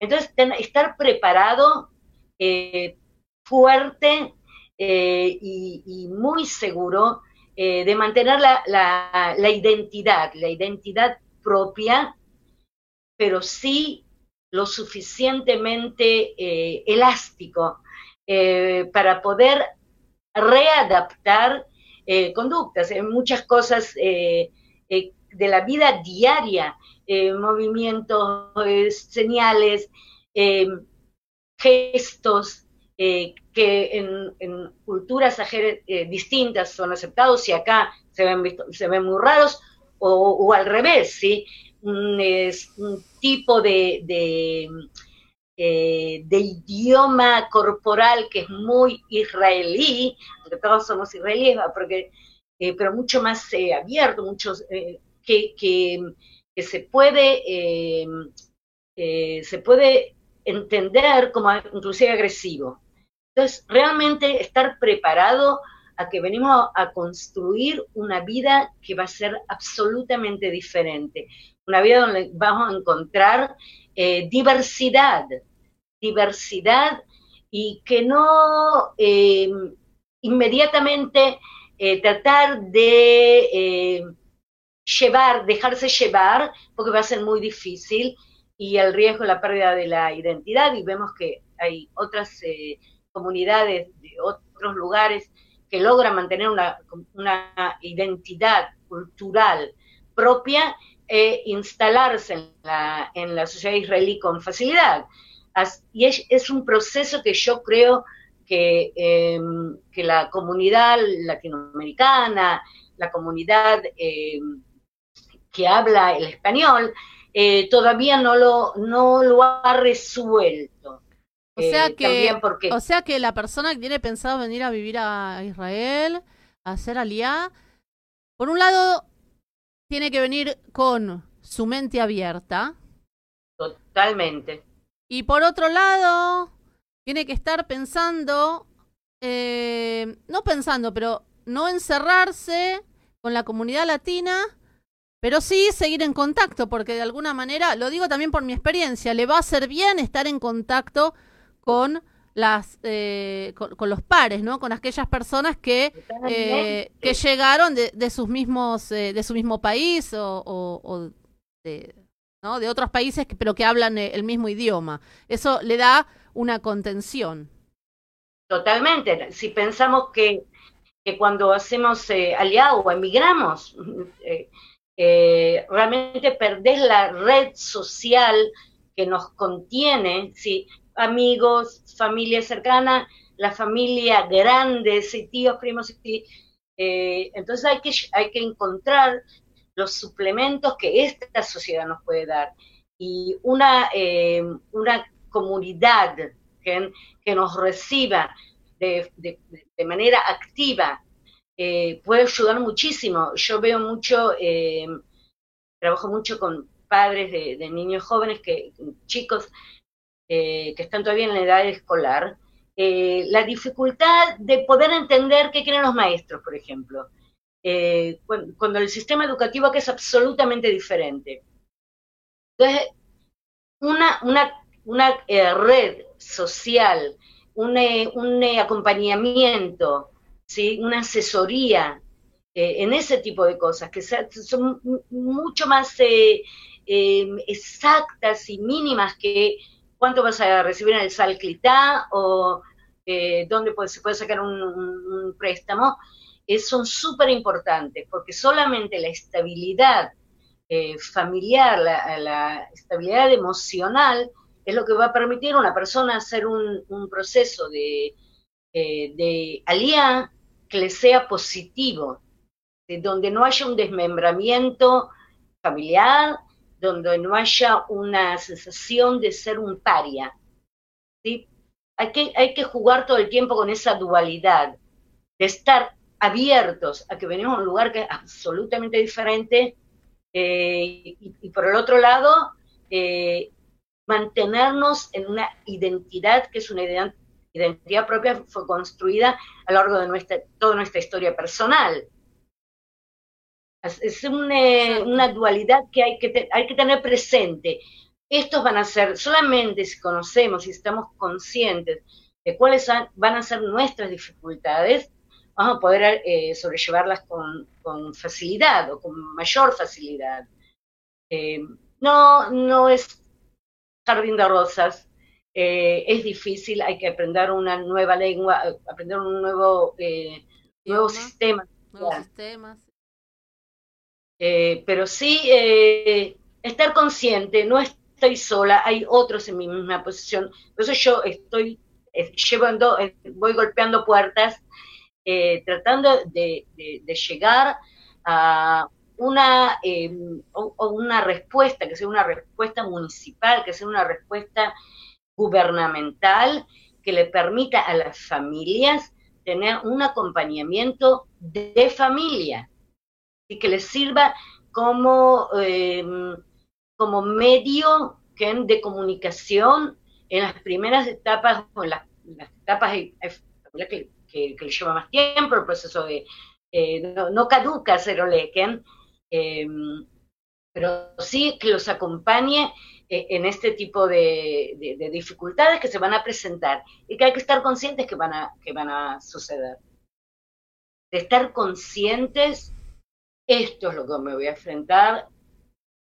Entonces, 0.00 0.32
estar 0.58 0.96
preparado, 0.96 1.90
fuerte 3.44 4.34
y, 4.78 5.82
y, 5.84 6.08
muy 6.08 6.46
seguro 6.46 7.20
de 7.54 7.94
mantener 7.94 8.40
la, 8.40 8.62
la, 8.66 9.34
la 9.36 9.50
identidad, 9.50 10.32
la 10.32 10.48
identidad 10.48 11.18
propia 11.42 12.16
pero 13.20 13.42
sí 13.42 14.06
lo 14.50 14.64
suficientemente 14.64 16.32
eh, 16.38 16.84
elástico 16.86 17.82
eh, 18.26 18.88
para 18.94 19.20
poder 19.20 19.62
readaptar 20.32 21.66
eh, 22.06 22.32
conductas, 22.32 22.90
en 22.90 23.10
muchas 23.10 23.42
cosas 23.42 23.92
de 23.92 24.50
la 25.38 25.60
vida 25.66 26.00
diaria, 26.02 26.78
movimientos, 27.38 28.54
señales, 29.10 29.90
gestos, 31.58 32.64
que 32.96 33.98
en, 33.98 34.72
culturas 34.86 35.38
eh, 35.52 36.06
distintas 36.08 36.72
son 36.72 36.92
aceptados 36.92 37.46
y 37.50 37.52
acá 37.52 37.92
se 38.12 38.24
ven, 38.24 38.56
se 38.70 38.88
ven 38.88 39.04
muy 39.04 39.20
raros, 39.20 39.60
o, 40.00 40.52
al 40.54 40.64
revés, 40.64 41.12
¿sí? 41.12 41.46
Es 42.20 42.72
un 42.78 43.02
tipo 43.20 43.60
de, 43.62 44.04
eh, 45.56 46.22
de, 46.24 46.38
idioma 46.38 47.48
corporal 47.50 48.28
que 48.30 48.40
es 48.40 48.50
muy 48.50 49.02
israelí, 49.08 50.16
porque 50.42 50.58
todos 50.58 50.86
somos 50.86 51.14
israelíes, 51.14 51.58
porque, 51.74 52.10
pero 52.58 52.92
mucho 52.92 53.22
más 53.22 53.48
abierto, 53.80 54.22
muchos, 54.24 54.64
que, 54.68 55.54
que, 55.56 56.14
que, 56.54 56.62
se 56.62 56.80
puede, 56.80 57.42
se 58.96 59.58
puede 59.58 60.14
entender 60.44 61.32
como 61.32 61.50
inclusive 61.72 62.10
agresivo. 62.10 62.80
Entonces, 63.34 63.64
realmente 63.68 64.42
estar 64.42 64.78
preparado 64.78 65.60
a 65.96 66.08
que 66.08 66.20
venimos 66.20 66.68
a, 66.74 66.92
construir 66.92 67.84
una 67.94 68.20
vida 68.20 68.72
que 68.80 68.94
va 68.94 69.04
a 69.04 69.06
ser 69.06 69.36
absolutamente 69.48 70.50
diferente, 70.50 71.26
una 71.70 71.80
vida 71.80 72.00
donde 72.00 72.30
vamos 72.34 72.68
a 72.68 72.76
encontrar 72.76 73.56
eh, 73.94 74.28
diversidad, 74.28 75.24
diversidad 76.00 77.02
y 77.50 77.82
que 77.84 78.02
no 78.02 78.92
em, 78.98 79.74
inmediatamente 80.22 81.38
eh, 81.78 82.00
tratar 82.02 82.60
de 82.60 83.48
eh, 83.52 84.04
llevar, 84.84 85.46
dejarse 85.46 85.88
llevar, 85.88 86.52
porque 86.74 86.90
va 86.90 87.00
a 87.00 87.02
ser 87.02 87.22
muy 87.22 87.40
difícil, 87.40 88.16
y 88.58 88.76
el 88.76 88.92
riesgo 88.92 89.24
la 89.24 89.40
pérdida 89.40 89.74
de 89.74 89.86
la 89.86 90.12
identidad, 90.12 90.74
y 90.74 90.82
vemos 90.82 91.12
que 91.18 91.42
hay 91.58 91.88
otras 91.94 92.42
comunidades 93.12 93.88
de 94.00 94.10
otros 94.22 94.74
lugares 94.74 95.30
que 95.70 95.80
logran 95.80 96.16
mantener 96.16 96.50
una, 96.50 96.78
identidad 97.80 98.70
cultural 98.88 99.72
propia 100.14 100.76
e 101.12 101.42
instalarse 101.46 102.34
en 102.34 102.52
la, 102.62 103.10
en 103.14 103.34
la 103.34 103.44
sociedad 103.44 103.74
israelí 103.74 104.20
con 104.20 104.40
facilidad. 104.40 105.06
y 105.92 106.06
es, 106.06 106.50
un 106.50 106.64
proceso 106.64 107.20
que 107.20 107.34
yo 107.34 107.64
creo 107.64 108.04
que, 108.46 108.92
em, 108.94 109.76
que 109.90 110.04
la 110.04 110.30
comunidad 110.30 110.98
latinoamericana, 111.26 112.62
la 112.96 113.10
comunidad 113.10 113.82
em, 113.96 114.62
que 115.50 115.66
habla 115.66 116.16
el 116.16 116.26
español, 116.26 116.92
eh, 117.34 117.68
todavía 117.68 118.22
no 118.22 118.36
lo, 118.36 118.74
no 118.76 119.24
lo 119.24 119.42
ha 119.42 119.76
resuelto. 119.80 121.02
O 121.56 121.60
sea, 121.62 121.88
eh, 121.88 121.94
que, 121.96 122.38
porque... 122.40 122.72
o 122.72 122.78
sea 122.78 123.02
que 123.02 123.18
la 123.18 123.34
persona 123.34 123.74
que 123.74 123.80
tiene 123.80 123.98
pensado 123.98 124.38
venir 124.38 124.62
a 124.62 124.70
vivir 124.70 124.96
a 124.96 125.42
Israel, 125.42 126.22
a 126.64 126.72
hacer 126.72 126.98
aliá, 126.98 127.50
por 128.36 128.48
un 128.48 128.60
lado, 128.60 129.09
tiene 129.90 130.12
que 130.12 130.20
venir 130.20 130.56
con 130.72 131.28
su 131.40 131.66
mente 131.66 132.00
abierta. 132.00 132.76
Totalmente. 133.58 134.62
Y 135.08 135.24
por 135.24 135.42
otro 135.42 135.68
lado, 135.68 136.52
tiene 137.04 137.26
que 137.26 137.32
estar 137.32 137.66
pensando, 137.66 138.68
eh, 139.20 140.16
no 140.28 140.44
pensando, 140.44 140.94
pero 140.94 141.24
no 141.44 141.68
encerrarse 141.68 142.80
con 143.20 143.34
la 143.34 143.42
comunidad 143.42 143.84
latina, 143.84 144.38
pero 145.18 145.40
sí 145.40 145.70
seguir 145.72 146.02
en 146.02 146.12
contacto, 146.12 146.68
porque 146.68 146.94
de 146.94 147.02
alguna 147.02 147.34
manera, 147.34 147.74
lo 147.74 147.90
digo 147.90 148.08
también 148.08 148.30
por 148.30 148.44
mi 148.44 148.52
experiencia, 148.52 149.12
le 149.12 149.26
va 149.26 149.36
a 149.36 149.40
hacer 149.40 149.66
bien 149.66 149.98
estar 149.98 150.28
en 150.28 150.38
contacto 150.38 151.14
con 151.60 152.04
las 152.34 152.78
eh, 152.82 153.54
con, 153.56 153.88
los 153.88 154.02
pares, 154.02 154.42
¿no? 154.42 154.60
Con 154.60 154.72
aquellas 154.72 155.08
personas 155.08 155.56
que 155.56 155.92
eh, 156.28 156.90
que 157.00 157.14
llegaron 157.14 157.74
de, 157.74 157.90
de 157.92 158.10
sus 158.10 158.28
mismos 158.28 158.92
eh, 158.92 159.12
de 159.12 159.22
su 159.22 159.34
mismo 159.34 159.60
país 159.60 160.14
o, 160.14 160.42
o, 160.82 161.10
de 161.64 161.94
¿no? 162.42 162.60
de 162.60 162.68
otros 162.68 162.90
países 162.90 163.26
que, 163.26 163.36
pero 163.36 163.54
que 163.54 163.64
hablan 163.64 163.98
el 163.98 164.22
mismo 164.22 164.48
idioma. 164.48 165.00
Eso 165.28 165.60
le 165.62 165.76
da 165.76 166.06
una 166.32 166.60
contención. 166.60 167.50
Totalmente. 168.48 169.30
Si 169.32 169.50
pensamos 169.50 170.10
que, 170.12 170.44
que 171.04 171.18
cuando 171.18 171.52
hacemos 171.52 172.10
aliado 172.38 172.80
o 172.80 172.90
emigramos, 172.90 173.76
realmente 174.96 176.32
perdés 176.32 176.80
la 176.80 177.12
red 177.12 177.50
social 177.54 178.36
que 178.96 179.06
nos 179.06 179.30
contiene, 179.30 180.32
¿sí? 180.34 180.66
Amigos, 181.00 181.82
familia 181.96 182.42
cercana, 182.42 183.08
la 183.36 183.52
familia 183.52 184.26
grande, 184.26 185.02
tíos, 185.30 185.56
primos, 185.58 185.96
y, 186.02 186.24
eh, 186.76 187.30
entonces 187.34 187.64
hay 187.64 187.80
que, 187.80 187.90
hay 188.12 188.30
que 188.30 188.40
encontrar 188.40 189.22
los 189.74 189.94
suplementos 189.94 190.76
que 190.78 191.04
esta 191.04 191.42
sociedad 191.42 191.86
nos 191.86 192.02
puede 192.04 192.26
dar. 192.26 192.52
Y 192.98 193.38
una, 193.42 193.88
eh, 193.94 194.42
una 194.72 195.10
comunidad 195.30 196.16
que, 196.62 196.92
que, 197.24 197.34
nos 197.34 197.56
reciba 197.56 198.34
de, 198.78 199.10
de, 199.16 199.38
manera 199.86 200.18
activa 200.28 201.02
eh, 201.56 202.02
puede 202.04 202.22
ayudar 202.22 202.60
muchísimo. 202.60 203.34
Yo 203.36 203.58
veo 203.60 203.78
mucho, 203.78 204.32
trabajo 205.80 206.08
mucho 206.08 206.38
con 206.38 206.68
padres 206.88 207.32
de, 207.32 207.56
de 207.56 207.70
niños 207.70 208.04
jóvenes, 208.04 208.40
que 208.40 208.72
chicos 209.06 209.50
eh, 210.32 210.74
que 210.76 210.84
están 210.84 211.02
todavía 211.02 211.24
en 211.24 211.34
la 211.34 211.40
edad 211.40 211.66
escolar, 211.66 212.38
eh, 212.76 213.24
la 213.30 213.42
dificultad 213.42 214.36
de 214.38 214.60
poder 214.60 214.92
entender 214.92 215.50
qué 215.50 215.64
quieren 215.64 215.82
los 215.82 215.92
maestros, 215.92 216.40
por 216.44 216.54
ejemplo, 216.54 217.08
eh, 217.64 218.20
cuando, 218.56 218.78
el 218.78 218.88
sistema 218.88 219.24
educativo 219.24 219.72
que 219.72 219.78
es 219.78 219.88
absolutamente 219.88 220.70
diferente. 220.70 221.42
Entonces, 222.56 222.90
una, 223.80 224.20
una, 224.22 224.52
una 224.84 225.16
red 225.26 226.04
social, 226.16 227.16
un, 227.54 227.76
un 228.14 228.44
acompañamiento, 228.56 230.10
¿sí? 230.46 230.78
una 230.80 231.00
asesoría 231.00 232.00
en 232.54 232.92
ese 232.92 233.18
tipo 233.18 233.44
de 233.46 233.58
cosas, 233.58 233.90
que 233.90 234.00
son 234.00 234.80
mucho 235.10 235.66
más 235.66 235.96
exactas 236.86 238.48
y 238.48 238.58
mínimas 238.58 239.16
que 239.16 239.58
cuánto 240.00 240.22
vas 240.22 240.40
a 240.40 240.62
recibir 240.62 240.94
en 240.94 241.02
el 241.02 241.10
Salclitá 241.10 242.08
o 242.10 242.62
eh, 243.04 243.46
dónde 243.50 243.74
se 243.86 244.00
puede 244.00 244.14
sacar 244.14 244.40
un, 244.40 245.36
préstamo, 245.38 245.98
eh, 246.46 246.58
son 246.58 246.86
súper 246.86 247.28
importantes 247.28 248.08
porque 248.10 248.32
solamente 248.32 248.98
la 248.98 249.08
estabilidad 249.08 250.10
eh, 250.70 250.96
familiar, 250.98 251.78
la, 251.78 252.66
estabilidad 252.72 253.30
emocional 253.30 254.30
es 254.64 254.74
lo 254.74 254.86
que 254.86 254.94
va 254.94 255.06
a 255.06 255.12
permitir 255.12 255.52
a 255.52 255.58
una 255.58 255.74
persona 255.74 256.16
hacer 256.16 256.46
un, 256.46 256.82
proceso 257.10 257.68
de, 257.68 258.14
de 258.72 259.62
alía 259.66 260.32
que 260.66 260.78
le 260.78 260.88
sea 260.88 261.28
positivo, 261.28 262.22
de 262.88 263.02
donde 263.02 263.30
no 263.30 263.44
haya 263.44 263.66
un 263.66 263.76
desmembramiento 263.76 265.10
familiar, 265.60 266.38
donde 266.80 267.18
no 267.18 267.34
haya 267.34 267.84
una 267.88 268.38
sensación 268.38 269.20
de 269.20 269.32
ser 269.32 269.58
un 269.58 269.78
paria. 269.80 270.34
¿sí? 271.22 271.46
Hay, 271.96 272.12
que, 272.12 272.32
hay 272.34 272.54
que 272.54 272.64
jugar 272.64 273.06
todo 273.06 273.18
el 273.18 273.28
tiempo 273.28 273.54
con 273.54 273.68
esa 273.68 273.94
dualidad, 273.94 274.76
de 275.38 275.46
estar 275.46 275.94
abiertos 276.18 277.06
a 277.10 277.18
que 277.18 277.26
venimos 277.26 277.56
a 277.56 277.60
un 277.60 277.66
lugar 277.66 277.92
que 277.92 278.02
es 278.02 278.06
absolutamente 278.10 278.98
diferente 278.98 279.76
eh, 280.32 281.16
y, 281.18 281.50
por 281.50 281.66
el 281.66 281.74
otro 281.74 281.98
lado, 281.98 282.52
eh, 282.90 283.50
mantenernos 284.06 285.08
en 285.12 285.26
una 285.26 285.48
identidad 285.66 286.50
que 286.50 286.58
es 286.58 286.70
una 286.70 286.82
identidad, 287.52 288.06
propia, 288.06 288.44
fue 288.48 288.66
construida 288.66 289.38
a 289.66 289.72
lo 289.72 289.78
largo 289.78 289.98
de 289.98 290.08
nuestra, 290.08 290.38
toda 290.58 290.76
nuestra 290.76 291.00
historia 291.00 291.34
personal. 291.34 292.04
Es 293.82 294.24
una, 294.24 295.28
dualidad 295.28 295.84
que 295.90 296.02
hay 296.02 296.18
que, 296.18 296.48
hay 296.52 296.66
que 296.66 296.74
tener 296.74 297.00
presente. 297.00 297.80
Estos 298.28 298.62
van 298.62 298.76
a 298.76 298.84
ser, 298.84 299.16
solamente 299.16 299.84
si 299.84 299.98
conocemos 300.00 300.66
y 300.66 300.70
estamos 300.70 301.06
conscientes 301.16 302.04
de 302.44 302.56
cuáles 302.56 302.88
van 303.14 303.36
a 303.36 303.42
ser 303.42 303.62
nuestras 303.62 304.10
dificultades, 304.10 305.10
vamos 305.54 305.76
a 305.76 305.80
poder 305.80 306.22
eh, 306.24 306.54
sobrellevarlas 306.54 307.22
con, 307.22 307.68
facilidad 308.14 308.92
o 308.92 309.00
con 309.00 309.18
mayor 309.34 309.72
facilidad. 309.72 310.46
Eh, 311.30 311.60
no, 312.00 312.50
no 312.50 312.88
es 312.88 313.22
jardín 314.06 314.36
de 314.36 314.46
rosas, 314.46 315.08
eh, 315.54 316.04
es 316.06 316.22
difícil, 316.22 316.82
hay 316.82 316.98
que 316.98 317.08
aprender 317.08 317.50
una 317.50 317.78
nueva 317.78 318.14
lengua, 318.16 318.62
aprender 318.90 319.18
un 319.18 319.42
nuevo, 319.42 319.96
nuevo 320.84 321.08
sistema. 321.08 321.66
Nuevos 321.92 322.14
sistemas. 322.16 322.89
Eh, 324.42 324.82
pero 324.86 325.06
sí 325.06 325.38
eh, 325.44 326.34
estar 326.62 326.94
consciente, 326.94 327.64
no 327.64 327.78
estoy 327.78 328.36
sola, 328.36 328.82
hay 328.84 329.04
otros 329.08 329.48
en 329.48 329.58
mi 329.58 329.68
misma 329.68 330.02
posición. 330.02 330.50
Eso 330.76 330.92
yo 330.92 331.22
estoy 331.24 331.78
eh, 332.12 332.32
llevando, 332.32 332.98
eh, 332.98 333.14
voy 333.34 333.52
golpeando 333.52 334.04
puertas, 334.04 334.60
eh, 335.24 335.62
tratando 335.64 336.24
de, 336.26 336.66
llegar 337.06 337.76
a 338.24 338.88
una, 339.16 339.78
em, 339.82 340.42
una 340.78 341.20
respuesta, 341.22 341.86
que 341.86 341.96
sea 341.96 342.08
una 342.08 342.24
respuesta 342.24 342.84
municipal, 342.84 343.62
que 343.64 343.72
sea 343.72 343.86
una 343.86 344.04
respuesta 344.04 344.74
gubernamental, 345.36 346.66
que 347.02 347.12
le 347.12 347.26
permita 347.26 347.80
a 347.80 347.94
las 347.94 348.18
familias 348.18 349.12
tener 349.44 349.78
un 349.84 350.02
acompañamiento 350.02 351.26
de 351.38 351.92
familia 351.94 352.70
y 353.50 353.58
que 353.58 353.68
les 353.68 353.84
sirva 353.84 354.34
como, 354.70 355.48
em, 355.60 356.36
como 356.96 357.20
medio 357.22 358.16
de 358.38 358.80
comunicación 358.80 359.98
en 360.30 360.44
las 360.44 360.54
primeras 360.62 361.06
etapas 361.06 361.66
o 361.74 361.84
en 361.84 361.90
las, 361.90 362.06
etapas 362.62 362.92
que, 362.92 364.08
que, 364.26 364.56
le 364.58 364.70
lleva 364.70 364.94
más 364.94 365.10
tiempo, 365.10 365.56
el 365.56 365.66
proceso 365.66 366.06
de 366.06 366.24
eh, 366.72 367.02
no, 367.02 367.48
caduca 367.48 367.98
Cero 367.98 368.26
Lequen, 368.26 368.82
pero 370.72 371.18
sí 371.18 371.58
que 371.60 371.68
los 371.68 371.88
acompañe 371.88 372.72
eh, 373.10 373.26
en 373.30 373.44
este 373.44 373.72
tipo 373.72 374.06
de, 374.06 374.98
dificultades 375.12 375.80
que 375.80 375.88
se 375.88 375.98
van 375.98 376.14
a 376.14 376.24
presentar 376.24 376.82
y 377.08 377.18
que 377.18 377.24
hay 377.24 377.32
que 377.32 377.40
estar 377.40 377.62
conscientes 377.62 378.06
que 378.06 378.14
van 378.14 378.32
a, 378.32 378.54
que 378.64 378.72
van 378.72 378.88
a 378.88 379.20
suceder. 379.20 379.76
De 381.12 381.18
estar 381.18 381.52
conscientes, 381.52 382.72
esto 383.50 383.90
es 383.90 383.96
lo 383.96 384.06
que 384.06 384.22
me 384.22 384.34
voy 384.34 384.46
a 384.46 384.50
enfrentar, 384.50 385.28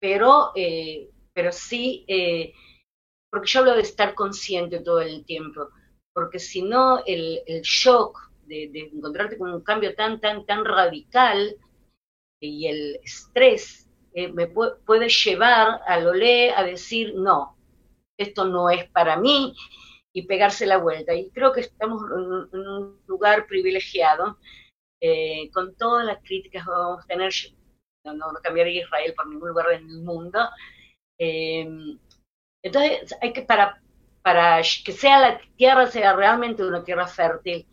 pero, 0.01 0.53
eh, 0.55 1.11
pero 1.33 1.53
sí 1.53 2.05
porque 3.33 3.49
yo 3.49 3.61
hablo 3.61 3.75
de 3.75 3.81
estar 3.83 4.15
consciente 4.15 4.81
todo 4.81 5.01
el 5.01 5.25
tiempo, 5.25 5.71
porque 6.13 6.39
si 6.39 6.61
no, 6.61 7.03
el, 7.07 7.41
shock 7.63 8.31
de, 8.45 8.91
encontrarte 8.95 9.39
con 9.39 9.55
un 9.55 9.63
cambio 9.63 9.95
tan, 9.95 10.21
tan, 10.21 10.45
tan 10.45 10.67
radical 10.67 11.57
y 12.41 12.67
el 12.67 13.01
estrés 13.03 13.89
eh, 14.13 14.31
me 14.31 14.49
puede, 14.49 15.09
llevar 15.09 15.81
a 15.87 15.99
lo 15.99 16.13
le 16.13 16.51
a 16.51 16.63
decir, 16.63 17.15
no, 17.15 17.57
esto 18.19 18.45
no 18.45 18.69
es 18.69 18.85
para 18.91 19.17
mí, 19.17 19.57
y 20.13 20.27
pegarse 20.27 20.67
la 20.67 20.77
vuelta. 20.77 21.15
Y 21.15 21.31
creo 21.31 21.53
que 21.53 21.61
estamos 21.61 22.03
en, 22.53 22.61
un 22.61 23.01
lugar 23.07 23.47
privilegiado, 23.47 24.37
eh, 25.03 25.51
con 25.53 25.75
todas 25.75 26.07
las 26.07 26.23
críticas 26.23 26.65
que 26.65 26.71
vamos 26.71 27.05
a 27.05 27.07
tener, 27.07 27.33
no, 28.05 28.15
no, 28.15 28.33
cambiaría 28.43 28.83
Israel 28.83 29.13
por 29.15 29.29
ningún 29.29 29.49
lugar 29.49 29.69
del 29.69 29.85
mundo, 30.03 30.39
eh, 31.19 31.69
entonces, 32.63 33.15
hay 33.21 33.33
que, 33.33 33.43
para, 33.43 33.83
para 34.23 34.63
que 34.85 34.93
sea 34.93 35.19
la 35.19 35.41
tierra 35.57 35.87
sea 35.87 36.13
realmente 36.15 36.65
una 36.65 36.85
tierra 36.85 37.07
fértil, 37.07 37.67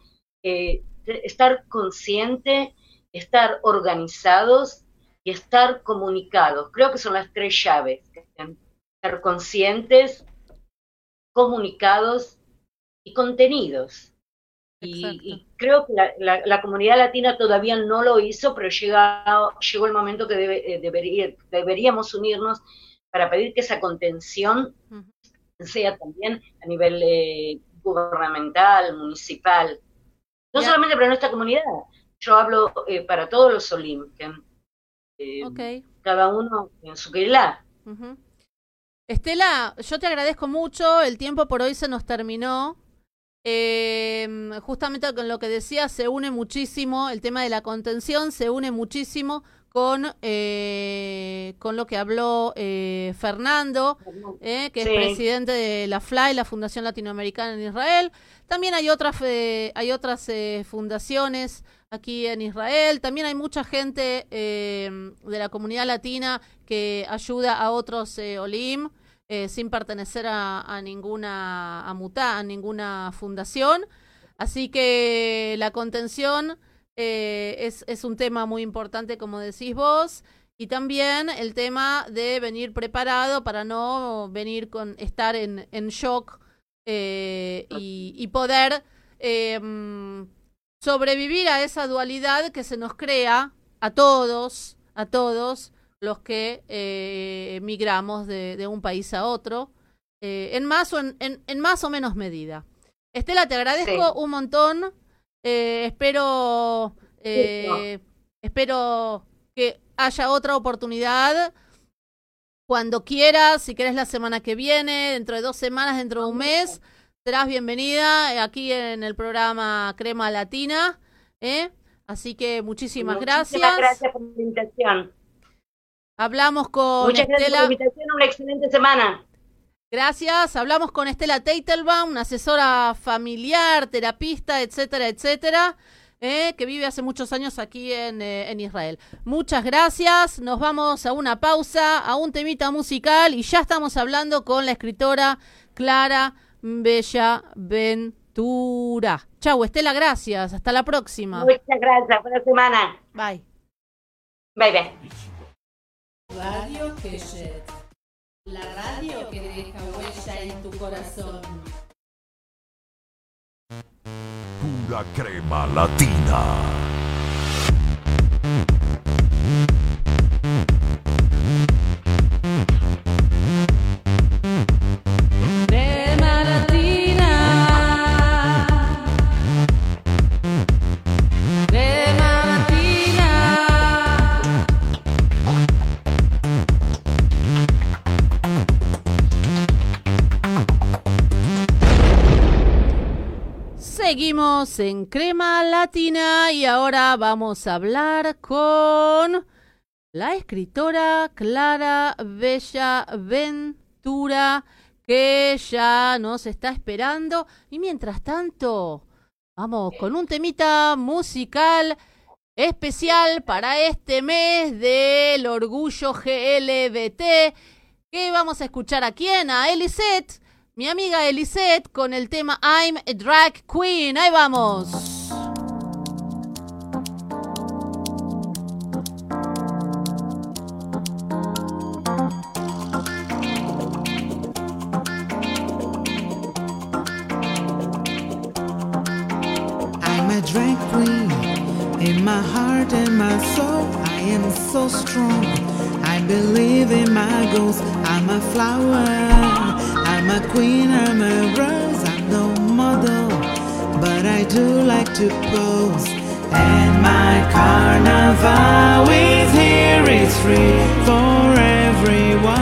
eh, 0.44 0.84
estar 1.06 1.68
consciente, 1.68 2.76
estar 3.14 3.60
organizados 3.64 4.86
y 5.24 5.32
estar 5.32 5.84
comunicados. 5.84 6.72
Creo 6.72 6.92
que 6.92 6.98
son 6.98 7.14
las 7.14 7.32
tres 7.34 7.62
llaves. 7.64 8.02
Estar 8.36 9.22
conscientes, 9.22 10.26
comunicados 11.34 12.40
y 13.06 13.14
contenidos. 13.14 14.14
Y, 14.82 15.46
creo 15.58 15.86
que 15.86 15.94
la, 16.20 16.62
comunidad 16.62 16.98
latina 16.98 17.38
todavía 17.38 17.76
no 17.76 18.02
lo 18.02 18.20
hizo, 18.20 18.56
pero 18.56 18.70
llega, 18.70 19.50
llegó 19.60 19.86
el 19.86 19.94
momento 19.94 20.28
que 20.28 20.36
eh, 20.36 20.80
debería, 20.82 21.36
deberíamos 21.52 22.14
unirnos 22.14 22.62
para 23.12 23.30
pedir 23.30 23.54
que 23.54 23.60
esa 23.60 23.80
contención 23.80 24.74
sea 25.60 25.98
también 25.98 26.42
a 26.64 26.68
nivel 26.68 27.02
eh, 27.04 27.60
gubernamental, 27.84 28.98
municipal, 28.98 29.80
no 30.54 30.62
solamente 30.62 30.96
para 30.96 31.08
nuestra 31.08 31.30
comunidad, 31.30 31.64
yo 32.20 32.36
hablo 32.36 32.74
eh, 32.88 33.06
para 33.06 33.30
todos 33.30 33.54
los 33.54 33.72
Olim, 33.72 34.12
eh, 35.18 35.84
cada 36.02 36.30
uno 36.30 36.72
en 36.82 36.96
su 36.96 37.12
querida. 37.12 37.64
Estela, 39.08 39.76
yo 39.78 40.00
te 40.00 40.08
agradezco 40.08 40.48
mucho, 40.48 41.02
el 41.02 41.18
tiempo 41.18 41.48
por 41.48 41.62
hoy 41.62 41.76
se 41.76 41.88
nos 41.88 42.06
terminó. 42.06 42.78
Em, 43.52 44.60
justamente 44.60 45.12
con 45.16 45.28
lo 45.28 45.40
que 45.40 45.48
decía, 45.48 45.90
se 45.90 46.08
une 46.08 46.30
muchísimo, 46.30 47.10
el 47.10 47.20
tema 47.20 47.42
de 47.42 47.50
la 47.50 47.62
contención 47.62 48.32
se 48.32 48.50
une 48.52 48.70
muchísimo 48.70 49.44
con, 49.70 50.14
eh, 50.22 51.56
con 51.58 51.76
lo 51.76 51.88
que 51.88 51.98
habló 51.98 52.54
eh, 52.56 53.16
Fernando, 53.18 53.98
eh, 54.42 54.70
que 54.72 54.82
es 54.82 54.88
presidente 54.88 55.52
de 55.52 55.88
la 55.88 56.00
FLAI, 56.00 56.36
la 56.36 56.46
Fundación 56.46 56.84
Latinoamericana 56.84 57.54
en 57.54 57.68
Israel. 57.68 58.12
También 58.48 58.76
hay 58.76 58.90
otras, 58.90 59.20
hay 59.22 59.92
otras 59.92 60.30
fundaciones 60.68 61.64
aquí 61.90 62.28
en 62.28 62.42
Israel. 62.42 63.02
También 63.02 63.26
hay 63.26 63.36
mucha 63.36 63.64
gente 63.64 64.28
de 64.30 65.14
la 65.24 65.50
comunidad 65.50 65.88
latina 65.88 66.42
que 66.66 67.06
ayuda 67.10 67.60
a 67.60 67.72
otros 67.72 68.18
OLIM 68.18 68.90
sin 69.48 69.70
pertenecer 69.70 70.26
a, 70.28 70.62
a 70.62 70.82
ninguna 70.82 71.82
a, 71.88 72.38
a 72.38 72.44
ninguna 72.44 73.12
fundación. 73.14 73.86
Así 74.38 74.70
que 74.70 75.56
la 75.60 75.72
contención 75.72 76.58
eh, 77.02 77.72
es, 77.88 78.04
un 78.04 78.18
tema 78.18 78.46
muy 78.46 78.62
importante, 78.62 79.18
como 79.18 79.40
decís 79.40 79.74
vos. 79.74 80.24
Y 80.58 80.68
también 80.68 81.30
el 81.30 81.54
tema 81.54 82.06
de 82.10 82.42
venir 82.42 82.74
preparado 82.74 83.46
para 83.46 83.64
no 83.64 84.30
venir 84.30 84.70
con 84.70 84.96
estar 84.98 85.38
en, 85.38 85.66
en 85.72 85.88
shock 85.88 86.42
eh, 86.86 87.68
y, 87.70 88.28
poder 88.28 88.84
em, 89.20 90.28
sobrevivir 90.82 91.48
a 91.48 91.64
esa 91.64 91.88
dualidad 91.88 92.52
que 92.52 92.66
se 92.66 92.76
nos 92.76 92.96
crea 92.96 93.54
a 93.80 93.92
todos, 93.92 94.76
a 94.96 95.06
todos 95.06 95.72
los 96.02 96.20
que 96.20 96.64
eh, 96.68 97.56
emigramos 97.56 98.28
de, 98.28 98.56
de, 98.58 98.68
un 98.68 98.82
país 98.82 99.14
a 99.14 99.26
otro, 99.26 99.72
en, 100.22 100.66
más 100.66 100.94
o 100.94 101.00
en, 101.00 101.16
en, 101.20 101.60
más 101.60 101.84
o 101.84 101.90
menos 101.90 102.16
medida. 102.16 102.66
Estela, 103.14 103.48
te 103.48 103.56
agradezco 103.56 104.14
un 104.14 104.30
montón. 104.30 104.94
Eh, 105.44 105.86
espero, 105.86 106.96
eh, 107.24 108.00
espero 108.44 109.26
que 109.56 109.80
haya 109.98 110.32
otra 110.32 110.56
oportunidad 110.56 111.54
cuando 112.68 113.04
quieras, 113.04 113.64
si 113.64 113.74
querés 113.74 113.96
la 113.96 114.06
semana 114.06 114.42
que 114.42 114.56
viene, 114.56 115.14
dentro 115.14 115.36
de 115.36 115.42
dos 115.42 115.56
semanas, 115.56 115.98
dentro 115.98 116.24
de 116.24 116.30
un 116.30 116.38
mes, 116.38 116.82
serás 117.26 117.48
bienvenida 117.48 118.44
aquí 118.44 118.72
en 118.72 119.04
el 119.04 119.16
programa 119.16 119.94
Crema 119.98 120.30
Latina. 120.30 121.00
¿eh? 121.42 121.72
Así 122.06 122.36
que 122.36 122.62
muchísimas 122.62 123.20
gracias. 123.20 123.62
Muchas 123.62 123.78
gracias 123.78 124.12
por 124.12 124.22
la 124.22 124.42
invitación. 124.42 125.19
Hablamos 126.20 126.68
con 126.68 127.06
Muchas 127.06 127.30
gracias 127.30 127.50
por 127.50 127.60
la 127.60 127.64
invitación, 127.64 128.12
una 128.14 128.26
excelente 128.26 128.70
semana. 128.70 129.26
Gracias. 129.90 130.58
Hablamos 130.58 130.92
con 130.92 131.08
Estela 131.08 131.40
Teitelbaum, 131.40 132.10
una 132.10 132.22
asesora 132.22 132.94
familiar, 132.94 133.88
terapista, 133.88 134.62
etcétera, 134.62 135.08
etcétera, 135.08 135.78
eh, 136.20 136.56
que 136.58 136.66
vive 136.66 136.86
hace 136.86 137.02
muchos 137.02 137.32
años 137.32 137.58
aquí 137.58 137.94
en, 137.94 138.22
eh, 138.22 138.52
en, 138.52 138.60
Israel. 138.60 139.00
Muchas 139.24 139.64
gracias. 139.64 140.42
Nos 140.42 140.60
vamos 140.60 141.06
a 141.06 141.14
una 141.14 141.40
pausa, 141.40 142.00
a 142.00 142.18
un 142.18 142.34
temita 142.34 142.70
musical 142.70 143.34
y 143.34 143.42
ya 143.42 143.62
estamos 143.62 143.96
hablando 143.96 144.44
con 144.44 144.66
la 144.66 144.74
escritora 144.74 145.40
Clara 145.74 146.34
Bella 146.62 147.46
Ventura. 147.56 149.26
Chau, 149.40 149.64
Estela, 149.64 149.94
gracias. 149.94 150.52
Hasta 150.52 150.74
la 150.74 150.84
próxima. 150.84 151.46
Muchas 151.46 151.80
gracias. 151.80 152.22
Buena 152.22 152.44
semana. 152.44 152.98
Bye. 153.14 153.42
Bye, 154.58 154.72
bye. 154.74 155.29
Radio 156.36 156.96
la 158.46 158.62
radio 158.76 159.30
que 159.30 159.42
deja 159.42 159.80
huella 159.98 160.42
en 160.42 160.62
tu 160.62 160.78
corazón. 160.78 161.42
Pura 164.62 165.04
crema 165.16 165.66
latina. 165.68 166.99
Seguimos 194.10 194.80
en 194.80 195.06
Crema 195.06 195.64
Latina 195.64 196.52
y 196.52 196.66
ahora 196.66 197.16
vamos 197.16 197.68
a 197.68 197.76
hablar 197.76 198.40
con 198.40 199.46
la 200.12 200.34
escritora 200.34 201.30
Clara 201.36 202.16
Bella 202.18 203.06
Ventura, 203.20 204.66
que 205.06 205.56
ya 205.70 206.18
nos 206.18 206.48
está 206.48 206.70
esperando. 206.72 207.46
Y 207.70 207.78
mientras 207.78 208.24
tanto, 208.24 209.06
vamos 209.56 209.94
con 210.00 210.16
un 210.16 210.26
temita 210.26 210.96
musical 210.98 211.96
especial 212.56 213.44
para 213.44 213.80
este 213.80 214.24
mes 214.24 214.80
del 214.80 215.46
orgullo 215.46 216.14
GLBT. 216.14 217.54
Que 218.12 218.32
vamos 218.32 218.60
a 218.60 218.66
escuchar 218.66 219.04
a 219.04 219.12
quién? 219.12 219.52
A 219.52 219.70
Elisette, 219.70 220.42
mi 220.80 220.88
amiga 220.88 221.28
Elisette, 221.28 221.90
con 221.92 222.14
el 222.14 222.30
tema 222.30 222.58
I'm 222.64 222.96
a 223.06 223.14
Drag 223.14 223.66
Queen. 223.68 224.18
Ahí 224.18 224.32
vamos. 224.32 224.88
In 242.00 242.24
my 242.24 242.42
heart 242.42 242.94
and 242.94 243.18
my 243.18 243.38
soul, 243.54 243.86
I 244.06 244.22
am 244.32 244.50
so 244.72 244.88
strong. 244.88 245.46
I 246.04 246.22
believe 246.22 246.92
in 246.92 247.14
my 247.14 247.52
goals. 247.54 247.82
I'm 248.06 248.30
a 248.30 248.40
flower, 248.54 249.99
I'm 250.30 250.44
a 250.44 250.48
queen, 250.50 250.92
I'm 250.92 251.22
a 251.24 251.56
rose. 251.58 252.04
I'm 252.08 252.30
no 252.30 252.54
model, 252.72 253.30
but 254.00 254.28
I 254.28 254.44
do 254.44 254.84
like 254.84 255.12
to 255.16 255.28
pose. 255.50 256.08
And 256.52 257.02
my 257.02 257.50
carnival 257.52 259.10
is 259.10 259.52
here, 259.54 260.06
it's 260.06 260.38
free 260.44 260.78
for 261.08 261.58
everyone. 261.82 262.60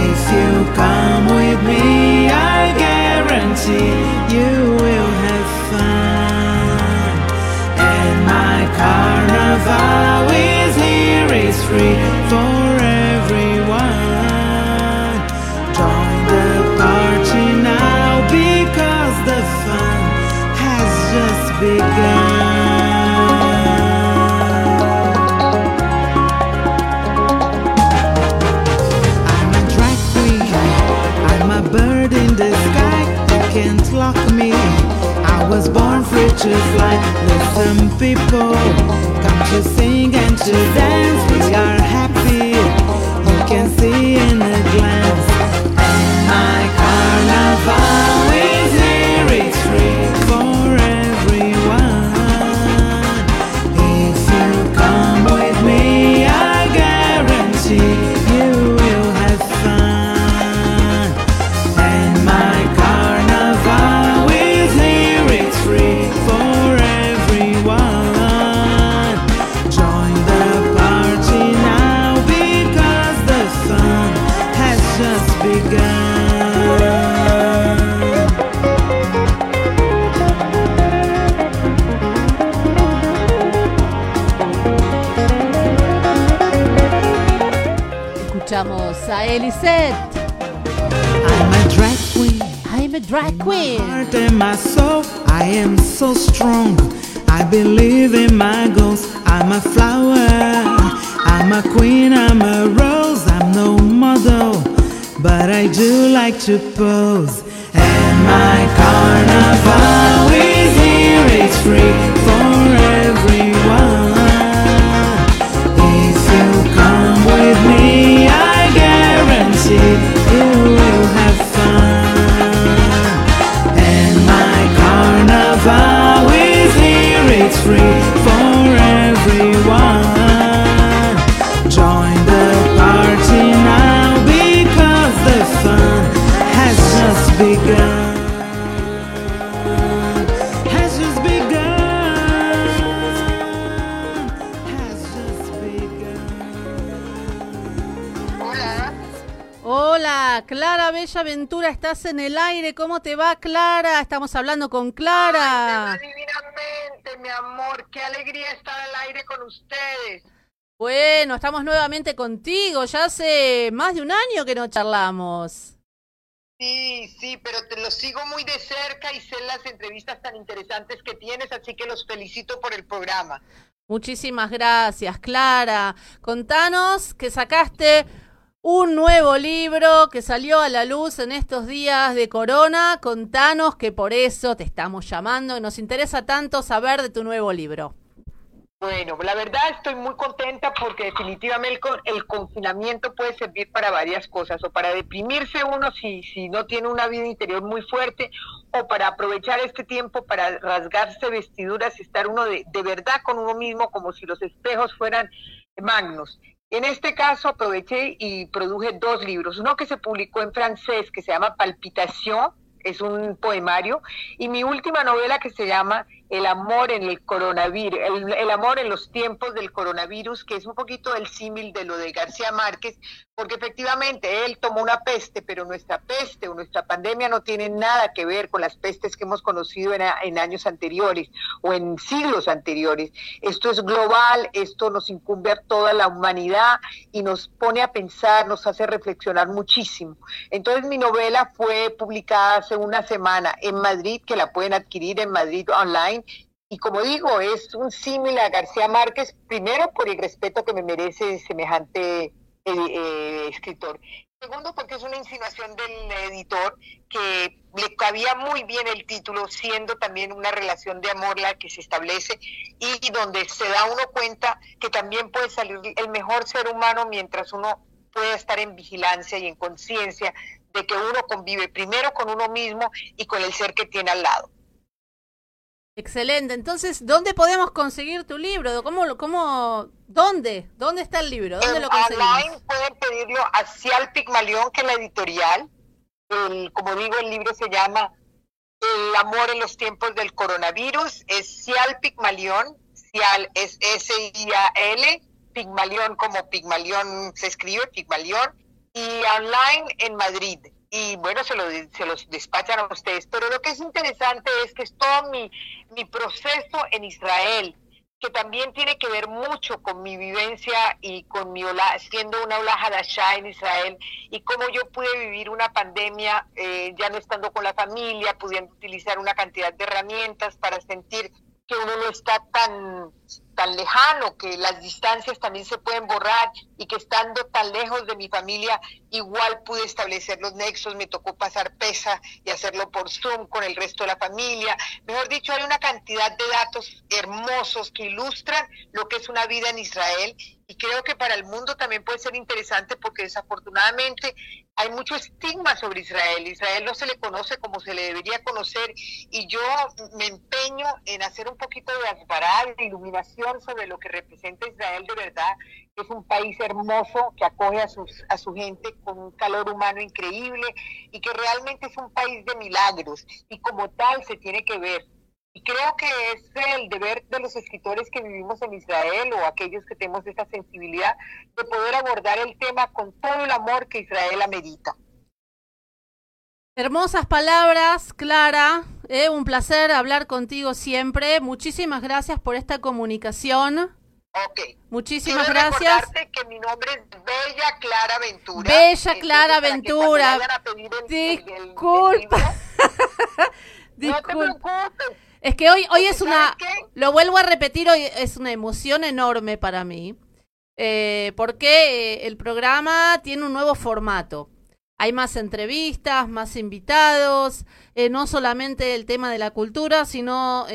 If 0.00 0.20
you 0.32 0.48
come 0.72 1.26
with 1.26 1.60
me, 1.68 2.30
I 2.30 2.72
guarantee 2.86 3.92
you 4.34 4.52
will 4.80 5.12
have 5.26 5.50
fun. 5.70 7.12
And 7.76 8.16
my 8.24 8.58
carnival 8.80 10.30
is 10.32 10.74
here, 10.76 11.30
it's 11.44 11.62
free 11.64 11.98
for 12.30 12.61
to 36.42 36.56
fly. 36.74 36.96
Listen, 37.28 37.88
people, 38.00 38.54
come 39.22 39.40
to 39.50 39.62
sing 39.62 40.12
and 40.14 40.36
to 40.38 40.52
dance. 40.74 41.22
We 41.30 41.54
are 41.54 41.80
happy. 41.80 42.48
You 43.30 43.38
can 43.46 43.70
see 43.78 44.16
in 44.16 44.42
a 44.42 44.62
glance. 44.72 45.28
And 45.78 46.26
my 46.26 46.62
carnival 46.78 48.32
is 48.32 48.72
here. 48.80 49.01
A 89.12 89.36
Elisette. 89.36 89.92
I'm 91.26 91.52
a 91.52 91.74
drag 91.74 91.98
queen. 92.14 92.40
I'm 92.70 92.94
a 92.94 93.00
drag 93.00 93.38
queen. 93.38 93.78
heart 93.78 94.14
and 94.14 94.38
my 94.38 94.56
soul, 94.56 95.04
I 95.26 95.44
am 95.44 95.76
so 95.76 96.14
strong. 96.14 96.78
I 97.28 97.44
believe 97.44 98.14
in 98.14 98.34
my 98.34 98.68
goals. 98.74 99.04
I'm 99.26 99.52
a 99.52 99.60
flower, 99.60 100.16
I'm 101.26 101.52
a 101.52 101.62
queen, 101.76 102.14
I'm 102.14 102.40
a 102.40 102.68
rose. 102.68 103.26
I'm 103.28 103.52
no 103.52 103.76
model, 103.76 104.62
but 105.20 105.50
I 105.50 105.66
do 105.66 106.08
like 106.08 106.40
to 106.48 106.58
pose. 106.74 107.42
And 107.74 108.16
my 108.24 108.60
carnival 108.80 110.32
is 110.32 110.72
here, 110.80 111.44
it's 111.44 111.58
free 111.60 112.11
estás 151.72 152.04
en 152.04 152.20
el 152.20 152.38
aire. 152.38 152.74
¿Cómo 152.74 153.02
te 153.02 153.16
va, 153.16 153.36
Clara? 153.40 154.00
Estamos 154.00 154.34
hablando 154.36 154.70
con 154.70 154.92
Clara. 154.92 155.92
Ay, 155.92 155.98
te 155.98 156.04
va 156.06 156.12
divinamente, 156.14 157.16
mi 157.18 157.28
amor. 157.28 157.88
Qué 157.90 158.00
alegría 158.00 158.52
estar 158.52 158.78
al 158.78 158.94
aire 159.06 159.24
con 159.24 159.42
ustedes. 159.42 160.22
Bueno, 160.78 161.34
estamos 161.34 161.64
nuevamente 161.64 162.14
contigo. 162.14 162.84
Ya 162.84 163.06
hace 163.06 163.70
más 163.72 163.94
de 163.94 164.02
un 164.02 164.12
año 164.12 164.44
que 164.44 164.54
no 164.54 164.68
charlamos. 164.68 165.78
Sí, 166.58 167.08
sí, 167.18 167.40
pero 167.42 167.58
te 167.68 167.80
lo 167.80 167.90
sigo 167.90 168.24
muy 168.26 168.44
de 168.44 168.58
cerca 168.58 169.12
y 169.12 169.20
sé 169.20 169.34
las 169.46 169.64
entrevistas 169.66 170.22
tan 170.22 170.36
interesantes 170.36 171.02
que 171.02 171.14
tienes, 171.14 171.50
así 171.50 171.74
que 171.74 171.86
los 171.86 172.06
felicito 172.06 172.60
por 172.60 172.72
el 172.72 172.84
programa. 172.84 173.42
Muchísimas 173.88 174.50
gracias, 174.50 175.18
Clara. 175.18 175.96
Contanos 176.20 177.14
que 177.14 177.30
sacaste 177.30 178.06
un 178.64 178.94
nuevo 178.94 179.36
libro 179.38 180.08
que 180.10 180.22
salió 180.22 180.60
a 180.60 180.68
la 180.68 180.84
luz 180.84 181.18
en 181.18 181.32
estos 181.32 181.66
días 181.66 182.14
de 182.14 182.28
corona. 182.28 182.98
Contanos 183.02 183.74
que 183.74 183.90
por 183.90 184.12
eso 184.12 184.56
te 184.56 184.62
estamos 184.62 185.08
llamando 185.08 185.56
y 185.56 185.60
nos 185.60 185.78
interesa 185.78 186.24
tanto 186.26 186.62
saber 186.62 187.02
de 187.02 187.10
tu 187.10 187.24
nuevo 187.24 187.52
libro. 187.52 187.94
Bueno, 188.80 189.16
la 189.22 189.34
verdad 189.36 189.60
estoy 189.76 189.94
muy 189.94 190.14
contenta 190.16 190.72
porque 190.74 191.04
definitivamente 191.04 191.74
el, 191.74 191.80
con- 191.80 192.00
el 192.04 192.26
confinamiento 192.26 193.14
puede 193.14 193.32
servir 193.34 193.70
para 193.70 193.92
varias 193.92 194.26
cosas, 194.26 194.62
o 194.64 194.70
para 194.70 194.92
deprimirse 194.92 195.62
uno 195.62 195.92
si, 195.92 196.22
si 196.24 196.48
no 196.48 196.66
tiene 196.66 196.88
una 196.88 197.06
vida 197.06 197.26
interior 197.26 197.62
muy 197.62 197.82
fuerte, 197.82 198.30
o 198.72 198.88
para 198.88 199.06
aprovechar 199.08 199.60
este 199.60 199.84
tiempo 199.84 200.24
para 200.24 200.58
rasgarse 200.58 201.30
vestiduras 201.30 201.98
y 202.00 202.02
estar 202.02 202.26
uno 202.26 202.44
de, 202.44 202.64
de 202.72 202.82
verdad 202.82 203.22
con 203.24 203.38
uno 203.38 203.54
mismo 203.54 203.88
como 203.90 204.12
si 204.12 204.26
los 204.26 204.42
espejos 204.42 204.92
fueran 204.98 205.30
magnos. 205.80 206.40
En 206.72 206.86
este 206.86 207.14
caso 207.14 207.50
aproveché 207.50 208.16
y 208.18 208.46
produje 208.46 208.92
dos 208.94 209.22
libros, 209.26 209.58
uno 209.58 209.76
que 209.76 209.84
se 209.84 209.98
publicó 209.98 210.40
en 210.40 210.54
francés 210.54 211.10
que 211.10 211.20
se 211.20 211.30
llama 211.30 211.54
Palpitation, 211.54 212.50
es 212.82 213.02
un 213.02 213.36
poemario, 213.36 214.00
y 214.38 214.48
mi 214.48 214.64
última 214.64 215.04
novela 215.04 215.38
que 215.38 215.50
se 215.50 215.66
llama 215.66 216.06
el 216.32 216.46
amor 216.46 216.90
en 216.90 217.02
el 217.02 217.20
coronavirus, 217.20 218.00
el, 218.38 218.50
amor 218.50 218.78
en 218.78 218.88
los 218.88 219.12
tiempos 219.12 219.52
del 219.52 219.70
coronavirus, 219.70 220.44
que 220.44 220.56
es 220.56 220.64
un 220.64 220.74
poquito 220.74 221.14
el 221.14 221.26
símil 221.26 221.74
de 221.74 221.84
lo 221.84 221.98
de 221.98 222.10
García 222.10 222.50
Márquez, 222.52 222.98
porque 223.34 223.56
efectivamente 223.56 224.46
él 224.46 224.56
tomó 224.58 224.80
una 224.80 225.00
peste, 225.00 225.42
pero 225.42 225.66
nuestra 225.66 226.00
peste 226.00 226.48
o 226.48 226.54
nuestra 226.54 226.86
pandemia 226.86 227.28
no 227.28 227.42
tiene 227.42 227.68
nada 227.68 228.14
que 228.14 228.24
ver 228.24 228.48
con 228.48 228.62
las 228.62 228.76
pestes 228.76 229.14
que 229.14 229.24
hemos 229.24 229.42
conocido 229.42 229.92
en, 229.92 230.00
en 230.22 230.38
años 230.38 230.66
anteriores 230.66 231.28
o 231.60 231.74
en 231.74 231.98
siglos 231.98 232.48
anteriores. 232.48 233.12
Esto 233.42 233.70
es 233.70 233.82
global, 233.82 234.48
esto 234.54 234.88
nos 234.88 235.10
incumbe 235.10 235.50
a 235.50 235.60
toda 235.60 235.92
la 235.92 236.08
humanidad 236.08 236.80
y 237.10 237.22
nos 237.22 237.48
pone 237.48 237.82
a 237.82 237.92
pensar, 237.92 238.48
nos 238.48 238.66
hace 238.66 238.86
reflexionar 238.86 239.48
muchísimo. 239.48 240.16
Entonces 240.50 240.86
mi 240.86 240.96
novela 240.96 241.52
fue 241.54 241.94
publicada 241.98 242.56
hace 242.56 242.76
una 242.76 243.06
semana 243.06 243.54
en 243.60 243.74
Madrid, 243.74 244.22
que 244.24 244.36
la 244.36 244.50
pueden 244.50 244.72
adquirir 244.72 245.20
en 245.20 245.30
Madrid 245.30 245.68
online 245.70 246.21
y 246.68 246.78
como 246.78 247.02
digo, 247.02 247.40
es 247.40 247.74
un 247.74 247.90
símil 247.90 248.38
a 248.38 248.48
García 248.48 248.88
Márquez, 248.88 249.36
primero 249.46 249.92
por 249.92 250.08
el 250.08 250.16
respeto 250.16 250.64
que 250.64 250.72
me 250.72 250.82
merece 250.82 251.38
semejante 251.40 252.24
eh, 252.24 252.32
eh, 252.64 253.48
escritor. 253.50 254.00
Segundo, 254.40 254.74
porque 254.74 254.94
es 254.94 255.02
una 255.02 255.18
insinuación 255.18 255.76
del 255.76 256.10
editor 256.32 256.78
que 257.08 257.62
le 257.76 257.94
cabía 257.94 258.34
muy 258.36 258.64
bien 258.64 258.88
el 258.88 259.06
título, 259.06 259.46
siendo 259.48 259.96
también 259.98 260.32
una 260.32 260.50
relación 260.50 261.00
de 261.00 261.10
amor 261.10 261.38
la 261.38 261.54
que 261.58 261.70
se 261.70 261.80
establece 261.80 262.40
y 262.78 263.10
donde 263.10 263.48
se 263.48 263.68
da 263.68 263.84
uno 263.84 264.02
cuenta 264.12 264.58
que 264.80 264.90
también 264.90 265.30
puede 265.30 265.50
salir 265.50 265.78
el 265.94 266.08
mejor 266.08 266.48
ser 266.48 266.68
humano 266.68 267.06
mientras 267.06 267.52
uno 267.52 267.86
pueda 268.12 268.34
estar 268.34 268.58
en 268.58 268.74
vigilancia 268.76 269.38
y 269.38 269.46
en 269.46 269.56
conciencia 269.56 270.34
de 270.72 270.86
que 270.86 270.94
uno 270.94 271.22
convive 271.28 271.68
primero 271.68 272.12
con 272.14 272.30
uno 272.30 272.48
mismo 272.48 272.90
y 273.16 273.26
con 273.26 273.42
el 273.42 273.52
ser 273.52 273.74
que 273.74 273.86
tiene 273.86 274.10
al 274.10 274.22
lado. 274.22 274.50
Excelente. 275.94 276.54
Entonces, 276.54 277.04
¿dónde 277.04 277.34
podemos 277.34 277.70
conseguir 277.72 278.24
tu 278.24 278.38
libro? 278.38 278.82
¿Cómo, 278.82 279.16
cómo, 279.18 279.88
dónde? 280.06 280.68
¿Dónde 280.76 281.02
está 281.02 281.20
el 281.20 281.30
libro? 281.30 281.60
¿Dónde 281.60 281.80
lo 281.80 281.90
conseguimos? 281.90 282.28
Online 282.28 282.60
pueden 282.66 282.94
pedirlo 282.98 283.40
a 283.52 283.66
Cial 283.66 284.10
Pigmalión, 284.12 284.70
que 284.70 284.80
es 284.80 284.86
la 284.86 284.94
editorial. 284.94 285.68
El, 286.30 286.72
como 286.72 286.94
digo, 286.96 287.18
el 287.18 287.28
libro 287.28 287.52
se 287.54 287.68
llama 287.68 288.10
El 288.80 289.16
amor 289.16 289.50
en 289.50 289.60
los 289.60 289.76
tiempos 289.76 290.14
del 290.14 290.32
coronavirus. 290.32 291.24
Es 291.26 291.64
Cial 291.64 291.98
Pigmalión. 292.00 292.78
Cial 292.94 293.50
es 293.54 293.76
S-I-A-L. 293.80 295.22
Pigmalión 295.52 296.16
como 296.16 296.48
Pigmalión 296.48 297.32
se 297.34 297.48
escribe, 297.48 297.86
Pigmalión. 297.88 298.56
Y 298.94 299.06
online 299.36 299.94
en 299.98 300.16
Madrid 300.16 300.58
y 300.94 301.16
bueno, 301.16 301.42
se, 301.42 301.56
lo, 301.56 301.64
se 301.70 302.04
los 302.04 302.28
despachan 302.28 302.78
a 302.78 302.86
ustedes. 302.92 303.26
Pero 303.26 303.48
lo 303.48 303.60
que 303.62 303.70
es 303.70 303.80
interesante 303.80 304.50
es 304.64 304.74
que 304.74 304.82
es 304.82 304.94
todo 304.96 305.30
mi, 305.30 305.50
mi 305.96 306.04
proceso 306.04 306.84
en 306.90 307.04
Israel, 307.04 307.74
que 308.20 308.28
también 308.28 308.74
tiene 308.74 308.98
que 308.98 309.08
ver 309.08 309.26
mucho 309.26 309.82
con 309.82 310.02
mi 310.02 310.18
vivencia 310.18 310.98
y 311.00 311.24
con 311.24 311.50
mi 311.52 311.64
siendo 311.98 312.44
una 312.44 312.58
olaja 312.58 312.90
de 312.90 313.02
en 313.38 313.46
Israel 313.46 313.96
y 314.30 314.42
cómo 314.42 314.68
yo 314.68 314.86
pude 314.90 315.18
vivir 315.18 315.48
una 315.48 315.72
pandemia 315.72 316.46
eh, 316.54 316.94
ya 316.98 317.08
no 317.08 317.16
estando 317.16 317.50
con 317.52 317.64
la 317.64 317.72
familia, 317.72 318.36
pudiendo 318.38 318.74
utilizar 318.74 319.18
una 319.18 319.32
cantidad 319.32 319.72
de 319.72 319.84
herramientas 319.84 320.58
para 320.58 320.78
sentir 320.82 321.32
que 321.72 321.78
uno 321.78 321.96
no 321.96 322.10
está 322.10 322.44
tan 322.52 323.10
tan 323.54 323.76
lejano, 323.76 324.36
que 324.36 324.56
las 324.56 324.80
distancias 324.80 325.38
también 325.38 325.64
se 325.64 325.78
pueden 325.78 326.06
borrar 326.06 326.50
y 326.78 326.86
que 326.86 326.96
estando 326.96 327.44
tan 327.46 327.70
lejos 327.72 328.06
de 328.06 328.16
mi 328.16 328.28
familia 328.28 328.80
igual 329.10 329.62
pude 329.62 329.84
establecer 329.84 330.38
los 330.40 330.54
nexos, 330.54 330.94
me 330.94 331.06
tocó 331.06 331.34
pasar 331.36 331.76
pesa 331.76 332.20
y 332.44 332.50
hacerlo 332.50 332.90
por 332.90 333.10
Zoom 333.10 333.46
con 333.48 333.62
el 333.62 333.76
resto 333.76 334.04
de 334.04 334.08
la 334.08 334.16
familia. 334.16 334.76
Mejor 335.06 335.28
dicho, 335.28 335.52
hay 335.52 335.62
una 335.62 335.78
cantidad 335.78 336.36
de 336.36 336.48
datos 336.48 337.04
hermosos 337.10 337.92
que 337.92 338.06
ilustran 338.06 338.66
lo 338.92 339.06
que 339.08 339.16
es 339.16 339.28
una 339.28 339.46
vida 339.46 339.68
en 339.68 339.78
Israel 339.78 340.34
y 340.72 340.74
creo 340.74 341.02
que 341.02 341.14
para 341.14 341.34
el 341.34 341.44
mundo 341.44 341.76
también 341.76 342.02
puede 342.02 342.18
ser 342.18 342.34
interesante 342.34 342.96
porque 342.96 343.24
desafortunadamente 343.24 344.34
hay 344.74 344.88
mucho 344.88 345.14
estigma 345.14 345.76
sobre 345.76 346.00
Israel. 346.00 346.48
Israel 346.48 346.86
no 346.86 346.94
se 346.94 347.04
le 347.04 347.18
conoce 347.18 347.58
como 347.58 347.78
se 347.78 347.92
le 347.92 348.04
debería 348.04 348.42
conocer 348.42 348.94
y 348.96 349.46
yo 349.48 349.60
me 350.16 350.28
empeño 350.28 350.86
en 351.04 351.22
hacer 351.22 351.46
un 351.50 351.58
poquito 351.58 351.92
de 351.98 352.08
asparar, 352.08 352.74
de 352.74 352.86
iluminación 352.86 353.60
sobre 353.60 353.86
lo 353.86 353.98
que 353.98 354.08
representa 354.08 354.66
Israel 354.66 355.04
de 355.06 355.14
verdad. 355.14 355.56
Es 355.94 356.08
un 356.08 356.24
país 356.24 356.58
hermoso 356.58 357.34
que 357.36 357.44
acoge 357.44 357.82
a, 357.82 357.88
sus, 357.88 358.24
a 358.30 358.38
su 358.38 358.54
gente 358.54 358.94
con 359.04 359.18
un 359.18 359.32
calor 359.32 359.68
humano 359.68 360.00
increíble 360.00 360.74
y 361.10 361.20
que 361.20 361.34
realmente 361.34 361.88
es 361.88 361.96
un 361.98 362.10
país 362.14 362.46
de 362.46 362.56
milagros 362.56 363.26
y 363.50 363.58
como 363.58 363.90
tal 363.90 364.24
se 364.24 364.38
tiene 364.38 364.64
que 364.64 364.78
ver. 364.78 365.04
Y 365.54 365.62
creo 365.62 365.96
que 365.96 366.06
es 366.32 366.50
el 366.76 366.88
deber 366.88 367.24
de 367.28 367.40
los 367.40 367.54
escritores 367.56 368.08
que 368.10 368.22
vivimos 368.22 368.62
en 368.62 368.72
Israel 368.72 369.32
o 369.34 369.44
aquellos 369.44 369.84
que 369.84 369.94
tenemos 369.94 370.26
esta 370.26 370.46
sensibilidad 370.46 371.14
de 371.56 371.64
poder 371.64 371.94
abordar 371.94 372.38
el 372.38 372.56
tema 372.58 372.90
con 372.92 373.12
todo 373.20 373.44
el 373.44 373.50
amor 373.50 373.86
que 373.88 374.00
Israel 374.00 374.40
amerita. 374.40 374.96
Hermosas 376.74 377.26
palabras, 377.26 378.14
Clara. 378.14 378.84
Eh, 379.08 379.28
un 379.28 379.44
placer 379.44 379.92
hablar 379.92 380.26
contigo 380.26 380.72
siempre. 380.72 381.38
Muchísimas 381.42 382.00
gracias 382.00 382.40
por 382.40 382.56
esta 382.56 382.78
comunicación. 382.78 383.94
Ok. 384.32 384.60
Muchísimas 384.88 385.46
gracias. 385.50 386.08
que 386.32 386.44
mi 386.46 386.58
nombre 386.58 386.90
es 386.92 387.10
Bella 387.10 387.78
Clara 387.78 388.18
Ventura. 388.20 388.72
Bella 388.72 389.20
Clara 389.20 389.60
Ventura. 389.60 390.38
Disculpa. 391.06 392.54
Disculpa. 393.96 394.90
Es 395.42 395.56
que 395.56 395.68
hoy, 395.68 395.84
hoy 395.90 396.04
es 396.04 396.20
una, 396.20 396.56
lo 396.94 397.10
vuelvo 397.10 397.36
a 397.36 397.42
repetir, 397.42 397.88
hoy 397.88 398.02
es 398.16 398.36
una 398.36 398.52
emoción 398.52 399.02
enorme 399.02 399.58
para 399.58 399.84
mí, 399.84 400.14
eh, 400.76 401.32
porque 401.36 401.66
eh, 401.66 402.26
el 402.28 402.36
programa 402.36 403.20
tiene 403.24 403.44
un 403.44 403.52
nuevo 403.52 403.74
formato. 403.74 404.50
Hay 404.98 405.12
más 405.12 405.34
entrevistas, 405.34 406.28
más 406.28 406.54
invitados, 406.54 407.64
eh, 407.96 408.08
no 408.08 408.28
solamente 408.28 408.94
el 408.94 409.04
tema 409.04 409.32
de 409.32 409.38
la 409.38 409.50
cultura, 409.50 410.04
sino 410.04 410.66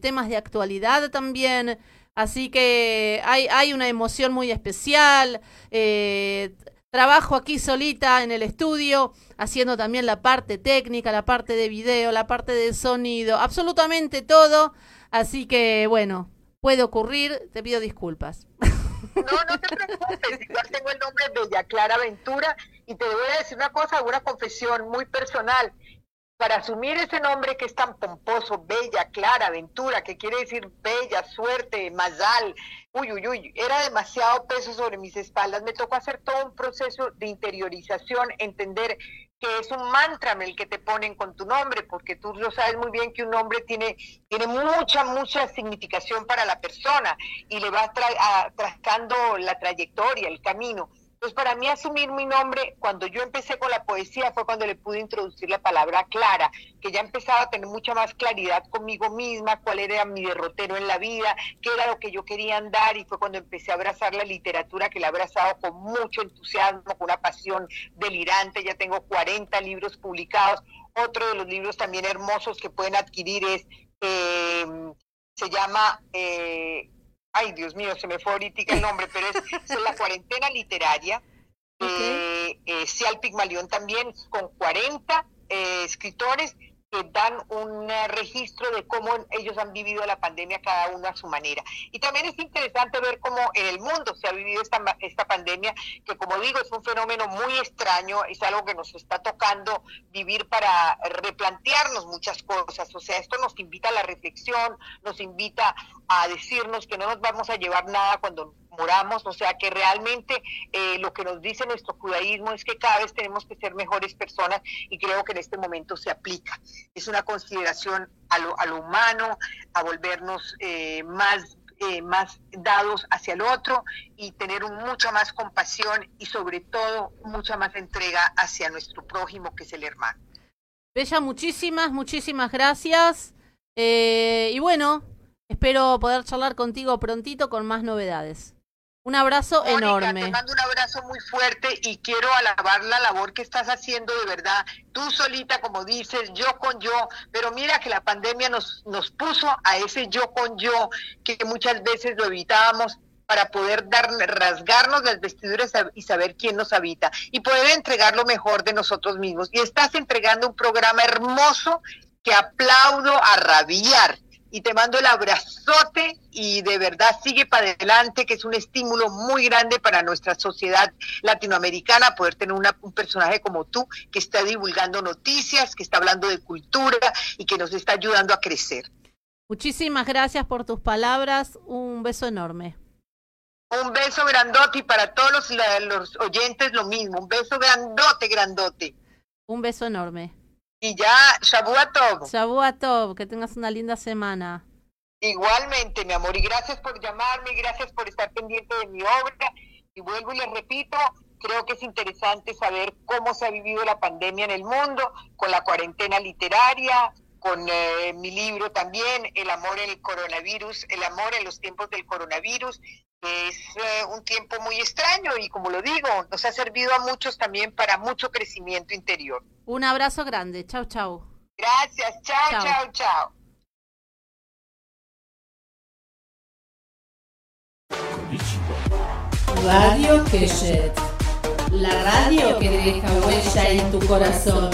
temas 0.00 0.28
de 0.28 0.36
actualidad 0.36 1.10
también. 1.12 1.78
Así 2.16 2.50
que 2.50 3.22
hay, 3.24 3.46
hay 3.46 3.72
una 3.72 3.86
emoción 3.86 4.32
muy 4.32 4.50
especial. 4.50 5.40
Trabajo 6.90 7.36
aquí 7.36 7.58
solita 7.58 8.22
en 8.22 8.32
el 8.32 8.42
estudio 8.42 9.12
haciendo 9.38 9.76
también 9.76 10.06
la 10.06 10.22
parte 10.22 10.58
técnica, 10.58 11.12
la 11.12 11.24
parte 11.24 11.54
de 11.54 11.68
video, 11.68 12.12
la 12.12 12.26
parte 12.26 12.52
de 12.52 12.74
sonido, 12.74 13.38
absolutamente 13.38 14.22
todo. 14.22 14.74
Así 15.10 15.46
que 15.46 15.86
bueno, 15.86 16.30
puede 16.60 16.82
ocurrir, 16.82 17.48
te 17.52 17.62
pido 17.62 17.80
disculpas. 17.80 18.46
No, 19.14 19.22
no 19.48 19.60
te 19.60 19.76
preocupes, 19.76 20.40
igual 20.40 20.68
tengo 20.70 20.90
el 20.90 20.98
nombre 20.98 21.24
de 21.32 21.40
Bella 21.40 21.64
Clara 21.64 21.96
Ventura 21.98 22.56
y 22.86 22.94
te 22.94 23.04
voy 23.04 23.14
a 23.34 23.38
decir 23.38 23.56
una 23.56 23.70
cosa, 23.70 24.02
una 24.02 24.20
confesión 24.20 24.88
muy 24.88 25.06
personal. 25.06 25.72
Para 26.40 26.56
asumir 26.56 26.96
ese 26.96 27.20
nombre 27.20 27.54
que 27.58 27.66
es 27.66 27.74
tan 27.74 27.98
pomposo, 27.98 28.64
Bella, 28.64 29.10
Clara, 29.10 29.50
Ventura, 29.50 30.02
que 30.02 30.16
quiere 30.16 30.38
decir 30.38 30.66
bella, 30.80 31.22
suerte, 31.22 31.90
mazal, 31.90 32.54
uy, 32.92 33.12
uy, 33.12 33.28
uy, 33.28 33.52
era 33.54 33.80
demasiado 33.82 34.46
peso 34.46 34.72
sobre 34.72 34.96
mis 34.96 35.14
espaldas. 35.18 35.62
Me 35.62 35.74
tocó 35.74 35.96
hacer 35.96 36.18
todo 36.24 36.46
un 36.46 36.56
proceso 36.56 37.10
de 37.10 37.26
interiorización, 37.26 38.28
entender 38.38 38.96
que 39.38 39.58
es 39.58 39.70
un 39.70 39.90
mantra 39.90 40.32
el 40.32 40.56
que 40.56 40.64
te 40.64 40.78
ponen 40.78 41.14
con 41.14 41.36
tu 41.36 41.44
nombre, 41.44 41.82
porque 41.82 42.16
tú 42.16 42.32
lo 42.32 42.50
sabes 42.50 42.78
muy 42.78 42.90
bien 42.90 43.12
que 43.12 43.22
un 43.22 43.30
nombre 43.30 43.60
tiene, 43.66 43.98
tiene 44.26 44.46
mucha, 44.46 45.04
mucha 45.04 45.46
significación 45.48 46.24
para 46.24 46.46
la 46.46 46.58
persona 46.58 47.18
y 47.50 47.60
le 47.60 47.68
va 47.68 47.92
trazando 48.56 49.36
la 49.36 49.58
trayectoria, 49.58 50.26
el 50.26 50.40
camino. 50.40 50.88
Entonces, 51.22 51.34
para 51.34 51.54
mí 51.54 51.68
asumir 51.68 52.10
mi 52.10 52.24
nombre, 52.24 52.76
cuando 52.78 53.06
yo 53.06 53.22
empecé 53.22 53.58
con 53.58 53.70
la 53.70 53.84
poesía, 53.84 54.32
fue 54.32 54.46
cuando 54.46 54.64
le 54.64 54.74
pude 54.74 55.00
introducir 55.00 55.50
la 55.50 55.58
palabra 55.58 56.04
clara, 56.04 56.50
que 56.80 56.90
ya 56.90 57.00
empezaba 57.00 57.42
a 57.42 57.50
tener 57.50 57.66
mucha 57.66 57.92
más 57.92 58.14
claridad 58.14 58.64
conmigo 58.70 59.10
misma, 59.10 59.60
cuál 59.60 59.80
era 59.80 60.06
mi 60.06 60.24
derrotero 60.24 60.78
en 60.78 60.86
la 60.86 60.96
vida, 60.96 61.36
qué 61.60 61.68
era 61.74 61.88
lo 61.88 61.98
que 61.98 62.10
yo 62.10 62.24
quería 62.24 62.56
andar, 62.56 62.96
y 62.96 63.04
fue 63.04 63.18
cuando 63.18 63.36
empecé 63.36 63.70
a 63.70 63.74
abrazar 63.74 64.14
la 64.14 64.24
literatura, 64.24 64.88
que 64.88 64.98
la 64.98 65.08
he 65.08 65.10
abrazado 65.10 65.58
con 65.60 65.74
mucho 65.82 66.22
entusiasmo, 66.22 66.84
con 66.84 67.02
una 67.02 67.20
pasión 67.20 67.68
delirante. 67.96 68.64
Ya 68.64 68.74
tengo 68.76 69.02
40 69.02 69.60
libros 69.60 69.98
publicados. 69.98 70.62
Otro 71.04 71.28
de 71.28 71.34
los 71.34 71.46
libros 71.46 71.76
también 71.76 72.06
hermosos 72.06 72.56
que 72.56 72.70
pueden 72.70 72.96
adquirir 72.96 73.44
es, 73.44 73.66
eh, 74.00 74.64
se 75.36 75.50
llama... 75.50 76.00
Eh, 76.14 76.88
ay 77.32 77.52
Dios 77.52 77.74
mío, 77.74 77.94
se 77.96 78.06
me 78.06 78.18
fue 78.18 78.32
ahorita 78.32 78.62
el 78.74 78.80
nombre, 78.80 79.08
pero 79.12 79.26
es, 79.28 79.80
la 79.80 79.94
cuarentena 79.94 80.50
literaria. 80.50 81.22
Eh, 81.82 82.60
eh, 82.66 82.86
Cial 82.86 83.20
Pigmalión 83.20 83.66
también 83.66 84.12
con 84.28 84.48
40 84.58 85.26
eh, 85.48 85.84
escritores 85.84 86.54
que 86.90 87.04
dan 87.04 87.34
un 87.48 87.88
eh, 87.88 88.08
registro 88.08 88.70
de 88.72 88.84
cómo 88.86 89.10
ellos 89.30 89.56
han 89.58 89.72
vivido 89.72 90.04
la 90.06 90.18
pandemia 90.18 90.60
cada 90.60 90.88
uno 90.88 91.06
a 91.06 91.14
su 91.14 91.28
manera. 91.28 91.62
Y 91.92 92.00
también 92.00 92.26
es 92.26 92.38
interesante 92.38 93.00
ver 93.00 93.20
cómo 93.20 93.38
en 93.54 93.66
el 93.66 93.78
mundo 93.78 94.14
se 94.16 94.26
ha 94.28 94.32
vivido 94.32 94.60
esta, 94.60 94.82
esta 94.98 95.24
pandemia, 95.24 95.72
que 96.04 96.16
como 96.16 96.38
digo 96.38 96.58
es 96.58 96.70
un 96.72 96.82
fenómeno 96.82 97.28
muy 97.28 97.58
extraño, 97.58 98.24
es 98.24 98.42
algo 98.42 98.64
que 98.64 98.74
nos 98.74 98.92
está 98.94 99.20
tocando 99.20 99.84
vivir 100.10 100.48
para 100.48 100.98
replantearnos 101.22 102.06
muchas 102.06 102.42
cosas. 102.42 102.92
O 102.94 103.00
sea, 103.00 103.18
esto 103.18 103.38
nos 103.38 103.56
invita 103.58 103.90
a 103.90 103.92
la 103.92 104.02
reflexión, 104.02 104.76
nos 105.04 105.20
invita 105.20 105.74
a 106.08 106.26
decirnos 106.26 106.88
que 106.88 106.98
no 106.98 107.06
nos 107.06 107.20
vamos 107.20 107.50
a 107.50 107.56
llevar 107.56 107.88
nada 107.88 108.18
cuando 108.18 108.54
o 109.24 109.32
sea 109.32 109.56
que 109.58 109.70
realmente 109.70 110.42
eh, 110.72 110.98
lo 110.98 111.12
que 111.12 111.24
nos 111.24 111.40
dice 111.40 111.66
nuestro 111.66 111.94
judaísmo 111.94 112.52
es 112.52 112.64
que 112.64 112.78
cada 112.78 113.00
vez 113.00 113.12
tenemos 113.12 113.46
que 113.46 113.56
ser 113.56 113.74
mejores 113.74 114.14
personas 114.14 114.60
y 114.64 114.98
creo 114.98 115.24
que 115.24 115.32
en 115.32 115.38
este 115.38 115.58
momento 115.58 115.96
se 115.96 116.10
aplica. 116.10 116.60
Es 116.94 117.08
una 117.08 117.22
consideración 117.22 118.08
a 118.28 118.38
lo, 118.38 118.58
a 118.58 118.66
lo 118.66 118.80
humano, 118.80 119.38
a 119.74 119.82
volvernos 119.82 120.54
eh, 120.60 121.02
más 121.04 121.56
eh, 121.82 122.02
más 122.02 122.40
dados 122.50 123.06
hacia 123.08 123.32
el 123.32 123.40
otro 123.40 123.84
y 124.14 124.32
tener 124.32 124.62
mucha 124.64 125.12
más 125.12 125.32
compasión 125.32 126.06
y 126.18 126.26
sobre 126.26 126.60
todo 126.60 127.14
mucha 127.24 127.56
más 127.56 127.74
entrega 127.74 128.22
hacia 128.36 128.68
nuestro 128.68 129.06
prójimo 129.06 129.54
que 129.54 129.64
es 129.64 129.72
el 129.72 129.84
hermano. 129.84 130.20
Bella, 130.94 131.20
muchísimas, 131.20 131.90
muchísimas 131.90 132.52
gracias. 132.52 133.32
y 133.76 134.58
bueno, 134.58 135.02
espero 135.48 135.98
poder 136.00 136.22
charlar 136.24 136.54
contigo 136.54 137.00
prontito 137.00 137.48
con 137.48 137.64
más 137.64 137.82
novedades. 137.82 138.54
Un 139.02 139.14
abrazo 139.14 139.64
enorme. 139.64 140.24
Te 140.24 140.30
mando 140.30 140.52
un 140.52 140.60
abrazo 140.60 141.02
muy 141.04 141.18
fuerte 141.20 141.68
y 141.82 141.98
quiero 141.98 142.28
alabar 142.34 142.84
la 142.84 143.00
labor 143.00 143.32
que 143.32 143.40
estás 143.40 143.68
haciendo 143.68 144.12
de 144.20 144.26
verdad. 144.26 144.66
Tú 144.92 145.10
solita, 145.10 145.60
como 145.62 145.86
dices, 145.86 146.30
yo 146.34 146.58
con 146.58 146.78
yo, 146.80 147.08
pero 147.32 147.50
mira 147.50 147.78
que 147.80 147.88
la 147.88 148.02
pandemia 148.02 148.50
nos, 148.50 148.82
nos 148.84 149.10
puso 149.10 149.48
a 149.64 149.78
ese 149.78 150.08
yo 150.08 150.30
con 150.32 150.58
yo 150.58 150.90
que 151.24 151.38
muchas 151.46 151.82
veces 151.82 152.14
lo 152.18 152.26
evitábamos 152.26 152.98
para 153.24 153.48
poder 153.48 153.88
dar, 153.88 154.10
rasgarnos 154.10 155.02
las 155.02 155.20
vestiduras 155.20 155.72
y 155.94 156.02
saber 156.02 156.36
quién 156.36 156.56
nos 156.56 156.72
habita 156.74 157.10
y 157.30 157.40
poder 157.40 157.70
entregar 157.70 158.16
lo 158.16 158.24
mejor 158.26 158.64
de 158.64 158.74
nosotros 158.74 159.18
mismos. 159.18 159.48
Y 159.52 159.60
estás 159.60 159.94
entregando 159.94 160.48
un 160.48 160.54
programa 160.54 161.04
hermoso 161.04 161.80
que 162.22 162.34
aplaudo 162.34 163.14
a 163.14 163.36
rabiar 163.36 164.18
y 164.50 164.60
te 164.62 164.74
mando 164.74 164.98
el 164.98 165.06
abrazote 165.06 166.18
y 166.30 166.62
de 166.62 166.78
verdad 166.78 167.18
sigue 167.22 167.46
para 167.46 167.70
adelante, 167.70 168.26
que 168.26 168.34
es 168.34 168.44
un 168.44 168.54
estímulo 168.54 169.08
muy 169.10 169.44
grande 169.44 169.78
para 169.78 170.02
nuestra 170.02 170.34
sociedad 170.34 170.92
latinoamericana 171.22 172.14
poder 172.14 172.34
tener 172.34 172.54
un 172.54 172.92
personaje 172.92 173.40
como 173.40 173.64
tú 173.64 173.86
que 174.10 174.18
está 174.18 174.42
divulgando 174.42 175.02
noticias, 175.02 175.74
que 175.74 175.82
está 175.82 175.98
hablando 175.98 176.28
de 176.28 176.38
cultura 176.38 177.12
y 177.38 177.44
que 177.44 177.58
nos 177.58 177.72
está 177.72 177.92
ayudando 177.92 178.34
a 178.34 178.40
crecer. 178.40 178.90
Muchísimas 179.48 180.06
gracias 180.06 180.46
por 180.46 180.64
tus 180.64 180.80
palabras, 180.80 181.58
un 181.66 182.02
beso 182.02 182.26
enorme. 182.26 182.76
Un 183.70 183.92
beso 183.92 184.24
grandote 184.24 184.80
y 184.80 184.82
para 184.82 185.14
todos 185.14 185.30
los, 185.32 185.50
los 185.86 186.16
oyentes 186.20 186.72
lo 186.72 186.86
mismo, 186.86 187.20
un 187.20 187.28
beso 187.28 187.58
grandote, 187.58 188.28
grandote. 188.28 188.94
Un 189.46 189.62
beso 189.62 189.86
enorme. 189.86 190.39
Y 190.80 190.94
ya, 190.94 191.38
Shabuatov. 191.42 192.30
Shabuatov, 192.30 193.14
que 193.14 193.26
tengas 193.26 193.56
una 193.56 193.70
linda 193.70 193.96
semana. 193.96 194.64
Igualmente, 195.20 196.06
mi 196.06 196.14
amor, 196.14 196.34
y 196.34 196.40
gracias 196.40 196.80
por 196.80 196.98
llamarme, 196.98 197.52
gracias 197.54 197.92
por 197.92 198.08
estar 198.08 198.32
pendiente 198.32 198.74
de 198.78 198.86
mi 198.86 199.02
obra. 199.02 199.52
Y 199.94 200.00
vuelvo 200.00 200.32
y 200.32 200.38
les 200.38 200.50
repito, 200.50 200.96
creo 201.38 201.66
que 201.66 201.74
es 201.74 201.82
interesante 201.82 202.54
saber 202.54 202.94
cómo 203.04 203.34
se 203.34 203.44
ha 203.46 203.50
vivido 203.50 203.84
la 203.84 204.00
pandemia 204.00 204.46
en 204.46 204.52
el 204.52 204.64
mundo, 204.64 205.12
con 205.36 205.50
la 205.50 205.60
cuarentena 205.60 206.18
literaria, 206.18 207.12
con 207.38 207.66
eh, 207.68 208.14
mi 208.14 208.30
libro 208.30 208.72
también, 208.72 209.30
El 209.34 209.50
amor 209.50 209.78
en 209.78 209.90
el 209.90 210.00
coronavirus, 210.00 210.86
el 210.88 211.02
amor 211.02 211.34
en 211.34 211.44
los 211.44 211.60
tiempos 211.60 211.90
del 211.90 212.06
coronavirus, 212.06 212.80
es 213.22 213.56
eh, 213.76 214.04
un 214.14 214.24
tiempo 214.24 214.60
muy 214.60 214.76
extraño 214.76 215.32
y 215.38 215.48
como 215.48 215.70
lo 215.70 215.82
digo, 215.82 216.08
nos 216.30 216.44
ha 216.44 216.52
servido 216.52 216.94
a 216.94 217.00
muchos 217.00 217.36
también 217.36 217.74
para 217.74 217.98
mucho 217.98 218.30
crecimiento 218.30 218.94
interior. 218.94 219.44
Un 219.66 219.84
abrazo 219.84 220.24
grande, 220.24 220.66
chao, 220.66 220.84
chao. 220.84 221.26
Gracias, 221.56 222.22
chao, 222.22 222.62
chao, 222.62 222.92
chao. 222.92 223.32
Radio 229.64 230.24
Keshet, 230.24 230.92
la 231.72 232.02
radio 232.02 232.58
que 232.58 232.70
deja 232.70 233.12
huella 233.26 233.68
en 233.68 233.90
tu 233.90 234.06
corazón. 234.06 234.70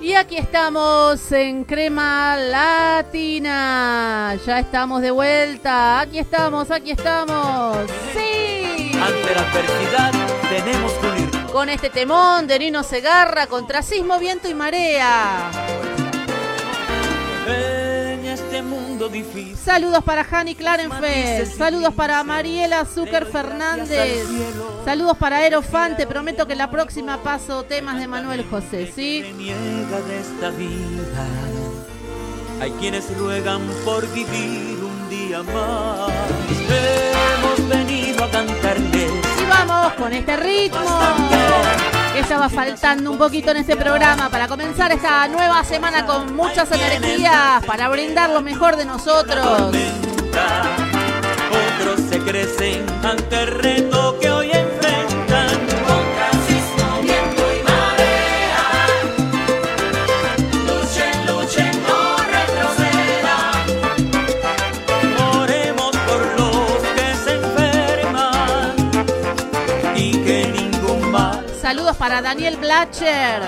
Y 0.00 0.14
aquí 0.14 0.38
estamos 0.38 1.30
en 1.30 1.64
Crema 1.64 2.34
Latina. 2.38 4.34
Ya 4.46 4.60
estamos 4.60 5.02
de 5.02 5.10
vuelta. 5.10 6.00
Aquí 6.00 6.18
estamos, 6.18 6.70
aquí 6.70 6.92
estamos. 6.92 7.76
Sí. 8.14 8.92
Ante 8.98 9.34
la 9.34 9.42
adversidad 9.42 10.12
tenemos 10.48 10.92
que 10.92 11.06
unirnos. 11.06 11.52
Con 11.52 11.68
este 11.68 11.90
temón 11.90 12.46
de 12.46 12.58
Nino 12.58 12.82
Segarra 12.82 13.46
contra 13.46 13.82
sismo, 13.82 14.18
viento 14.18 14.48
y 14.48 14.54
marea. 14.54 15.50
Saludos 19.62 20.04
para 20.04 20.26
Hani 20.30 20.54
Klarenfeld. 20.54 21.56
Saludos 21.56 21.94
para 21.94 22.22
Mariela 22.24 22.84
Zucker 22.84 23.26
Fernández. 23.26 24.26
Saludos 24.84 25.16
para 25.18 25.38
Aerofante. 25.38 26.06
Prometo 26.06 26.46
que 26.46 26.54
la 26.54 26.70
próxima 26.70 27.22
paso 27.22 27.64
temas 27.64 27.98
de 27.98 28.08
Manuel 28.08 28.44
José, 28.50 28.92
¿sí? 28.94 29.24
Hay 32.60 32.70
quienes 32.72 33.16
ruegan 33.16 33.62
por 33.84 34.06
vivir 34.12 34.78
un 34.84 35.08
día 35.08 35.42
más. 35.42 36.10
Hemos 36.68 37.68
venido 37.68 38.24
a 38.24 38.30
cantarles. 38.30 39.10
Y 39.40 39.44
vamos 39.48 39.94
con 39.94 40.12
este 40.12 40.36
ritmo 40.36 40.80
estaba 42.20 42.48
faltando 42.48 43.10
un 43.10 43.18
poquito 43.18 43.50
en 43.50 43.58
este 43.58 43.76
programa 43.76 44.28
para 44.28 44.46
comenzar 44.46 44.92
esta 44.92 45.26
nueva 45.28 45.64
semana 45.64 46.04
con 46.06 46.34
muchas 46.36 46.70
energías, 46.70 47.64
para 47.66 47.88
brindar 47.88 48.30
lo 48.30 48.42
mejor 48.42 48.76
de 48.76 48.84
nosotros. 48.84 49.72
Para 72.00 72.22
Daniel 72.22 72.56
Blacher. 72.56 73.42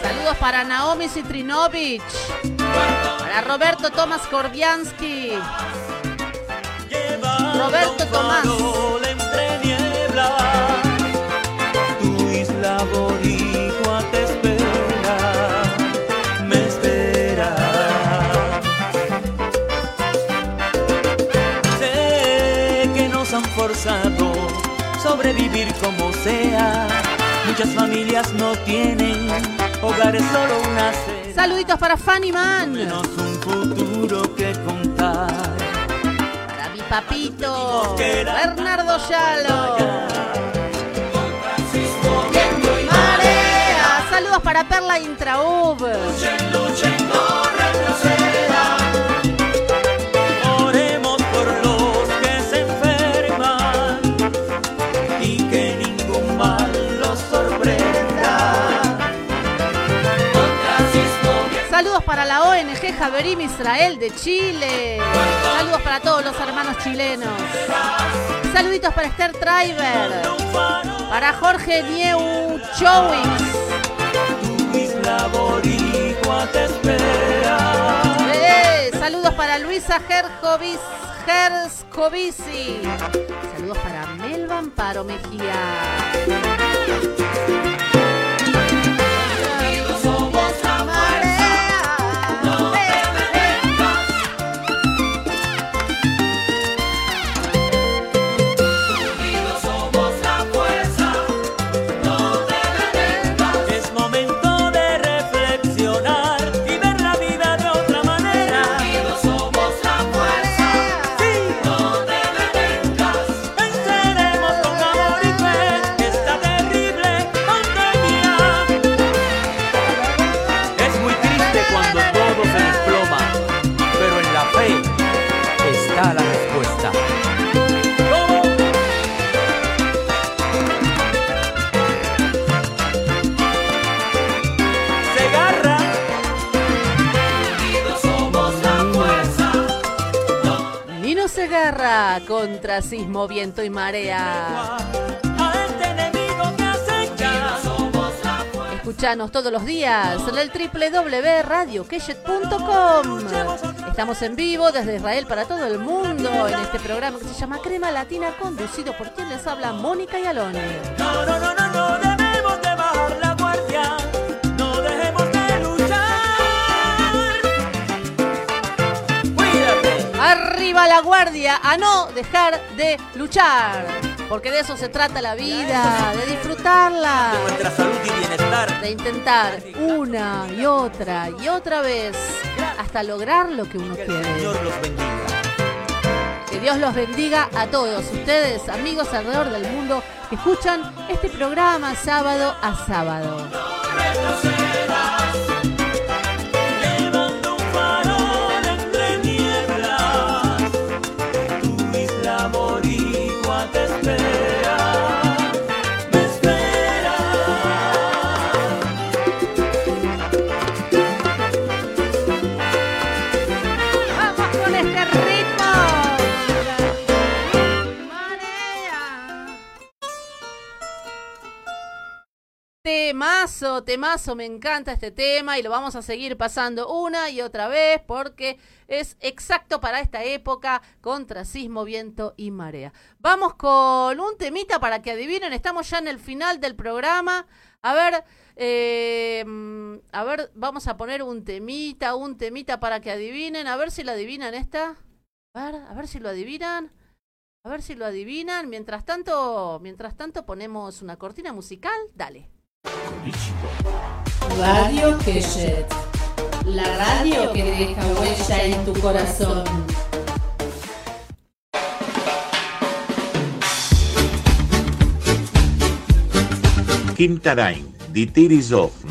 Saludos 0.00 0.36
para 0.38 0.62
Naomi 0.62 1.08
Citrinovich. 1.08 2.04
Para 3.18 3.40
Roberto 3.40 3.90
Tomás 3.90 4.22
Kordiansky. 4.28 5.32
Roberto 7.58 8.06
Tomás. 8.06 8.46
Sobrevivir 25.36 25.72
como 25.74 26.12
sea. 26.12 26.86
Muchas 27.46 27.70
familias 27.74 28.32
no 28.34 28.56
tienen 28.64 29.28
hogares, 29.82 30.22
solo 30.32 30.70
una 30.70 30.92
sed. 30.92 31.34
Saluditos 31.34 31.78
para 31.78 31.96
Fanny 31.96 32.32
Man. 32.32 32.72
Menos 32.72 33.06
un 33.06 33.34
futuro 33.40 34.34
que 34.34 34.52
contar. 34.64 35.28
Para 36.46 36.68
mi 36.70 36.80
papito. 36.80 37.94
Bernardo 37.96 38.98
Yalo. 39.08 39.76
Marea. 42.90 44.06
Saludos 44.10 44.42
para 44.42 44.68
Perla 44.68 44.98
Intraub. 44.98 45.78
Javerim 63.16 63.40
Israel 63.40 63.98
de 63.98 64.10
Chile. 64.14 64.98
Saludos 65.56 65.80
para 65.80 66.00
todos 66.00 66.22
los 66.22 66.38
hermanos 66.38 66.76
chilenos. 66.84 67.32
Saluditos 68.52 68.92
para 68.92 69.06
Esther 69.06 69.32
Triber. 69.32 70.20
Para 71.08 71.32
Jorge 71.32 71.82
Nieu 71.84 72.60
Chowix. 72.78 73.26
Eh, 78.34 78.90
saludos 79.00 79.32
para 79.32 79.58
Luisa 79.60 79.98
Gerjovis. 79.98 80.78
Saludos 83.56 83.78
para 83.78 84.06
Melba 84.16 84.58
Amparo 84.58 85.04
Mejía. 85.04 86.05
Contra 142.24 142.80
sismo, 142.80 143.28
viento 143.28 143.62
y 143.62 143.68
marea. 143.68 144.78
Escuchanos 148.74 149.30
todos 149.30 149.52
los 149.52 149.66
días 149.66 150.22
en 150.26 150.38
el 150.38 150.50
www.radiokeshet.com. 150.50 153.18
Estamos 153.90 154.22
en 154.22 154.34
vivo 154.34 154.72
desde 154.72 154.96
Israel 154.96 155.26
para 155.26 155.44
todo 155.44 155.66
el 155.66 155.78
mundo 155.78 156.48
en 156.48 156.58
este 156.60 156.80
programa 156.80 157.18
que 157.18 157.26
se 157.26 157.34
llama 157.34 157.58
Crema 157.62 157.90
Latina, 157.90 158.34
conducido 158.40 158.96
por 158.96 159.12
quien 159.12 159.28
les 159.28 159.46
habla, 159.46 159.72
Mónica 159.72 160.18
y 160.18 160.24
Alone. 160.24 162.15
Arriba 170.26 170.88
la 170.88 171.02
guardia, 171.02 171.60
a 171.62 171.76
no 171.76 172.06
dejar 172.06 172.60
de 172.76 172.98
luchar. 173.14 173.86
Porque 174.28 174.50
de 174.50 174.58
eso 174.58 174.76
se 174.76 174.88
trata 174.88 175.22
la 175.22 175.36
vida, 175.36 176.12
de 176.16 176.26
disfrutarla. 176.26 177.32
Nuestra 177.42 177.70
salud 177.70 177.94
y 178.04 178.18
bienestar. 178.18 178.80
de 178.80 178.90
intentar 178.90 179.62
una 179.88 180.48
y 180.58 180.66
otra 180.66 181.28
y 181.40 181.46
otra 181.46 181.80
vez 181.80 182.16
hasta 182.76 183.04
lograr 183.04 183.50
lo 183.50 183.68
que 183.68 183.78
uno 183.78 183.94
Que 183.94 184.02
el 184.02 184.08
quiere. 184.08 184.34
Señor 184.34 184.62
los 184.64 184.80
bendiga. 184.80 185.26
Que 186.50 186.60
Dios 186.60 186.76
los 186.78 186.94
bendiga 186.94 187.48
a 187.56 187.66
todos 187.68 188.04
ustedes, 188.12 188.68
amigos 188.68 189.12
alrededor 189.14 189.50
del 189.50 189.70
mundo, 189.70 190.02
que 190.28 190.34
escuchan 190.34 190.92
este 191.08 191.28
programa 191.28 191.94
sábado 191.94 192.52
a 192.62 192.74
sábado. 192.84 193.48
Temazo, 223.58 223.84
temazo, 223.84 224.36
me 224.36 224.44
encanta 224.44 224.92
este 224.92 225.10
tema 225.10 225.58
y 225.58 225.62
lo 225.62 225.70
vamos 225.70 225.96
a 225.96 226.02
seguir 226.02 226.36
pasando 226.36 226.92
una 226.92 227.30
y 227.30 227.40
otra 227.40 227.68
vez 227.68 228.02
porque 228.06 228.58
es 228.86 229.16
exacto 229.20 229.80
para 229.80 230.00
esta 230.00 230.22
época 230.24 230.82
contra 231.00 231.46
sismo, 231.46 231.84
viento 231.84 232.34
y 232.36 232.50
marea. 232.50 232.92
Vamos 233.18 233.54
con 233.54 234.20
un 234.20 234.36
temita 234.36 234.78
para 234.78 235.00
que 235.00 235.12
adivinen, 235.12 235.54
estamos 235.54 235.88
ya 235.88 236.00
en 236.00 236.08
el 236.08 236.18
final 236.18 236.60
del 236.60 236.76
programa. 236.76 237.46
A 237.80 237.94
ver, 237.94 239.46
mm, 239.46 240.00
a 240.12 240.24
ver, 240.24 240.50
vamos 240.54 240.86
a 240.86 240.98
poner 240.98 241.22
un 241.22 241.42
temita, 241.42 242.14
un 242.14 242.36
temita 242.36 242.78
para 242.78 243.00
que 243.00 243.10
adivinen, 243.10 243.68
a 243.68 243.76
ver 243.76 243.90
si 243.90 244.04
lo 244.04 244.12
adivinan 244.12 244.52
esta. 244.52 244.96
A 245.54 245.70
ver, 245.70 245.76
a 245.76 245.94
ver 245.94 246.08
si 246.08 246.18
lo 246.18 246.28
adivinan. 246.28 246.92
A 247.64 247.70
ver 247.70 247.80
si 247.80 247.94
lo 247.94 248.04
adivinan. 248.04 248.68
Mientras 248.68 249.06
tanto, 249.06 249.80
mientras 249.82 250.14
tanto 250.14 250.44
ponemos 250.44 251.00
una 251.00 251.16
cortina 251.16 251.54
musical. 251.54 251.98
Dale. 252.14 252.55
Radio 254.58 255.18
Keshet. 255.18 255.86
La 256.64 256.84
radio 256.96 257.52
que 257.52 257.64
deja 257.64 258.06
huella 258.20 258.64
en 258.64 258.84
tu 258.84 258.92
corazón. 259.00 259.64
Quintarain, 267.16 267.94
Ditirizofn. 268.12 269.08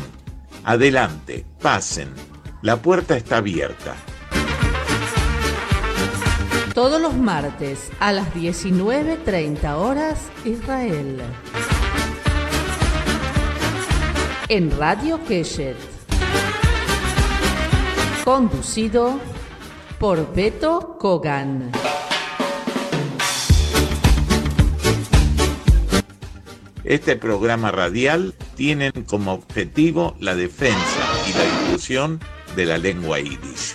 Adelante, 0.64 1.44
pasen. 1.60 2.08
La 2.62 2.76
puerta 2.76 3.16
está 3.16 3.38
abierta. 3.38 3.96
Todos 6.72 7.00
los 7.00 7.14
martes 7.14 7.90
a 8.00 8.12
las 8.12 8.32
19.30 8.34 9.74
horas 9.74 10.20
Israel. 10.44 11.22
En 14.48 14.70
Radio 14.78 15.18
Keshet. 15.26 15.76
Conducido 18.24 19.18
por 19.98 20.32
Beto 20.34 20.96
Kogan. 21.00 21.72
Este 26.84 27.16
programa 27.16 27.72
radial 27.72 28.34
tiene 28.54 28.92
como 28.92 29.32
objetivo 29.32 30.14
la 30.20 30.36
defensa 30.36 30.78
y 31.28 31.32
la 31.32 31.44
difusión 31.66 32.20
de 32.54 32.66
la 32.66 32.78
lengua 32.78 33.18
yiddish. 33.18 33.74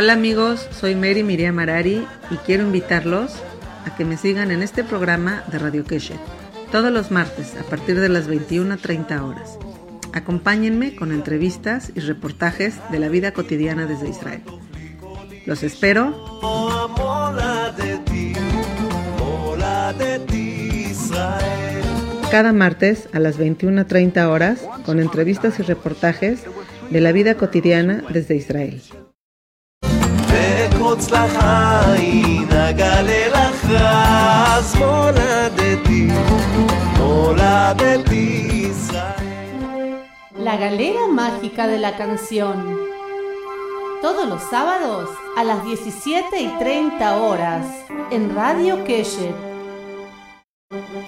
Hola 0.00 0.14
amigos, 0.14 0.66
soy 0.70 0.94
Mary 0.94 1.22
Miriam 1.22 1.58
Arari 1.58 2.06
y 2.30 2.36
quiero 2.46 2.62
invitarlos 2.62 3.32
a 3.84 3.94
que 3.96 4.06
me 4.06 4.16
sigan 4.16 4.50
en 4.50 4.62
este 4.62 4.82
programa 4.82 5.44
de 5.52 5.58
Radio 5.58 5.84
Keshet 5.84 6.16
todos 6.72 6.90
los 6.90 7.10
martes 7.10 7.54
a 7.60 7.64
partir 7.64 8.00
de 8.00 8.08
las 8.08 8.26
21.30 8.26 9.20
horas. 9.22 9.58
Acompáñenme 10.14 10.96
con 10.96 11.12
entrevistas 11.12 11.92
y 11.94 12.00
reportajes 12.00 12.76
de 12.90 12.98
la 12.98 13.10
vida 13.10 13.32
cotidiana 13.32 13.84
desde 13.84 14.08
Israel. 14.08 14.40
Los 15.44 15.62
espero. 15.62 16.14
Cada 22.30 22.54
martes 22.54 23.10
a 23.12 23.18
las 23.18 23.38
21.30 23.38 24.26
horas 24.30 24.66
con 24.86 24.98
entrevistas 24.98 25.60
y 25.60 25.62
reportajes 25.62 26.44
de 26.88 27.00
la 27.02 27.12
vida 27.12 27.34
cotidiana 27.34 28.02
desde 28.10 28.36
Israel. 28.36 28.80
וקוץ 30.89 31.11
לך 31.11 31.37
עין, 31.93 32.51
אגלה 32.51 33.27
לך 33.27 33.71
אז 33.71 34.75
מולדתי, 34.75 36.07
מולדתי 36.97 38.49
ישראל. 38.69 39.93
La 40.37 40.57
galera 40.57 41.07
mágica 41.07 41.67
de 41.67 41.79
la 41.79 41.95
canción. 41.97 42.57
Todos 44.01 44.27
los 44.27 44.41
sábados 44.43 45.09
a 45.37 45.43
las 45.43 45.63
17 45.65 46.39
y 46.39 46.47
30 46.59 47.17
horas 47.17 47.65
en 48.11 48.35
Radio 48.35 48.83
Keshet. 48.83 49.35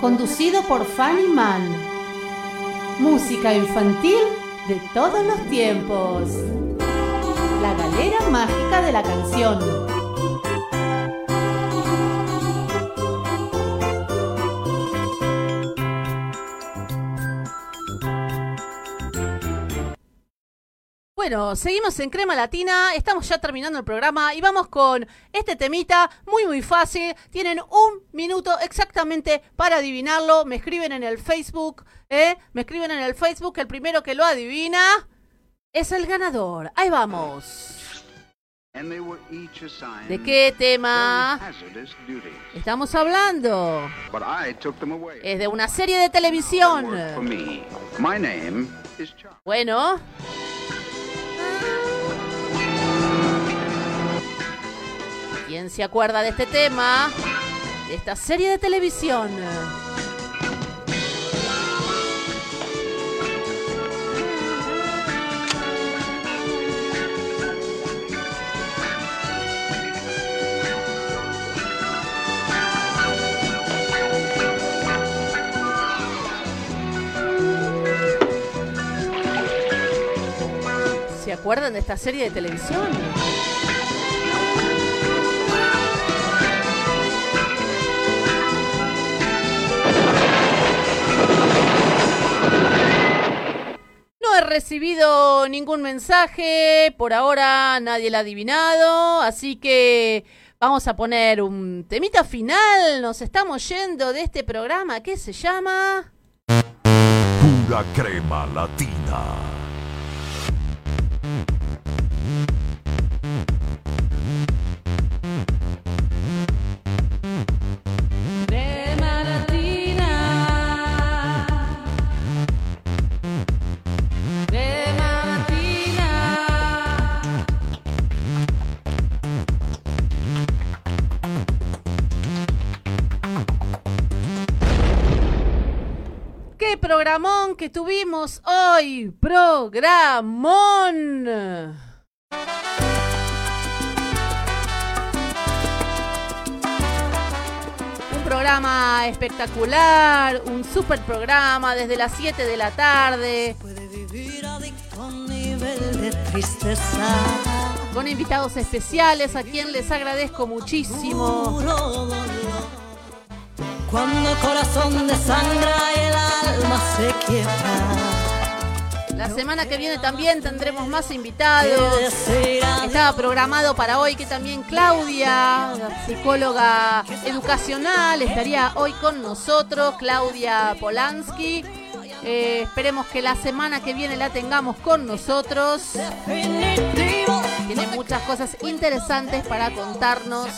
Conducido 0.02 0.62
por 0.64 0.86
Fanny 0.86 1.28
Mann. 1.28 1.64
Música 3.00 3.54
infantil 3.54 4.24
de 4.68 4.82
todos 4.94 5.24
los 5.26 5.40
tiempos. 5.50 6.24
La 7.63 7.75
galera 7.75 8.21
mágica 8.29 8.83
de 8.83 8.91
la 8.91 9.03
canción. 9.05 9.61
Bueno, 21.15 21.55
seguimos 21.55 22.01
en 22.01 22.11
Crema 22.11 22.35
Latina, 22.35 22.97
estamos 22.97 23.29
ya 23.29 23.39
terminando 23.39 23.79
el 23.79 23.85
programa 23.85 24.35
y 24.35 24.41
vamos 24.41 24.67
con 24.67 25.07
este 25.33 25.55
temita 25.55 26.11
muy 26.27 26.47
muy 26.47 26.63
fácil. 26.63 27.15
Tienen 27.31 27.61
un 27.61 28.03
minuto 28.11 28.59
exactamente 28.59 29.41
para 29.55 29.77
adivinarlo. 29.77 30.45
Me 30.47 30.57
escriben 30.57 30.91
en 30.91 31.05
el 31.05 31.17
Facebook, 31.17 31.85
¿eh? 32.11 32.37
Me 32.55 32.63
escriben 32.63 32.91
en 32.91 32.99
el 32.99 33.15
Facebook, 33.15 33.57
el 33.61 33.69
primero 33.69 34.03
que 34.03 34.17
lo 34.17 34.25
adivina 34.25 34.81
es 35.73 35.93
el 35.93 36.07
ganador. 36.07 36.71
Ahí 36.75 36.91
vamos. 36.91 37.79
¿De 40.09 40.23
qué 40.23 40.55
tema 40.57 41.39
estamos 42.55 42.95
hablando? 42.95 43.91
Es 45.23 45.39
de 45.39 45.47
una 45.47 45.69
serie 45.69 45.99
de 45.99 46.09
televisión. 46.09 46.87
Bueno. 49.45 50.01
¿Quién 55.47 55.69
se 55.69 55.83
acuerda 55.85 56.23
de 56.23 56.31
este 56.31 56.47
tema? 56.47 57.11
De 57.89 57.95
esta 57.95 58.17
serie 58.17 58.49
de 58.49 58.59
televisión. 58.59 59.31
¿Se 81.33 81.39
acuerdan 81.39 81.73
de 81.73 81.79
esta 81.79 81.97
serie 81.97 82.25
de 82.25 82.31
televisión? 82.31 82.91
No 94.21 94.37
he 94.37 94.41
recibido 94.43 95.49
ningún 95.49 95.81
mensaje, 95.81 96.95
por 96.99 97.15
ahora 97.15 97.81
nadie 97.81 98.11
lo 98.11 98.19
ha 98.19 98.21
adivinado, 98.21 99.23
así 99.23 99.57
que 99.57 100.27
vamos 100.61 100.87
a 100.87 100.97
poner 100.97 101.41
un 101.41 101.87
temita 101.89 102.25
final, 102.25 103.01
nos 103.01 103.23
estamos 103.23 103.67
yendo 103.71 104.13
de 104.13 104.21
este 104.21 104.45
programa 104.45 105.03
que 105.03 105.17
se 105.17 105.33
llama... 105.33 106.13
Pura 107.67 107.83
crema 107.95 108.45
latina. 108.49 109.62
Programón 136.83 137.55
que 137.55 137.71
tuvimos 137.71 138.43
hoy! 138.45 139.15
¡Programón! 139.21 140.97
Un 148.11 148.25
programa 148.25 149.07
espectacular, 149.07 150.43
un 150.47 150.65
super 150.65 151.01
programa 151.03 151.77
desde 151.77 151.97
las 151.97 152.13
7 152.17 152.45
de 152.45 152.57
la 152.57 152.73
tarde. 152.73 153.55
Con 157.95 158.09
invitados 158.09 158.57
especiales 158.57 159.37
a 159.37 159.45
quien 159.45 159.71
les 159.71 159.89
agradezco 159.89 160.49
muchísimo. 160.49 161.61
Cuando 163.93 164.31
el 164.31 164.39
corazón 164.39 165.07
desangra 165.07 165.77
y 165.95 166.01
el 166.01 166.15
alma 166.15 166.81
se 166.97 167.27
quiebra. 167.27 168.13
La 169.15 169.29
semana 169.29 169.67
que 169.67 169.77
viene 169.77 169.99
también 169.99 170.41
tendremos 170.41 170.89
más 170.89 171.11
invitados. 171.11 172.03
Estaba 172.87 173.15
programado 173.15 173.77
para 173.77 174.01
hoy 174.01 174.17
que 174.17 174.25
también 174.25 174.63
Claudia, 174.63 175.75
la 175.79 176.07
psicóloga 176.07 177.05
educacional, 177.27 178.23
estaría 178.23 178.73
hoy 178.77 178.93
con 178.95 179.21
nosotros, 179.21 179.97
Claudia 179.99 180.75
Polanski. 180.81 181.63
Eh, 182.25 182.63
esperemos 182.63 183.07
que 183.09 183.21
la 183.21 183.37
semana 183.37 183.83
que 183.83 183.93
viene 183.93 184.17
la 184.17 184.31
tengamos 184.31 184.77
con 184.79 185.07
nosotros. 185.07 185.83
Tiene 186.25 187.87
muchas 187.95 188.23
cosas 188.23 188.57
interesantes 188.63 189.47
para 189.47 189.71
contarnos. 189.71 190.49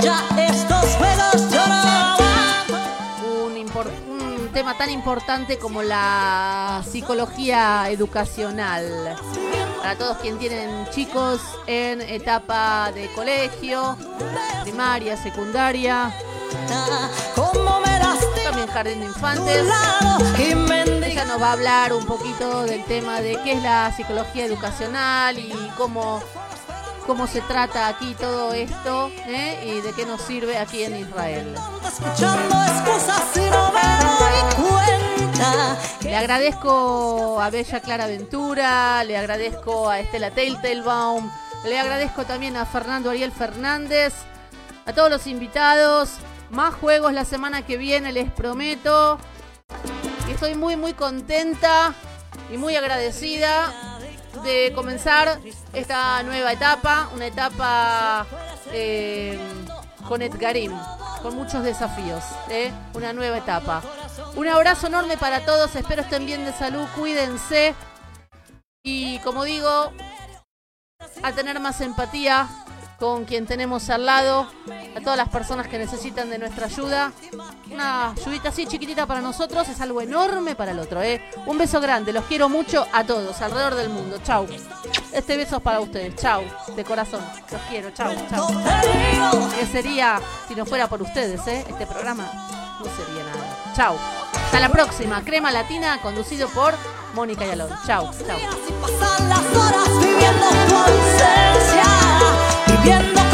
Ya 0.00 0.20
estos 0.36 0.84
juegos 0.96 1.52
yo 1.52 1.95
un, 3.84 4.48
tema 4.52 4.76
tan 4.78 4.90
importante 4.90 5.58
como 5.58 5.82
la 5.82 6.82
psicología 6.90 7.90
educacional. 7.90 9.16
Para 9.78 9.98
todos 9.98 10.16
quienes 10.18 10.40
tienen 10.40 10.88
chicos 10.90 11.40
en 11.66 12.00
etapa 12.00 12.90
de 12.92 13.08
colegio, 13.12 13.96
primaria, 14.62 15.16
secundaria, 15.16 16.14
también 18.44 18.68
jardín 18.68 19.00
de 19.00 19.06
infantes. 19.06 19.66
Ella 20.38 21.24
nos 21.24 21.40
va 21.40 21.48
a 21.48 21.52
hablar 21.52 21.92
un 21.92 22.06
poquito 22.06 22.62
del 22.64 22.84
tema 22.84 23.20
de 23.20 23.38
qué 23.44 23.52
es 23.52 23.62
la 23.62 23.92
psicología 23.94 24.44
educacional 24.46 25.38
y 25.38 25.52
cómo, 25.76 26.22
cómo 27.06 27.26
se 27.26 27.40
trata 27.42 27.86
aquí 27.88 28.14
todo 28.14 28.52
esto 28.52 29.10
¿eh? 29.26 29.62
y 29.64 29.80
de 29.80 29.92
qué 29.92 30.04
nos 30.04 30.20
sirve 30.20 30.58
aquí 30.58 30.82
en 30.82 30.96
Israel. 30.96 31.54
Le 36.02 36.16
agradezco 36.16 37.40
a 37.40 37.50
Bella 37.50 37.80
Clara 37.80 38.06
Ventura, 38.06 39.04
le 39.04 39.16
agradezco 39.16 39.88
a 39.88 40.00
Estela 40.00 40.30
Teilteilbaum, 40.32 41.30
le 41.64 41.78
agradezco 41.78 42.24
también 42.24 42.56
a 42.56 42.66
Fernando 42.66 43.10
Ariel 43.10 43.32
Fernández, 43.32 44.12
a 44.84 44.92
todos 44.92 45.10
los 45.10 45.26
invitados. 45.26 46.14
Más 46.50 46.74
juegos 46.74 47.12
la 47.12 47.24
semana 47.24 47.62
que 47.62 47.76
viene, 47.76 48.12
les 48.12 48.30
prometo. 48.30 49.18
Y 50.28 50.32
estoy 50.32 50.54
muy, 50.54 50.76
muy 50.76 50.92
contenta 50.92 51.92
y 52.52 52.56
muy 52.56 52.76
agradecida 52.76 53.95
de 54.42 54.72
comenzar 54.74 55.40
esta 55.72 56.22
nueva 56.22 56.52
etapa, 56.52 57.10
una 57.14 57.26
etapa 57.26 58.26
eh, 58.72 59.38
con 60.08 60.22
Edgarim, 60.22 60.72
con 61.22 61.34
muchos 61.36 61.62
desafíos, 61.64 62.22
¿eh? 62.50 62.72
una 62.94 63.12
nueva 63.12 63.38
etapa. 63.38 63.82
Un 64.34 64.48
abrazo 64.48 64.86
enorme 64.86 65.16
para 65.16 65.44
todos, 65.44 65.74
espero 65.76 66.02
estén 66.02 66.26
bien 66.26 66.44
de 66.44 66.52
salud, 66.52 66.86
cuídense 66.96 67.74
y 68.84 69.18
como 69.20 69.44
digo, 69.44 69.92
a 71.22 71.32
tener 71.32 71.58
más 71.60 71.80
empatía 71.80 72.48
con 72.98 73.24
quien 73.24 73.46
tenemos 73.46 73.90
al 73.90 74.06
lado, 74.06 74.48
a 74.96 75.00
todas 75.00 75.16
las 75.16 75.28
personas 75.28 75.68
que 75.68 75.78
necesitan 75.78 76.30
de 76.30 76.38
nuestra 76.38 76.66
ayuda. 76.66 77.12
Una 77.70 78.12
ayudita 78.12 78.48
así 78.48 78.66
chiquitita 78.66 79.06
para 79.06 79.20
nosotros 79.20 79.68
es 79.68 79.80
algo 79.80 80.00
enorme 80.00 80.54
para 80.54 80.70
el 80.70 80.78
otro, 80.78 81.02
¿eh? 81.02 81.22
Un 81.46 81.58
beso 81.58 81.80
grande, 81.80 82.12
los 82.12 82.24
quiero 82.24 82.48
mucho 82.48 82.86
a 82.92 83.04
todos, 83.04 83.40
alrededor 83.42 83.74
del 83.74 83.90
mundo. 83.90 84.18
Chau. 84.24 84.46
Este 85.12 85.36
beso 85.36 85.56
es 85.56 85.62
para 85.62 85.80
ustedes, 85.80 86.16
chau, 86.16 86.42
de 86.74 86.84
corazón. 86.84 87.20
Los 87.50 87.60
quiero, 87.62 87.90
chau, 87.90 88.12
chau. 88.30 88.48
¿Qué 89.58 89.66
sería 89.66 90.20
si 90.48 90.54
no 90.54 90.64
fuera 90.64 90.88
por 90.88 91.02
ustedes, 91.02 91.46
eh? 91.46 91.64
Este 91.68 91.86
programa 91.86 92.24
no 92.78 92.84
sería 92.84 93.24
nada. 93.24 93.74
Chau. 93.74 93.96
Hasta 94.32 94.60
la 94.60 94.68
próxima. 94.68 95.22
Crema 95.22 95.50
Latina, 95.50 96.00
conducido 96.00 96.48
por 96.48 96.74
Mónica 97.14 97.44
Yalón. 97.44 97.70
Chau, 97.86 98.10
chau. 98.26 98.38
Pasan 102.86 103.25